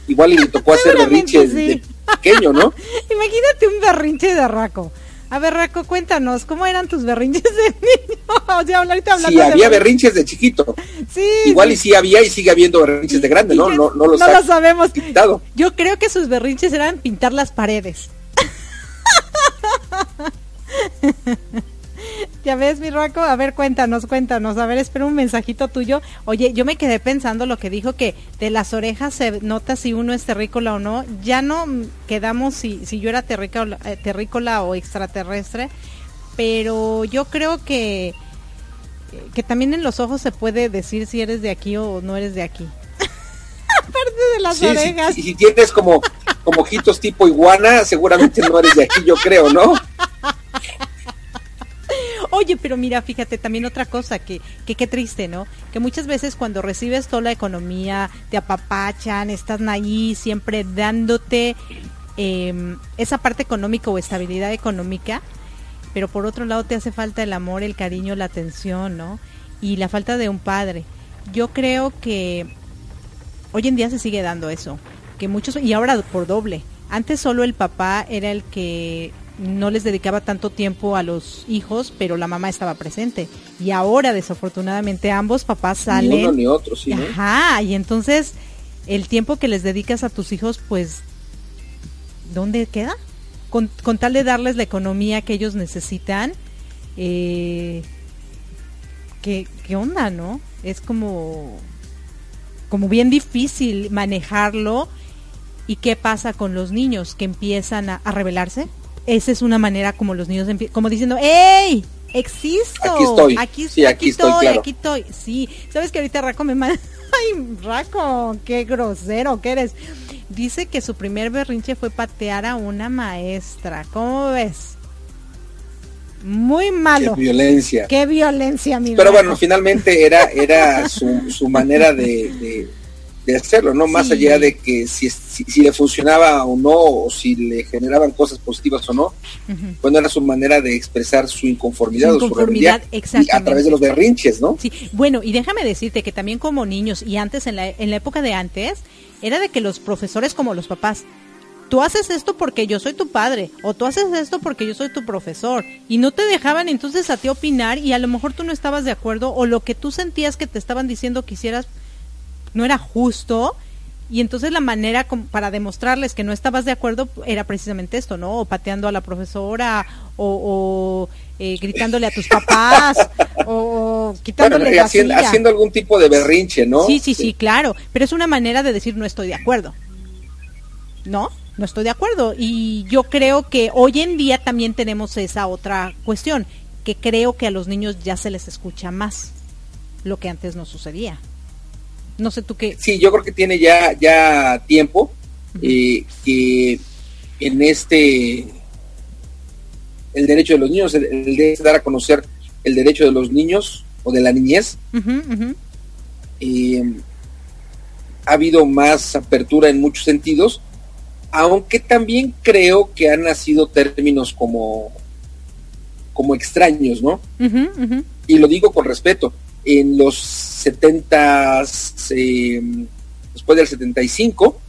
Igual 0.09 0.32
y 0.32 0.39
le 0.39 0.47
tocó 0.49 0.74
hacer 0.74 0.99
berrinches 0.99 1.55
de 1.55 1.80
pequeño, 2.20 2.53
¿no? 2.53 2.74
Imagínate 3.11 3.68
un 3.68 3.80
berrinche 3.80 4.35
de 4.35 4.49
Raco. 4.49 4.91
A 5.30 5.39
ver, 5.39 5.55
Raco, 5.55 5.85
cuéntanos, 5.85 6.45
¿cómo 6.45 6.66
eran 6.66 6.89
tus 6.89 7.05
berrinches 7.05 7.43
de 7.43 7.70
niño? 7.70 8.20
O 8.47 8.66
sea, 8.66 8.78
ahorita 8.78 9.14
hablando 9.14 9.28
sí, 9.28 9.41
había 9.41 9.68
berrinches 9.68 10.14
de 10.14 10.24
chiquito. 10.24 10.74
Sí. 11.12 11.26
Igual 11.47 11.72
y 11.72 11.76
sí 11.76 11.95
había 11.95 12.22
y 12.22 12.28
sigue 12.28 12.51
habiendo 12.51 12.80
berrinches 12.80 13.22
de 13.22 13.28
grande, 13.28 13.55
¿no? 13.55 13.70
No, 13.70 13.93
no, 13.95 14.07
lo 14.07 14.18
sabemos. 14.18 14.91
Yo 15.55 15.76
creo 15.76 15.99
que 15.99 16.09
sus 16.09 16.28
berrinches 16.28 16.72
eran 16.72 16.99
pintar 16.99 17.32
las 17.32 17.53
paredes. 17.53 18.11
Ya 22.45 22.57
ves, 22.57 22.79
mi 22.79 22.91
Raco, 22.91 23.20
a 23.20 23.35
ver, 23.37 23.55
cuéntanos, 23.55 24.07
cuéntanos, 24.07 24.59
a 24.59 24.66
ver, 24.66 24.77
espero 24.77 25.07
un 25.07 25.14
mensajito 25.14 25.68
tuyo. 25.68 26.03
Oye, 26.27 26.53
yo 26.53 26.64
me 26.66 26.77
quedé 26.77 27.01
pensando 27.01 27.47
lo 27.47 27.57
que 27.57 27.70
dijo 27.70 27.95
que 27.95 28.14
de 28.39 28.51
las 28.51 28.75
orejas 28.75 29.14
se 29.14 29.41
nota 29.41 29.77
si 29.77 29.95
uno 29.95 30.12
es 30.12 30.25
terrícola 30.25 30.75
o 30.75 30.79
no. 30.79 31.05
Ya 31.22 31.41
no 31.41 31.64
quedamos 32.07 32.55
si, 32.55 32.85
si 32.85 33.01
yo 33.01 33.09
era 33.09 33.22
terrícola, 33.22 33.79
eh, 33.85 33.97
terrícola 33.97 34.62
o 34.62 34.75
extraterrestre, 34.75 35.70
pero 36.37 37.05
yo 37.05 37.25
creo 37.25 37.64
que, 37.64 38.14
que 39.35 39.43
también 39.43 39.72
en 39.72 39.83
los 39.83 39.99
ojos 39.99 40.20
se 40.20 40.31
puede 40.31 40.68
decir 40.68 41.07
si 41.07 41.22
eres 41.22 41.41
de 41.41 41.51
aquí 41.51 41.79
o 41.79 42.03
no 42.03 42.16
eres 42.16 42.35
de 42.35 42.43
aquí. 42.43 42.68
Aparte 43.79 44.35
de 44.35 44.41
las 44.43 44.62
orejas. 44.62 45.16
y 45.16 45.22
si 45.22 45.35
tienes 45.35 45.72
como, 45.72 46.03
como 46.43 46.61
ojitos 46.61 47.01
tipo 47.01 47.27
iguana, 47.27 47.87
seguramente 47.87 48.43
no 48.43 48.59
eres 48.59 48.75
de 48.75 48.85
aquí, 48.85 49.03
yo 49.07 49.14
creo, 49.14 49.51
¿no? 49.51 49.72
Oye, 52.35 52.57
pero 52.57 52.76
mira, 52.76 53.01
fíjate 53.01 53.39
también 53.39 53.64
otra 53.64 53.87
cosa 53.87 54.18
que, 54.18 54.41
que 54.66 54.74
qué 54.74 54.89
triste, 54.89 55.28
¿no? 55.28 55.47
Que 55.72 55.78
muchas 55.78 56.09
veces 56.09 56.35
cuando 56.35 56.62
recibes 56.62 57.07
toda 57.07 57.22
la 57.22 57.30
economía, 57.30 58.11
te 58.28 58.37
apapachan, 58.37 59.30
estás 59.30 59.61
ahí 59.61 60.16
siempre 60.16 60.64
dándote 60.64 61.55
em, 62.16 62.76
esa 62.97 63.18
parte 63.18 63.45
económica 63.45 63.89
o 63.89 63.99
estabilidad 63.99 64.53
económica, 64.53 65.22
pero 65.93 66.09
por 66.09 66.26
otro 66.26 66.45
lado 66.45 66.64
te 66.64 66.74
hace 66.74 66.91
falta 66.91 67.22
el 67.22 67.32
amor, 67.32 67.62
el 67.62 67.76
cariño, 67.76 68.16
la 68.16 68.24
atención, 68.24 68.97
¿no? 68.97 69.20
Y 69.61 69.76
la 69.76 69.89
falta 69.89 70.16
de 70.16 70.28
un 70.28 70.41
padre. 70.41 70.85
Yo 71.32 71.49
creo 71.53 71.93
que 72.01 72.49
hoy 73.53 73.68
en 73.68 73.76
día 73.76 73.91
se 73.91 74.01
sigue 74.01 74.22
dando 74.22 74.51
eso, 74.51 74.80
que 75.18 75.28
muchos, 75.28 75.57
y 75.57 75.72
ahora 75.72 76.03
por 76.03 76.26
doble. 76.26 76.62
Antes 76.91 77.20
solo 77.20 77.45
el 77.45 77.55
papá 77.55 78.05
era 78.09 78.32
el 78.32 78.43
que 78.43 79.12
no 79.39 79.70
les 79.70 79.82
dedicaba 79.82 80.20
tanto 80.20 80.51
tiempo 80.51 80.97
a 80.97 81.03
los 81.03 81.45
hijos, 81.49 81.93
pero 81.99 82.16
la 82.16 82.28
mamá 82.28 82.49
estaba 82.49 82.74
presente. 82.74 83.28
Y 83.59 83.72
ahora, 83.72 84.12
desafortunadamente, 84.12 85.11
ambos 85.11 85.45
papás 85.45 85.78
salen. 85.78 86.11
Ni 86.11 86.22
uno 86.22 86.32
ni 86.32 86.47
otro, 86.47 86.76
sí. 86.76 86.93
Ajá, 86.93 87.61
y 87.62 87.74
entonces 87.74 88.35
el 88.87 89.09
tiempo 89.09 89.37
que 89.37 89.49
les 89.49 89.62
dedicas 89.62 90.05
a 90.05 90.11
tus 90.11 90.32
hijos, 90.32 90.61
pues, 90.68 91.01
¿dónde 92.32 92.66
queda? 92.66 92.95
Con, 93.51 93.70
con 93.82 93.99
tal 93.99 94.12
de 94.12 94.24
darles 94.24 94.57
la 94.57 94.62
economía 94.62 95.22
que 95.22 95.35
ellos 95.35 95.55
necesitan, 95.55 96.32
eh, 96.97 97.82
¿qué, 99.22 99.49
¿qué 99.66 99.76
onda, 99.76 100.11
no? 100.11 100.41
Es 100.62 100.80
como, 100.80 101.59
como 102.68 102.89
bien 102.89 103.11
difícil 103.11 103.91
manejarlo. 103.91 104.89
¿Y 105.66 105.76
qué 105.76 105.97
pasa 105.97 106.35
con 106.35 106.55
los 106.55 106.72
niños 106.72 107.14
que 107.14 107.24
empiezan 107.24 107.89
a, 107.89 108.03
a 108.05 108.12
rebelarse? 108.12 108.68
Esa 109.07 109.33
es 109.33 109.43
una 109.43 109.59
manera 109.59 109.93
como 109.93 110.15
los 110.15 110.29
niños 110.29 110.49
como 110.73 110.89
diciendo, 110.89 111.17
¡Ey! 111.21 111.85
Existo. 112.13 112.95
Aquí 112.95 113.05
estoy. 113.05 113.37
Aquí, 113.39 113.69
sí, 113.69 113.85
aquí, 113.85 114.11
estoy, 114.11 114.47
aquí 114.47 114.71
estoy. 114.71 115.05
Sí, 115.13 115.49
sabes 115.73 115.91
que 115.91 115.99
ahorita 115.99 116.21
Raco 116.21 116.45
me 116.45 116.55
manda. 116.55 116.79
Ay, 117.13 117.57
Raco, 117.63 118.37
qué 118.45 118.65
grosero 118.65 119.41
que 119.41 119.51
eres. 119.51 119.73
Dice 120.29 120.67
que 120.67 120.81
su 120.81 120.95
primer 120.95 121.31
berrinche 121.31 121.75
fue 121.75 121.91
patear 121.91 122.47
a 122.47 122.55
una 122.55 122.89
maestra. 122.89 123.85
¿Cómo 123.93 124.31
ves? 124.31 124.77
Muy 126.23 126.71
malo. 126.71 127.15
Qué 127.17 127.21
violencia. 127.21 127.87
Qué 127.89 128.07
violencia, 128.07 128.79
mi 128.79 128.95
Pero 128.95 129.11
bueno, 129.11 129.37
finalmente 129.37 130.07
era, 130.07 130.25
era 130.27 130.89
su, 130.89 131.31
su 131.31 131.49
manera 131.49 131.93
de 131.93 132.33
de 132.33 132.69
hacerlo, 133.33 133.72
¿no? 133.72 133.87
Más 133.87 134.11
allá 134.11 134.39
de 134.39 134.57
que 134.57 134.87
si, 134.87 135.09
si, 135.09 135.62
le 135.62 135.72
funcionaba 135.72 136.45
o 136.45 136.57
no, 136.57 136.70
o 136.72 137.11
si 137.11 137.35
le 137.35 137.64
generaban 137.64 138.11
cosas 138.11 138.39
positivas 138.39 138.89
o 138.89 138.93
no, 138.93 139.14
bueno, 139.81 139.99
era 139.99 140.09
su 140.09 140.20
manera 140.20 140.61
de 140.61 140.77
expresar 140.77 141.29
su 141.29 141.47
inconformidad, 141.47 142.14
o 142.14 142.20
su 142.20 142.35
rebelión 142.35 142.81
a 143.33 143.45
través 143.45 143.64
de 143.64 143.70
los 143.70 143.81
berrinches, 143.81 144.41
¿no? 144.41 144.57
Sí, 144.61 144.70
bueno, 144.93 145.22
y 145.22 145.33
déjame 145.33 145.64
decirte 145.64 146.03
que 146.03 146.12
también 146.12 146.39
como 146.39 146.66
niños, 146.66 147.03
y 147.03 147.16
antes, 147.16 147.47
en 147.47 147.57
la, 147.57 147.68
en 147.68 147.91
la 147.91 147.97
época 147.97 148.20
de 148.20 148.35
antes, 148.35 148.81
era 149.22 149.39
de 149.39 149.49
que 149.49 149.61
los 149.61 149.79
profesores 149.79 150.35
como 150.35 150.55
los 150.55 150.66
papás, 150.66 151.05
tú 151.68 151.83
haces 151.83 152.11
esto 152.11 152.37
porque 152.37 152.66
yo 152.66 152.79
soy 152.79 152.93
tu 152.93 153.09
padre, 153.09 153.51
o 153.62 153.75
tú 153.75 153.87
haces 153.87 154.12
esto 154.12 154.39
porque 154.39 154.66
yo 154.66 154.75
soy 154.75 154.93
tu 154.93 155.05
profesor, 155.05 155.64
y 155.89 155.99
no 155.99 156.11
te 156.11 156.25
dejaban 156.25 156.68
entonces 156.68 157.11
a 157.11 157.16
ti 157.16 157.29
opinar, 157.29 157.79
y 157.79 157.93
a 157.93 157.99
lo 157.99 158.09
mejor 158.09 158.33
tú 158.33 158.45
no 158.45 158.53
estabas 158.53 158.85
de 158.85 158.91
acuerdo, 158.91 159.35
o 159.35 159.47
lo 159.47 159.61
que 159.61 159.75
tú 159.75 159.91
sentías 159.91 160.37
que 160.37 160.47
te 160.47 160.59
estaban 160.59 160.89
diciendo 160.89 161.25
que 161.25 161.35
hicieras 161.35 161.66
no 162.55 162.65
era 162.65 162.79
justo 162.79 163.57
y 164.11 164.21
entonces 164.21 164.53
la 164.53 164.61
manera 164.61 165.07
para 165.31 165.51
demostrarles 165.51 166.15
que 166.15 166.25
no 166.25 166.33
estabas 166.33 166.65
de 166.65 166.73
acuerdo 166.73 167.09
era 167.27 167.45
precisamente 167.45 167.97
esto, 167.97 168.17
¿no? 168.17 168.41
O 168.41 168.45
pateando 168.45 168.87
a 168.87 168.93
la 168.93 169.01
profesora, 169.01 169.87
o, 170.17 171.09
eh, 171.39 171.57
gritándole 171.61 172.07
a 172.07 172.11
tus 172.11 172.29
papás, 172.29 172.99
o, 173.47 174.15
quitándole 174.23 174.79
haciendo, 174.79 175.15
haciendo, 175.17 175.49
algún 175.49 175.73
tipo 175.73 175.99
de 175.99 176.09
berrinche, 176.09 176.67
¿no? 176.67 176.87
Sí, 176.87 176.99
sí, 176.99 177.15
sí, 177.15 177.33
claro. 177.33 177.75
Pero 177.93 178.05
es 178.05 178.13
una 178.13 178.27
manera 178.27 178.63
de 178.63 178.73
decir 178.73 178.95
no 178.97 179.07
estoy 179.07 179.29
de 179.29 179.35
acuerdo. 179.35 179.75
No, 181.07 181.31
no 181.57 181.65
estoy 181.65 181.85
de 181.85 181.91
acuerdo. 181.91 182.35
Y 182.37 182.85
yo 182.91 183.05
creo 183.05 183.49
que 183.49 183.71
hoy 183.73 184.01
en 184.01 184.19
día 184.19 184.37
también 184.39 184.75
tenemos 184.75 185.17
esa 185.17 185.47
otra 185.47 185.95
cuestión, 186.05 186.47
que 186.85 186.95
creo 186.95 187.33
que 187.33 187.47
a 187.47 187.51
los 187.51 187.69
niños 187.69 187.97
ya 188.05 188.19
se 188.19 188.31
les 188.31 188.49
escucha 188.49 188.91
más, 188.91 189.33
lo 190.05 190.19
que 190.19 190.29
antes 190.29 190.57
no 190.57 190.67
sucedía. 190.67 191.19
No 192.19 192.31
sé 192.31 192.43
tú 192.43 192.57
qué. 192.57 192.77
Sí, 192.79 192.99
yo 192.99 193.11
creo 193.11 193.25
que 193.25 193.33
tiene 193.33 193.59
ya, 193.59 193.93
ya 193.99 194.62
tiempo 194.67 195.12
eh, 195.62 196.05
que 196.25 196.79
en 197.41 197.62
este 197.62 198.47
el 200.15 200.27
derecho 200.27 200.55
de 200.55 200.61
los 200.61 200.71
niños, 200.71 200.95
el, 200.95 201.37
de 201.37 201.59
dar 201.62 201.75
a 201.75 201.83
conocer 201.83 202.25
el 202.62 202.75
derecho 202.75 203.05
de 203.05 203.12
los 203.12 203.33
niños 203.33 203.85
o 204.05 204.12
de 204.12 204.21
la 204.21 204.33
niñez. 204.33 204.79
Eh, 206.41 206.85
ha 208.27 208.33
habido 208.33 208.65
más 208.65 209.17
apertura 209.17 209.69
en 209.69 209.81
muchos 209.81 210.05
sentidos, 210.05 210.61
aunque 211.31 211.81
también 211.81 212.33
creo 212.43 212.91
que 212.95 213.11
han 213.11 213.23
nacido 213.23 213.67
términos 213.67 214.33
como, 214.33 214.93
como 216.12 216.35
extraños, 216.35 217.03
¿no? 217.03 217.21
Y 218.27 218.39
lo 218.39 218.47
digo 218.47 218.73
con 218.73 218.85
respeto. 218.85 219.33
En 219.65 219.97
los 219.97 220.17
70, 220.17 221.62
eh, 222.11 222.62
después 223.33 223.57
del 223.57 223.67
75, 223.67 224.61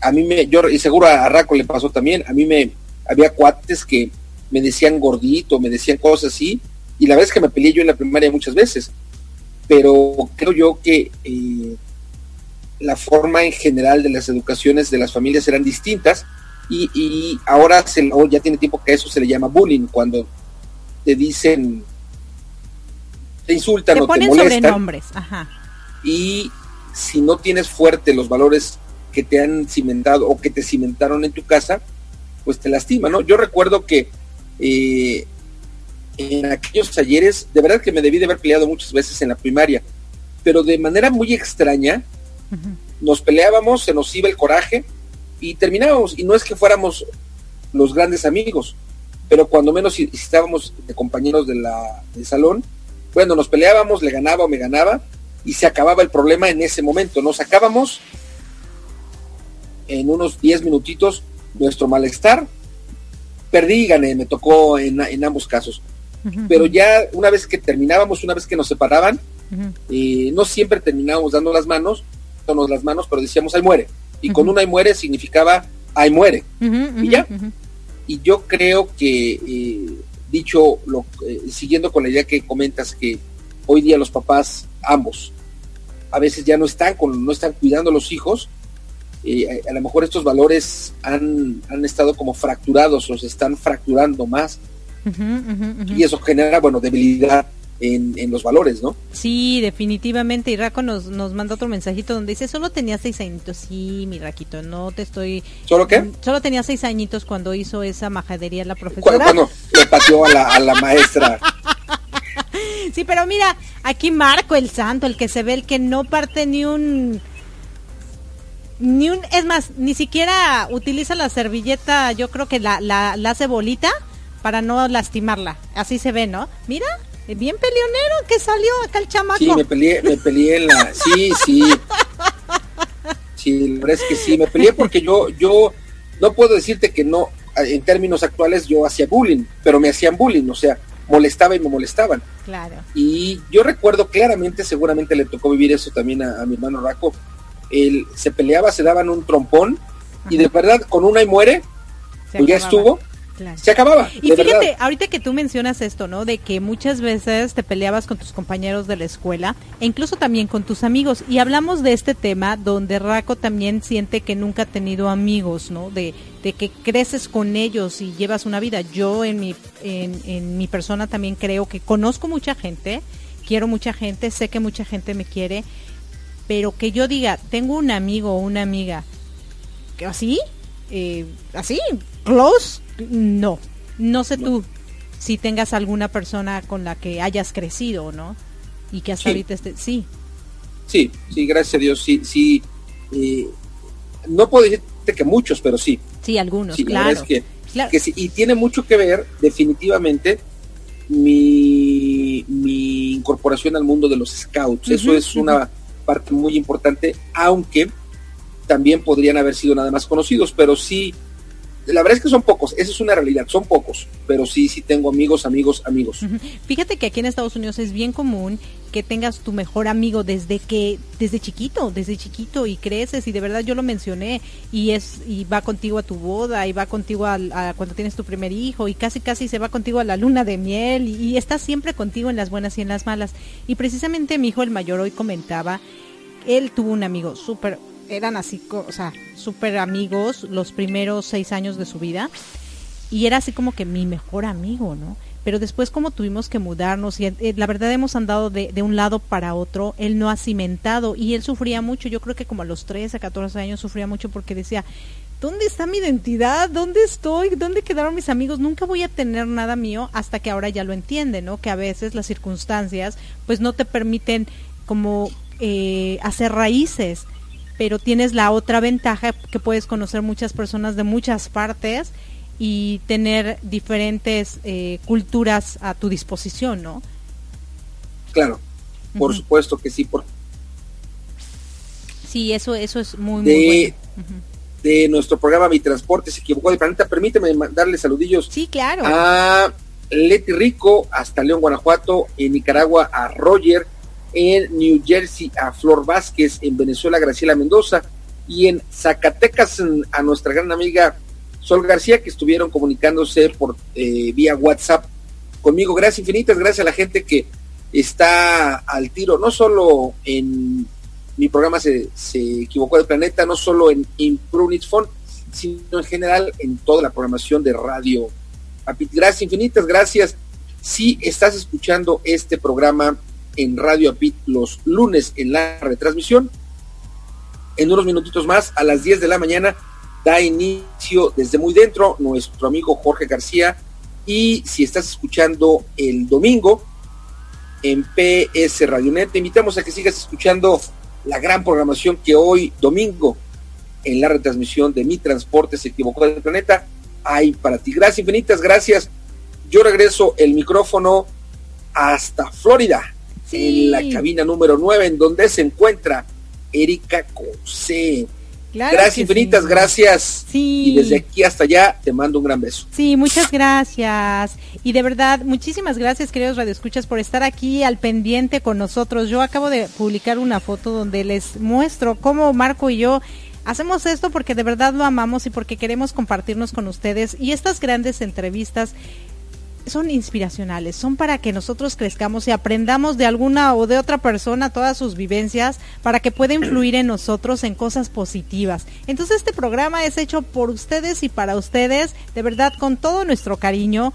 a 0.00 0.12
mí 0.12 0.24
me, 0.24 0.46
yo, 0.46 0.68
y 0.68 0.78
seguro 0.78 1.06
a 1.06 1.28
Raco 1.28 1.54
le 1.54 1.64
pasó 1.64 1.90
también, 1.90 2.22
a 2.26 2.32
mí 2.32 2.44
me, 2.44 2.70
había 3.08 3.30
cuates 3.30 3.84
que 3.84 4.10
me 4.50 4.60
decían 4.60 5.00
gordito, 5.00 5.58
me 5.58 5.70
decían 5.70 5.96
cosas 5.96 6.34
así, 6.34 6.60
y 6.98 7.06
la 7.06 7.16
vez 7.16 7.32
que 7.32 7.40
me 7.40 7.48
peleé 7.48 7.72
yo 7.72 7.80
en 7.80 7.88
la 7.88 7.96
primaria 7.96 8.30
muchas 8.30 8.54
veces, 8.54 8.90
pero 9.66 10.28
creo 10.36 10.52
yo 10.52 10.78
que 10.82 11.10
eh, 11.24 11.76
la 12.80 12.96
forma 12.96 13.44
en 13.44 13.52
general 13.52 14.02
de 14.02 14.10
las 14.10 14.28
educaciones 14.28 14.90
de 14.90 14.98
las 14.98 15.12
familias 15.12 15.48
eran 15.48 15.64
distintas, 15.64 16.24
y, 16.68 17.38
ahora 17.46 17.86
se, 17.86 18.10
ya 18.30 18.40
tiene 18.40 18.56
tiempo 18.56 18.80
que 18.84 18.94
eso 18.94 19.08
se 19.08 19.20
le 19.20 19.26
llama 19.26 19.48
bullying, 19.48 19.86
cuando 19.90 20.26
te 21.04 21.14
dicen, 21.14 21.84
te 23.46 23.54
insultan 23.54 24.00
o 24.00 24.06
te 24.06 24.26
molestan. 24.26 24.94
Ajá. 25.14 25.48
Y 26.02 26.50
si 26.94 27.20
no 27.20 27.36
tienes 27.36 27.68
fuerte 27.68 28.14
los 28.14 28.28
valores 28.28 28.78
que 29.12 29.22
te 29.22 29.40
han 29.40 29.68
cimentado 29.68 30.28
o 30.28 30.40
que 30.40 30.50
te 30.50 30.62
cimentaron 30.62 31.24
en 31.24 31.32
tu 31.32 31.44
casa, 31.44 31.80
pues 32.44 32.58
te 32.58 32.68
lastima, 32.68 33.08
¿no? 33.08 33.20
Yo 33.20 33.36
recuerdo 33.36 33.86
que 33.86 34.08
eh, 34.58 35.26
en 36.16 36.46
aquellos 36.46 36.90
talleres, 36.90 37.48
de 37.52 37.60
verdad 37.60 37.80
que 37.80 37.92
me 37.92 38.02
debí 38.02 38.18
de 38.18 38.26
haber 38.26 38.38
peleado 38.38 38.66
muchas 38.66 38.92
veces 38.92 39.20
en 39.22 39.30
la 39.30 39.34
primaria, 39.34 39.82
pero 40.42 40.62
de 40.62 40.78
manera 40.78 41.10
muy 41.10 41.32
extraña, 41.32 42.04
nos 43.00 43.20
peleábamos, 43.20 43.82
se 43.82 43.94
nos 43.94 44.14
iba 44.14 44.28
el 44.28 44.36
coraje 44.36 44.84
y 45.40 45.54
terminábamos. 45.54 46.16
Y 46.18 46.24
no 46.24 46.34
es 46.34 46.44
que 46.44 46.54
fuéramos 46.54 47.04
los 47.72 47.94
grandes 47.94 48.24
amigos, 48.24 48.76
pero 49.28 49.48
cuando 49.48 49.72
menos 49.72 49.94
si, 49.94 50.08
estábamos 50.12 50.72
de 50.86 50.94
compañeros 50.94 51.46
de 51.46 51.56
la, 51.56 52.02
del 52.14 52.26
salón, 52.26 52.62
bueno, 53.14 53.34
nos 53.34 53.48
peleábamos, 53.48 54.02
le 54.02 54.10
ganaba 54.10 54.44
o 54.44 54.48
me 54.48 54.58
ganaba, 54.58 55.00
y 55.44 55.52
se 55.52 55.66
acababa 55.66 56.02
el 56.02 56.10
problema 56.10 56.48
en 56.48 56.60
ese 56.62 56.82
momento. 56.82 57.22
Nos 57.22 57.36
sacábamos 57.36 58.00
en 59.88 60.08
unos 60.10 60.40
10 60.40 60.62
minutitos 60.62 61.22
nuestro 61.54 61.86
malestar. 61.86 62.46
Perdí 63.50 63.84
y 63.84 63.86
gané, 63.86 64.14
me 64.14 64.26
tocó 64.26 64.78
en, 64.78 65.00
en 65.00 65.24
ambos 65.24 65.46
casos. 65.46 65.80
Pero 66.48 66.64
ya 66.64 67.02
una 67.12 67.28
vez 67.28 67.46
que 67.46 67.58
terminábamos, 67.58 68.24
una 68.24 68.32
vez 68.32 68.46
que 68.46 68.56
nos 68.56 68.66
separaban, 68.66 69.20
eh, 69.90 70.30
no 70.32 70.44
siempre 70.44 70.80
terminábamos 70.80 71.32
dando 71.32 71.52
las 71.52 71.66
manos, 71.66 72.02
dándonos 72.46 72.70
las 72.70 72.82
manos, 72.82 73.06
pero 73.08 73.20
decíamos, 73.20 73.54
ahí 73.54 73.62
muere. 73.62 73.88
Y 74.22 74.30
con 74.30 74.48
un 74.48 74.58
ahí 74.58 74.66
muere 74.66 74.94
significaba, 74.94 75.66
ahí 75.94 76.10
muere. 76.10 76.44
y 76.60 77.10
ya. 77.10 77.26
Y 78.06 78.20
yo 78.22 78.42
creo 78.46 78.88
que, 78.96 79.32
eh, 79.34 79.86
dicho, 80.34 80.78
lo, 80.86 81.06
eh, 81.26 81.40
siguiendo 81.50 81.90
con 81.90 82.02
la 82.02 82.10
idea 82.10 82.24
que 82.24 82.44
comentas, 82.44 82.94
que 82.94 83.18
hoy 83.66 83.80
día 83.80 83.96
los 83.96 84.10
papás, 84.10 84.66
ambos, 84.82 85.32
a 86.10 86.18
veces 86.18 86.44
ya 86.44 86.56
no 86.56 86.66
están, 86.66 86.94
con, 86.94 87.24
no 87.24 87.32
están 87.32 87.52
cuidando 87.52 87.90
a 87.90 87.94
los 87.94 88.12
hijos, 88.12 88.48
a, 89.68 89.72
lo 89.72 89.80
mejor 89.80 90.04
estos 90.04 90.22
valores 90.22 90.92
han, 91.02 91.62
han, 91.70 91.84
estado 91.84 92.14
como 92.14 92.34
fracturados 92.34 93.08
o 93.08 93.16
se 93.16 93.26
están 93.26 93.56
fracturando 93.56 94.26
más. 94.26 94.58
Y 95.96 96.02
eso 96.02 96.18
genera, 96.18 96.60
bueno, 96.60 96.80
debilidad 96.80 97.46
en, 97.80 98.14
en, 98.16 98.30
los 98.30 98.42
valores, 98.42 98.82
¿no? 98.82 98.96
Sí, 99.12 99.60
definitivamente. 99.60 100.50
Y 100.50 100.56
Raco 100.56 100.82
nos, 100.82 101.06
nos 101.06 101.32
manda 101.32 101.54
otro 101.54 101.68
mensajito 101.68 102.14
donde 102.14 102.32
dice, 102.32 102.48
solo 102.48 102.70
tenía 102.70 102.98
seis 102.98 103.20
añitos. 103.20 103.56
Sí, 103.56 104.06
mi 104.08 104.18
Raquito, 104.18 104.62
no 104.62 104.92
te 104.92 105.02
estoy... 105.02 105.42
¿Solo 105.64 105.86
qué? 105.86 106.10
Solo 106.20 106.40
tenía 106.40 106.62
seis 106.62 106.84
añitos 106.84 107.24
cuando 107.24 107.54
hizo 107.54 107.82
esa 107.82 108.10
majadería 108.10 108.64
la 108.64 108.74
profesora. 108.74 109.18
Cuando 109.18 109.50
le 109.72 109.86
pateó 109.86 110.24
a 110.24 110.28
la, 110.30 110.54
a 110.54 110.60
la 110.60 110.74
maestra. 110.76 111.40
sí, 112.94 113.04
pero 113.04 113.26
mira, 113.26 113.56
aquí 113.82 114.10
Marco 114.10 114.54
el 114.54 114.70
santo, 114.70 115.06
el 115.06 115.16
que 115.16 115.28
se 115.28 115.42
ve, 115.42 115.54
el 115.54 115.64
que 115.64 115.78
no 115.78 116.04
parte 116.04 116.46
ni 116.46 116.64
un 116.64 117.20
ni 118.78 119.10
un, 119.10 119.20
es 119.32 119.44
más, 119.44 119.70
ni 119.76 119.94
siquiera 119.94 120.68
utiliza 120.70 121.14
la 121.14 121.28
servilleta, 121.28 122.12
yo 122.12 122.30
creo 122.30 122.46
que 122.46 122.60
la, 122.60 122.80
la, 122.80 123.12
hace 123.30 123.46
bolita 123.46 123.90
para 124.42 124.62
no 124.62 124.88
lastimarla. 124.88 125.56
Así 125.74 125.98
se 125.98 126.12
ve, 126.12 126.26
¿no? 126.26 126.48
Mira, 126.66 126.86
bien 127.28 127.56
peleonero 127.58 128.16
que 128.28 128.38
salió 128.38 128.70
acá 128.86 128.98
el 128.98 129.08
chamaco. 129.08 129.38
Sí, 129.38 129.50
me 129.54 129.64
peleé, 129.64 130.02
me 130.02 130.16
peleé 130.16 130.56
en 130.56 130.66
la, 130.66 130.92
sí, 130.92 131.32
sí. 131.44 131.62
Sí, 133.36 133.68
la 133.68 133.80
verdad 133.80 134.02
es 134.02 134.08
que 134.08 134.16
sí, 134.16 134.38
me 134.38 134.46
peleé 134.46 134.72
porque 134.72 135.00
yo, 135.00 135.28
yo 135.30 135.72
no 136.20 136.32
puedo 136.32 136.54
decirte 136.54 136.92
que 136.92 137.04
no, 137.04 137.28
en 137.56 137.82
términos 137.82 138.22
actuales 138.22 138.66
yo 138.66 138.86
hacía 138.86 139.06
bullying, 139.06 139.44
pero 139.62 139.80
me 139.80 139.88
hacían 139.88 140.16
bullying, 140.16 140.48
o 140.50 140.54
sea, 140.54 140.78
molestaba 141.08 141.54
y 141.54 141.60
me 141.60 141.68
molestaban. 141.68 142.22
Claro. 142.44 142.76
Y 142.94 143.40
yo 143.50 143.62
recuerdo 143.62 144.08
claramente, 144.08 144.64
seguramente 144.64 145.16
le 145.16 145.24
tocó 145.24 145.50
vivir 145.50 145.72
eso 145.72 145.90
también 145.90 146.22
a, 146.22 146.42
a 146.42 146.46
mi 146.46 146.54
hermano 146.54 146.80
Raco, 146.80 147.12
él 147.70 148.06
se 148.14 148.30
peleaba, 148.30 148.70
se 148.72 148.82
daban 148.82 149.08
un 149.08 149.24
trompón 149.24 149.78
y 150.30 150.36
de 150.36 150.48
verdad 150.48 150.80
con 150.88 151.04
una 151.04 151.22
y 151.22 151.26
muere, 151.26 151.62
pues 152.32 152.46
ya 152.46 152.56
estuvo. 152.56 152.98
Se 153.56 153.70
acababa. 153.70 154.10
Y 154.22 154.30
fíjate, 154.32 154.76
ahorita 154.78 155.08
que 155.08 155.20
tú 155.20 155.32
mencionas 155.32 155.80
esto, 155.80 156.08
¿no? 156.08 156.24
De 156.24 156.38
que 156.38 156.60
muchas 156.60 157.00
veces 157.00 157.54
te 157.54 157.62
peleabas 157.62 158.06
con 158.06 158.16
tus 158.16 158.32
compañeros 158.32 158.86
de 158.86 158.96
la 158.96 159.04
escuela 159.04 159.56
e 159.80 159.86
incluso 159.86 160.16
también 160.16 160.46
con 160.46 160.62
tus 160.62 160.84
amigos. 160.84 161.24
Y 161.28 161.38
hablamos 161.38 161.82
de 161.82 161.92
este 161.92 162.14
tema 162.14 162.56
donde 162.56 162.98
Raco 162.98 163.36
también 163.36 163.82
siente 163.82 164.20
que 164.20 164.36
nunca 164.36 164.62
ha 164.62 164.66
tenido 164.66 165.08
amigos, 165.08 165.70
¿no? 165.70 165.90
De, 165.90 166.14
de 166.42 166.52
que 166.52 166.70
creces 166.70 167.28
con 167.28 167.56
ellos 167.56 168.00
y 168.00 168.12
llevas 168.14 168.46
una 168.46 168.60
vida. 168.60 168.80
Yo 168.80 169.24
en 169.24 169.40
mi, 169.40 169.56
en, 169.82 170.20
en 170.24 170.58
mi 170.58 170.68
persona 170.68 171.06
también 171.06 171.34
creo 171.34 171.66
que 171.66 171.80
conozco 171.80 172.28
mucha 172.28 172.54
gente, 172.54 173.02
quiero 173.46 173.66
mucha 173.66 173.92
gente, 173.92 174.30
sé 174.30 174.48
que 174.48 174.60
mucha 174.60 174.84
gente 174.84 175.14
me 175.14 175.24
quiere 175.24 175.64
pero 176.46 176.76
que 176.76 176.92
yo 176.92 177.08
diga, 177.08 177.38
tengo 177.50 177.76
un 177.76 177.90
amigo 177.90 178.34
o 178.34 178.38
una 178.38 178.62
amiga, 178.62 179.04
que 179.96 180.06
así, 180.06 180.38
eh, 180.90 181.26
así, 181.52 181.80
close, 182.24 182.80
no. 182.98 183.58
No 183.98 184.24
sé 184.24 184.36
tú 184.36 184.64
si 185.18 185.38
tengas 185.38 185.72
alguna 185.72 186.08
persona 186.08 186.62
con 186.62 186.84
la 186.84 186.96
que 186.96 187.22
hayas 187.22 187.52
crecido, 187.52 188.12
¿no? 188.12 188.36
Y 188.92 189.00
que 189.00 189.12
hasta 189.12 189.30
ahorita 189.30 189.54
esté, 189.54 189.74
sí. 189.76 190.04
Sí, 190.86 191.10
sí, 191.32 191.46
gracias 191.46 191.74
a 191.74 191.78
Dios, 191.78 192.02
sí, 192.02 192.20
sí. 192.24 192.62
Eh, 193.12 193.48
no 194.28 194.50
puedo 194.50 194.64
decirte 194.64 195.14
que 195.14 195.24
muchos, 195.24 195.60
pero 195.60 195.78
sí. 195.78 195.98
Sí, 196.22 196.38
algunos, 196.38 196.76
claro. 196.76 197.24
que, 197.24 198.00
sí, 198.00 198.12
y 198.16 198.28
tiene 198.28 198.54
mucho 198.54 198.86
que 198.86 198.96
ver, 198.96 199.26
definitivamente, 199.40 200.38
mi, 201.08 202.44
mi 202.48 203.14
incorporación 203.14 203.76
al 203.76 203.84
mundo 203.84 204.08
de 204.08 204.16
los 204.16 204.30
scouts. 204.30 204.90
Eso 204.90 205.14
es 205.14 205.34
una 205.36 205.70
parte 206.04 206.32
muy 206.32 206.56
importante, 206.56 207.16
aunque 207.32 207.88
también 208.66 209.02
podrían 209.02 209.36
haber 209.36 209.54
sido 209.54 209.74
nada 209.74 209.90
más 209.90 210.06
conocidos, 210.06 210.52
pero 210.52 210.76
sí, 210.76 211.14
la 211.86 212.02
verdad 212.02 212.16
es 212.16 212.22
que 212.22 212.28
son 212.28 212.42
pocos, 212.42 212.74
esa 212.78 212.90
es 212.90 213.00
una 213.00 213.14
realidad, 213.14 213.46
son 213.46 213.64
pocos, 213.64 214.06
pero 214.26 214.46
sí, 214.46 214.68
sí 214.68 214.80
tengo 214.80 215.10
amigos, 215.10 215.44
amigos, 215.44 215.82
amigos. 215.84 216.20
Fíjate 216.66 216.96
que 216.96 217.06
aquí 217.06 217.20
en 217.20 217.26
Estados 217.26 217.56
Unidos 217.56 217.78
es 217.78 217.92
bien 217.92 218.12
común 218.12 218.58
que 218.90 219.02
tengas 219.02 219.40
tu 219.40 219.52
mejor 219.52 219.88
amigo 219.88 220.22
desde 220.22 220.60
que, 220.60 220.98
desde 221.18 221.40
chiquito, 221.40 221.90
desde 221.90 222.16
chiquito 222.16 222.66
y 222.66 222.76
creces 222.76 223.26
y 223.26 223.32
de 223.32 223.40
verdad 223.40 223.60
yo 223.60 223.74
lo 223.74 223.82
mencioné 223.82 224.40
y 224.70 224.92
es, 224.92 225.20
y 225.26 225.44
va 225.44 225.62
contigo 225.62 225.98
a 225.98 226.04
tu 226.04 226.14
boda 226.14 226.66
y 226.66 226.72
va 226.72 226.86
contigo 226.86 227.26
a, 227.26 227.74
cuando 227.76 227.94
tienes 227.94 228.14
tu 228.14 228.24
primer 228.24 228.52
hijo 228.52 228.86
y 228.86 228.94
casi 228.94 229.20
casi 229.20 229.48
se 229.48 229.58
va 229.58 229.68
contigo 229.68 229.98
a 229.98 230.04
la 230.04 230.16
luna 230.16 230.44
de 230.44 230.58
miel 230.58 231.08
y, 231.08 231.16
y 231.16 231.36
está 231.36 231.58
siempre 231.58 231.92
contigo 231.92 232.30
en 232.30 232.36
las 232.36 232.50
buenas 232.50 232.78
y 232.78 232.82
en 232.82 232.88
las 232.88 233.04
malas. 233.04 233.32
Y 233.66 233.74
precisamente 233.74 234.38
mi 234.38 234.48
hijo 234.48 234.62
el 234.62 234.70
mayor 234.70 235.00
hoy 235.00 235.10
comentaba, 235.10 235.80
él 236.46 236.70
tuvo 236.70 236.92
un 236.92 237.02
amigo 237.02 237.34
súper 237.34 237.78
eran 238.08 238.36
así, 238.36 238.62
o 238.70 238.92
sea, 238.92 239.12
súper 239.36 239.78
amigos 239.78 240.44
los 240.44 240.72
primeros 240.72 241.26
seis 241.26 241.52
años 241.52 241.76
de 241.76 241.86
su 241.86 241.98
vida. 241.98 242.30
Y 243.10 243.26
era 243.26 243.36
así 243.36 243.52
como 243.52 243.72
que 243.72 243.84
mi 243.84 244.06
mejor 244.06 244.44
amigo, 244.44 244.94
¿no? 244.94 245.16
pero 245.44 245.58
después 245.58 245.90
como 245.90 246.10
tuvimos 246.10 246.48
que 246.48 246.58
mudarnos 246.58 247.20
y 247.20 247.26
eh, 247.26 247.54
la 247.56 247.66
verdad 247.66 247.92
hemos 247.92 248.16
andado 248.16 248.48
de, 248.48 248.72
de, 248.72 248.82
un 248.82 248.96
lado 248.96 249.18
para 249.18 249.54
otro, 249.54 249.94
él 249.98 250.18
no 250.18 250.30
ha 250.30 250.36
cimentado 250.36 251.14
y 251.14 251.34
él 251.34 251.42
sufría 251.42 251.82
mucho, 251.82 252.08
yo 252.08 252.20
creo 252.20 252.34
que 252.34 252.46
como 252.46 252.62
a 252.62 252.64
los 252.64 252.86
13, 252.86 253.20
14 253.20 253.60
años 253.60 253.78
sufría 253.80 254.06
mucho 254.06 254.30
porque 254.30 254.54
decía, 254.54 254.86
¿dónde 255.40 255.66
está 255.66 255.86
mi 255.86 255.98
identidad? 255.98 256.70
¿Dónde 256.70 257.02
estoy? 257.04 257.50
¿Dónde 257.50 257.82
quedaron 257.82 258.14
mis 258.14 258.30
amigos? 258.30 258.58
Nunca 258.58 258.86
voy 258.86 259.02
a 259.02 259.08
tener 259.08 259.46
nada 259.46 259.76
mío 259.76 260.08
hasta 260.14 260.38
que 260.38 260.50
ahora 260.50 260.70
ya 260.70 260.84
lo 260.84 260.94
entiende, 260.94 261.42
¿no? 261.42 261.60
Que 261.60 261.68
a 261.68 261.76
veces 261.76 262.14
las 262.14 262.26
circunstancias 262.26 263.18
pues 263.44 263.60
no 263.60 263.74
te 263.74 263.84
permiten 263.84 264.46
como 264.86 265.30
eh, 265.60 266.18
hacer 266.22 266.52
raíces, 266.52 267.26
pero 267.76 267.98
tienes 267.98 268.34
la 268.34 268.50
otra 268.50 268.80
ventaja 268.80 269.32
que 269.32 269.58
puedes 269.58 269.86
conocer 269.86 270.22
muchas 270.22 270.52
personas 270.52 270.96
de 270.96 271.02
muchas 271.02 271.48
partes 271.48 272.12
y 272.58 273.00
tener 273.06 273.58
diferentes 273.62 274.58
eh, 274.64 274.98
culturas 275.04 275.78
a 275.82 275.94
tu 275.94 276.08
disposición, 276.08 276.82
¿no? 276.82 277.02
Claro, 278.32 278.60
por 279.18 279.30
uh 279.30 279.34
-huh. 279.34 279.38
supuesto 279.38 279.76
que 279.76 279.90
sí. 279.90 280.04
Por... 280.04 280.24
Sí, 282.28 282.52
eso, 282.52 282.74
eso 282.74 283.00
es 283.00 283.18
muy, 283.18 283.42
muy 283.42 283.52
de, 283.52 283.94
bueno. 284.16 284.28
uh 284.28 284.32
-huh. 284.32 284.82
de 284.82 285.08
nuestro 285.08 285.38
programa 285.38 285.68
Mi 285.68 285.80
Transporte 285.80 286.30
se 286.30 286.40
equivocó 286.40 286.70
de 286.70 286.78
planeta, 286.78 287.08
permíteme 287.08 287.52
mandarle 287.54 287.98
saludillos. 287.98 288.48
Sí, 288.50 288.68
claro. 288.68 289.02
A 289.04 289.72
Leti 290.10 290.52
Rico, 290.52 291.08
hasta 291.10 291.42
León, 291.42 291.60
Guanajuato, 291.60 292.26
en 292.36 292.52
Nicaragua 292.52 293.10
a 293.12 293.28
Roger, 293.28 293.86
en 294.34 294.76
New 294.76 295.02
Jersey 295.04 295.50
a 295.60 295.72
Flor 295.72 296.04
Vázquez, 296.04 296.58
en 296.60 296.76
Venezuela 296.76 297.18
Graciela 297.18 297.54
Mendoza 297.54 298.02
y 298.46 298.66
en 298.66 298.82
Zacatecas 298.92 299.82
a 300.12 300.22
nuestra 300.22 300.52
gran 300.52 300.70
amiga 300.70 301.16
Sol 301.60 301.86
García 301.86 302.22
que 302.22 302.28
estuvieron 302.28 302.70
comunicándose 302.70 303.48
por 303.50 303.76
eh, 303.94 304.32
vía 304.32 304.54
WhatsApp 304.54 305.06
conmigo. 305.62 305.94
Gracias 305.94 306.20
infinitas, 306.20 306.58
gracias 306.58 306.80
a 306.80 306.84
la 306.84 306.92
gente 306.92 307.24
que 307.24 307.46
está 307.92 308.76
al 308.76 309.10
tiro, 309.10 309.38
no 309.38 309.50
solo 309.50 310.14
en 310.24 310.86
mi 311.36 311.48
programa 311.48 311.80
se, 311.80 312.08
se 312.14 312.62
equivocó 312.62 312.98
de 312.98 313.04
planeta, 313.04 313.46
no 313.46 313.56
solo 313.56 313.90
en 313.90 314.06
Imprunit 314.18 314.82
sino 315.52 315.98
en 315.98 316.04
general 316.04 316.52
en 316.58 316.76
toda 316.78 317.02
la 317.02 317.10
programación 317.10 317.62
de 317.62 317.72
radio. 317.72 318.28
Gracias 319.12 319.42
infinitas, 319.42 319.86
gracias. 319.86 320.36
Si 320.82 321.18
estás 321.22 321.54
escuchando 321.54 322.20
este 322.24 322.58
programa 322.58 323.16
en 323.56 323.76
Radio 323.76 324.10
Apit 324.10 324.34
los 324.46 324.80
lunes 324.84 325.32
en 325.36 325.52
la 325.52 325.78
retransmisión. 325.80 326.50
En 327.76 327.90
unos 327.90 328.04
minutitos 328.04 328.46
más, 328.46 328.72
a 328.76 328.84
las 328.84 329.02
10 329.02 329.20
de 329.20 329.28
la 329.28 329.38
mañana, 329.38 329.76
da 330.24 330.40
inicio 330.40 331.32
desde 331.36 331.58
muy 331.58 331.74
dentro 331.74 332.16
nuestro 332.18 332.68
amigo 332.68 332.94
Jorge 332.96 333.26
García. 333.26 333.76
Y 334.26 334.62
si 334.66 334.84
estás 334.84 335.08
escuchando 335.08 335.84
el 335.96 336.26
domingo 336.26 336.82
en 337.82 338.04
PS 338.04 338.88
Radionet, 338.88 339.32
te 339.32 339.38
invitamos 339.38 339.76
a 339.76 339.82
que 339.82 339.90
sigas 339.90 340.16
escuchando 340.16 340.80
la 341.24 341.38
gran 341.38 341.64
programación 341.64 342.18
que 342.24 342.34
hoy, 342.34 342.72
domingo, 342.80 343.36
en 344.04 344.20
la 344.20 344.28
retransmisión 344.28 344.92
de 344.92 345.04
Mi 345.04 345.18
Transporte 345.18 345.76
se 345.76 345.88
equivocó 345.88 346.26
del 346.26 346.42
planeta, 346.42 346.86
hay 347.22 347.52
para 347.52 347.78
ti. 347.78 347.92
Gracias 347.92 348.18
infinitas, 348.20 348.60
gracias. 348.60 349.08
Yo 349.70 349.82
regreso 349.82 350.34
el 350.36 350.54
micrófono 350.54 351.26
hasta 351.94 352.50
Florida 352.50 353.13
sí. 353.46 353.84
en 353.84 353.90
la 353.90 354.02
cabina 354.12 354.44
número 354.44 354.76
9, 354.78 355.06
en 355.06 355.18
donde 355.18 355.48
se 355.48 355.62
encuentra 355.62 356.24
Erika 356.72 357.24
Cosé. 357.24 358.26
Claro 358.72 358.96
gracias 358.96 359.18
infinitas, 359.18 359.62
sí. 359.62 359.70
gracias. 359.70 360.46
Sí. 360.50 360.84
Y 360.88 360.96
desde 360.96 361.16
aquí 361.18 361.44
hasta 361.44 361.62
allá 361.62 361.96
te 362.02 362.12
mando 362.12 362.40
un 362.40 362.44
gran 362.44 362.60
beso. 362.60 362.88
Sí, 362.90 363.16
muchas 363.16 363.50
gracias. 363.52 364.56
Y 364.82 364.92
de 364.92 365.02
verdad, 365.02 365.42
muchísimas 365.42 365.96
gracias, 365.96 366.32
queridos 366.32 366.56
radioescuchas, 366.56 367.06
por 367.06 367.20
estar 367.20 367.44
aquí 367.44 367.84
al 367.84 367.98
pendiente 367.98 368.60
con 368.60 368.76
nosotros. 368.76 369.28
Yo 369.28 369.42
acabo 369.42 369.70
de 369.70 369.86
publicar 369.96 370.38
una 370.38 370.58
foto 370.58 370.90
donde 370.90 371.22
les 371.22 371.60
muestro 371.60 372.16
cómo 372.16 372.52
Marco 372.52 372.90
y 372.90 372.96
yo 372.96 373.22
hacemos 373.64 374.06
esto 374.06 374.30
porque 374.30 374.56
de 374.56 374.64
verdad 374.64 374.92
lo 374.92 375.04
amamos 375.04 375.46
y 375.46 375.50
porque 375.50 375.76
queremos 375.76 376.12
compartirnos 376.12 376.72
con 376.72 376.88
ustedes. 376.88 377.36
Y 377.38 377.52
estas 377.52 377.78
grandes 377.78 378.20
entrevistas 378.22 378.94
son 379.86 380.10
inspiracionales, 380.10 380.96
son 380.96 381.16
para 381.16 381.38
que 381.38 381.52
nosotros 381.52 381.96
crezcamos 381.96 382.48
y 382.48 382.50
aprendamos 382.50 383.16
de 383.16 383.26
alguna 383.26 383.74
o 383.74 383.86
de 383.86 383.98
otra 383.98 384.18
persona 384.18 384.70
todas 384.70 384.96
sus 384.96 385.14
vivencias 385.14 385.78
para 386.02 386.20
que 386.20 386.30
pueda 386.30 386.54
influir 386.54 386.94
en 386.94 387.06
nosotros 387.06 387.64
en 387.64 387.74
cosas 387.74 388.08
positivas. 388.08 388.86
Entonces 389.06 389.36
este 389.36 389.52
programa 389.52 390.04
es 390.04 390.18
hecho 390.18 390.42
por 390.42 390.70
ustedes 390.70 391.22
y 391.22 391.28
para 391.28 391.56
ustedes, 391.56 392.14
de 392.34 392.42
verdad 392.42 392.72
con 392.78 392.96
todo 392.96 393.24
nuestro 393.24 393.56
cariño, 393.56 394.12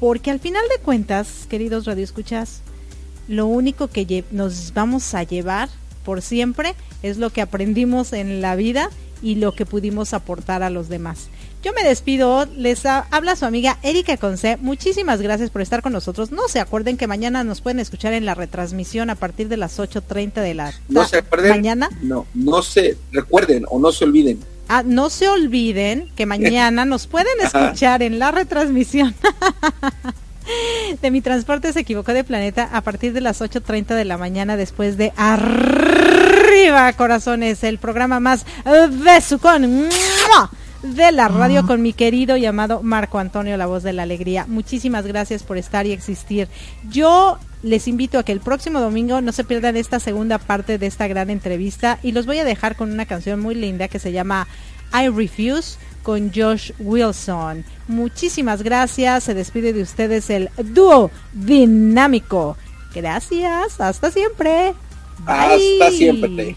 porque 0.00 0.30
al 0.30 0.40
final 0.40 0.64
de 0.74 0.82
cuentas, 0.82 1.46
queridos 1.48 1.84
radioescuchas, 1.84 2.62
lo 3.28 3.46
único 3.46 3.88
que 3.88 4.24
nos 4.32 4.74
vamos 4.74 5.14
a 5.14 5.22
llevar 5.22 5.68
por 6.04 6.22
siempre 6.22 6.74
es 7.02 7.18
lo 7.18 7.30
que 7.30 7.40
aprendimos 7.40 8.12
en 8.12 8.40
la 8.40 8.56
vida 8.56 8.90
y 9.22 9.36
lo 9.36 9.52
que 9.52 9.66
pudimos 9.66 10.12
aportar 10.14 10.62
a 10.62 10.70
los 10.70 10.88
demás. 10.88 11.28
Yo 11.62 11.72
me 11.72 11.84
despido, 11.84 12.44
les 12.56 12.84
habla 12.84 13.36
su 13.36 13.44
amiga 13.44 13.78
Erika 13.84 14.16
Conce. 14.16 14.56
Muchísimas 14.56 15.22
gracias 15.22 15.50
por 15.50 15.62
estar 15.62 15.80
con 15.80 15.92
nosotros. 15.92 16.32
No 16.32 16.48
se 16.48 16.58
acuerden 16.58 16.96
que 16.96 17.06
mañana 17.06 17.44
nos 17.44 17.60
pueden 17.60 17.78
escuchar 17.78 18.14
en 18.14 18.24
la 18.24 18.34
retransmisión 18.34 19.10
a 19.10 19.14
partir 19.14 19.48
de 19.48 19.56
las 19.56 19.78
8.30 19.78 20.32
de 20.34 20.54
la 20.54 20.72
no 20.88 21.06
se 21.06 21.18
acuerden, 21.18 21.50
mañana. 21.50 21.88
No, 22.02 22.26
no 22.34 22.62
se 22.62 22.96
recuerden 23.12 23.64
o 23.68 23.78
no 23.78 23.92
se 23.92 24.04
olviden. 24.04 24.40
Ah, 24.66 24.82
no 24.84 25.08
se 25.08 25.28
olviden 25.28 26.10
que 26.16 26.26
mañana 26.26 26.84
nos 26.84 27.06
pueden 27.06 27.40
escuchar 27.44 28.02
en 28.02 28.18
la 28.18 28.32
retransmisión. 28.32 29.14
de 31.00 31.10
mi 31.12 31.20
transporte 31.20 31.72
se 31.72 31.78
equivocó 31.78 32.12
de 32.12 32.24
planeta 32.24 32.70
a 32.72 32.80
partir 32.80 33.12
de 33.12 33.20
las 33.20 33.40
8.30 33.40 33.94
de 33.94 34.04
la 34.04 34.18
mañana 34.18 34.56
después 34.56 34.96
de 34.96 35.12
Arriba 35.16 36.92
Corazones, 36.94 37.62
el 37.62 37.78
programa 37.78 38.18
más 38.18 38.46
besucón 38.90 39.88
de 40.82 41.12
la 41.12 41.28
radio 41.28 41.66
con 41.66 41.80
mi 41.80 41.92
querido 41.92 42.36
llamado 42.36 42.82
Marco 42.82 43.18
Antonio, 43.18 43.56
la 43.56 43.66
voz 43.66 43.82
de 43.82 43.92
la 43.92 44.02
alegría. 44.02 44.46
Muchísimas 44.48 45.06
gracias 45.06 45.42
por 45.42 45.56
estar 45.56 45.86
y 45.86 45.92
existir. 45.92 46.48
Yo 46.90 47.38
les 47.62 47.86
invito 47.86 48.18
a 48.18 48.24
que 48.24 48.32
el 48.32 48.40
próximo 48.40 48.80
domingo 48.80 49.20
no 49.20 49.32
se 49.32 49.44
pierdan 49.44 49.76
esta 49.76 50.00
segunda 50.00 50.38
parte 50.38 50.78
de 50.78 50.86
esta 50.86 51.06
gran 51.06 51.30
entrevista 51.30 51.98
y 52.02 52.12
los 52.12 52.26
voy 52.26 52.38
a 52.38 52.44
dejar 52.44 52.76
con 52.76 52.90
una 52.90 53.06
canción 53.06 53.40
muy 53.40 53.54
linda 53.54 53.88
que 53.88 54.00
se 54.00 54.12
llama 54.12 54.48
I 54.92 55.08
Refuse 55.08 55.78
con 56.02 56.32
Josh 56.34 56.72
Wilson. 56.80 57.64
Muchísimas 57.86 58.62
gracias. 58.62 59.24
Se 59.24 59.34
despide 59.34 59.72
de 59.72 59.82
ustedes 59.82 60.30
el 60.30 60.50
dúo 60.56 61.10
dinámico. 61.32 62.56
Gracias. 62.92 63.80
Hasta 63.80 64.10
siempre. 64.10 64.74
Bye. 65.24 65.80
Hasta 65.80 65.90
siempre. 65.92 66.56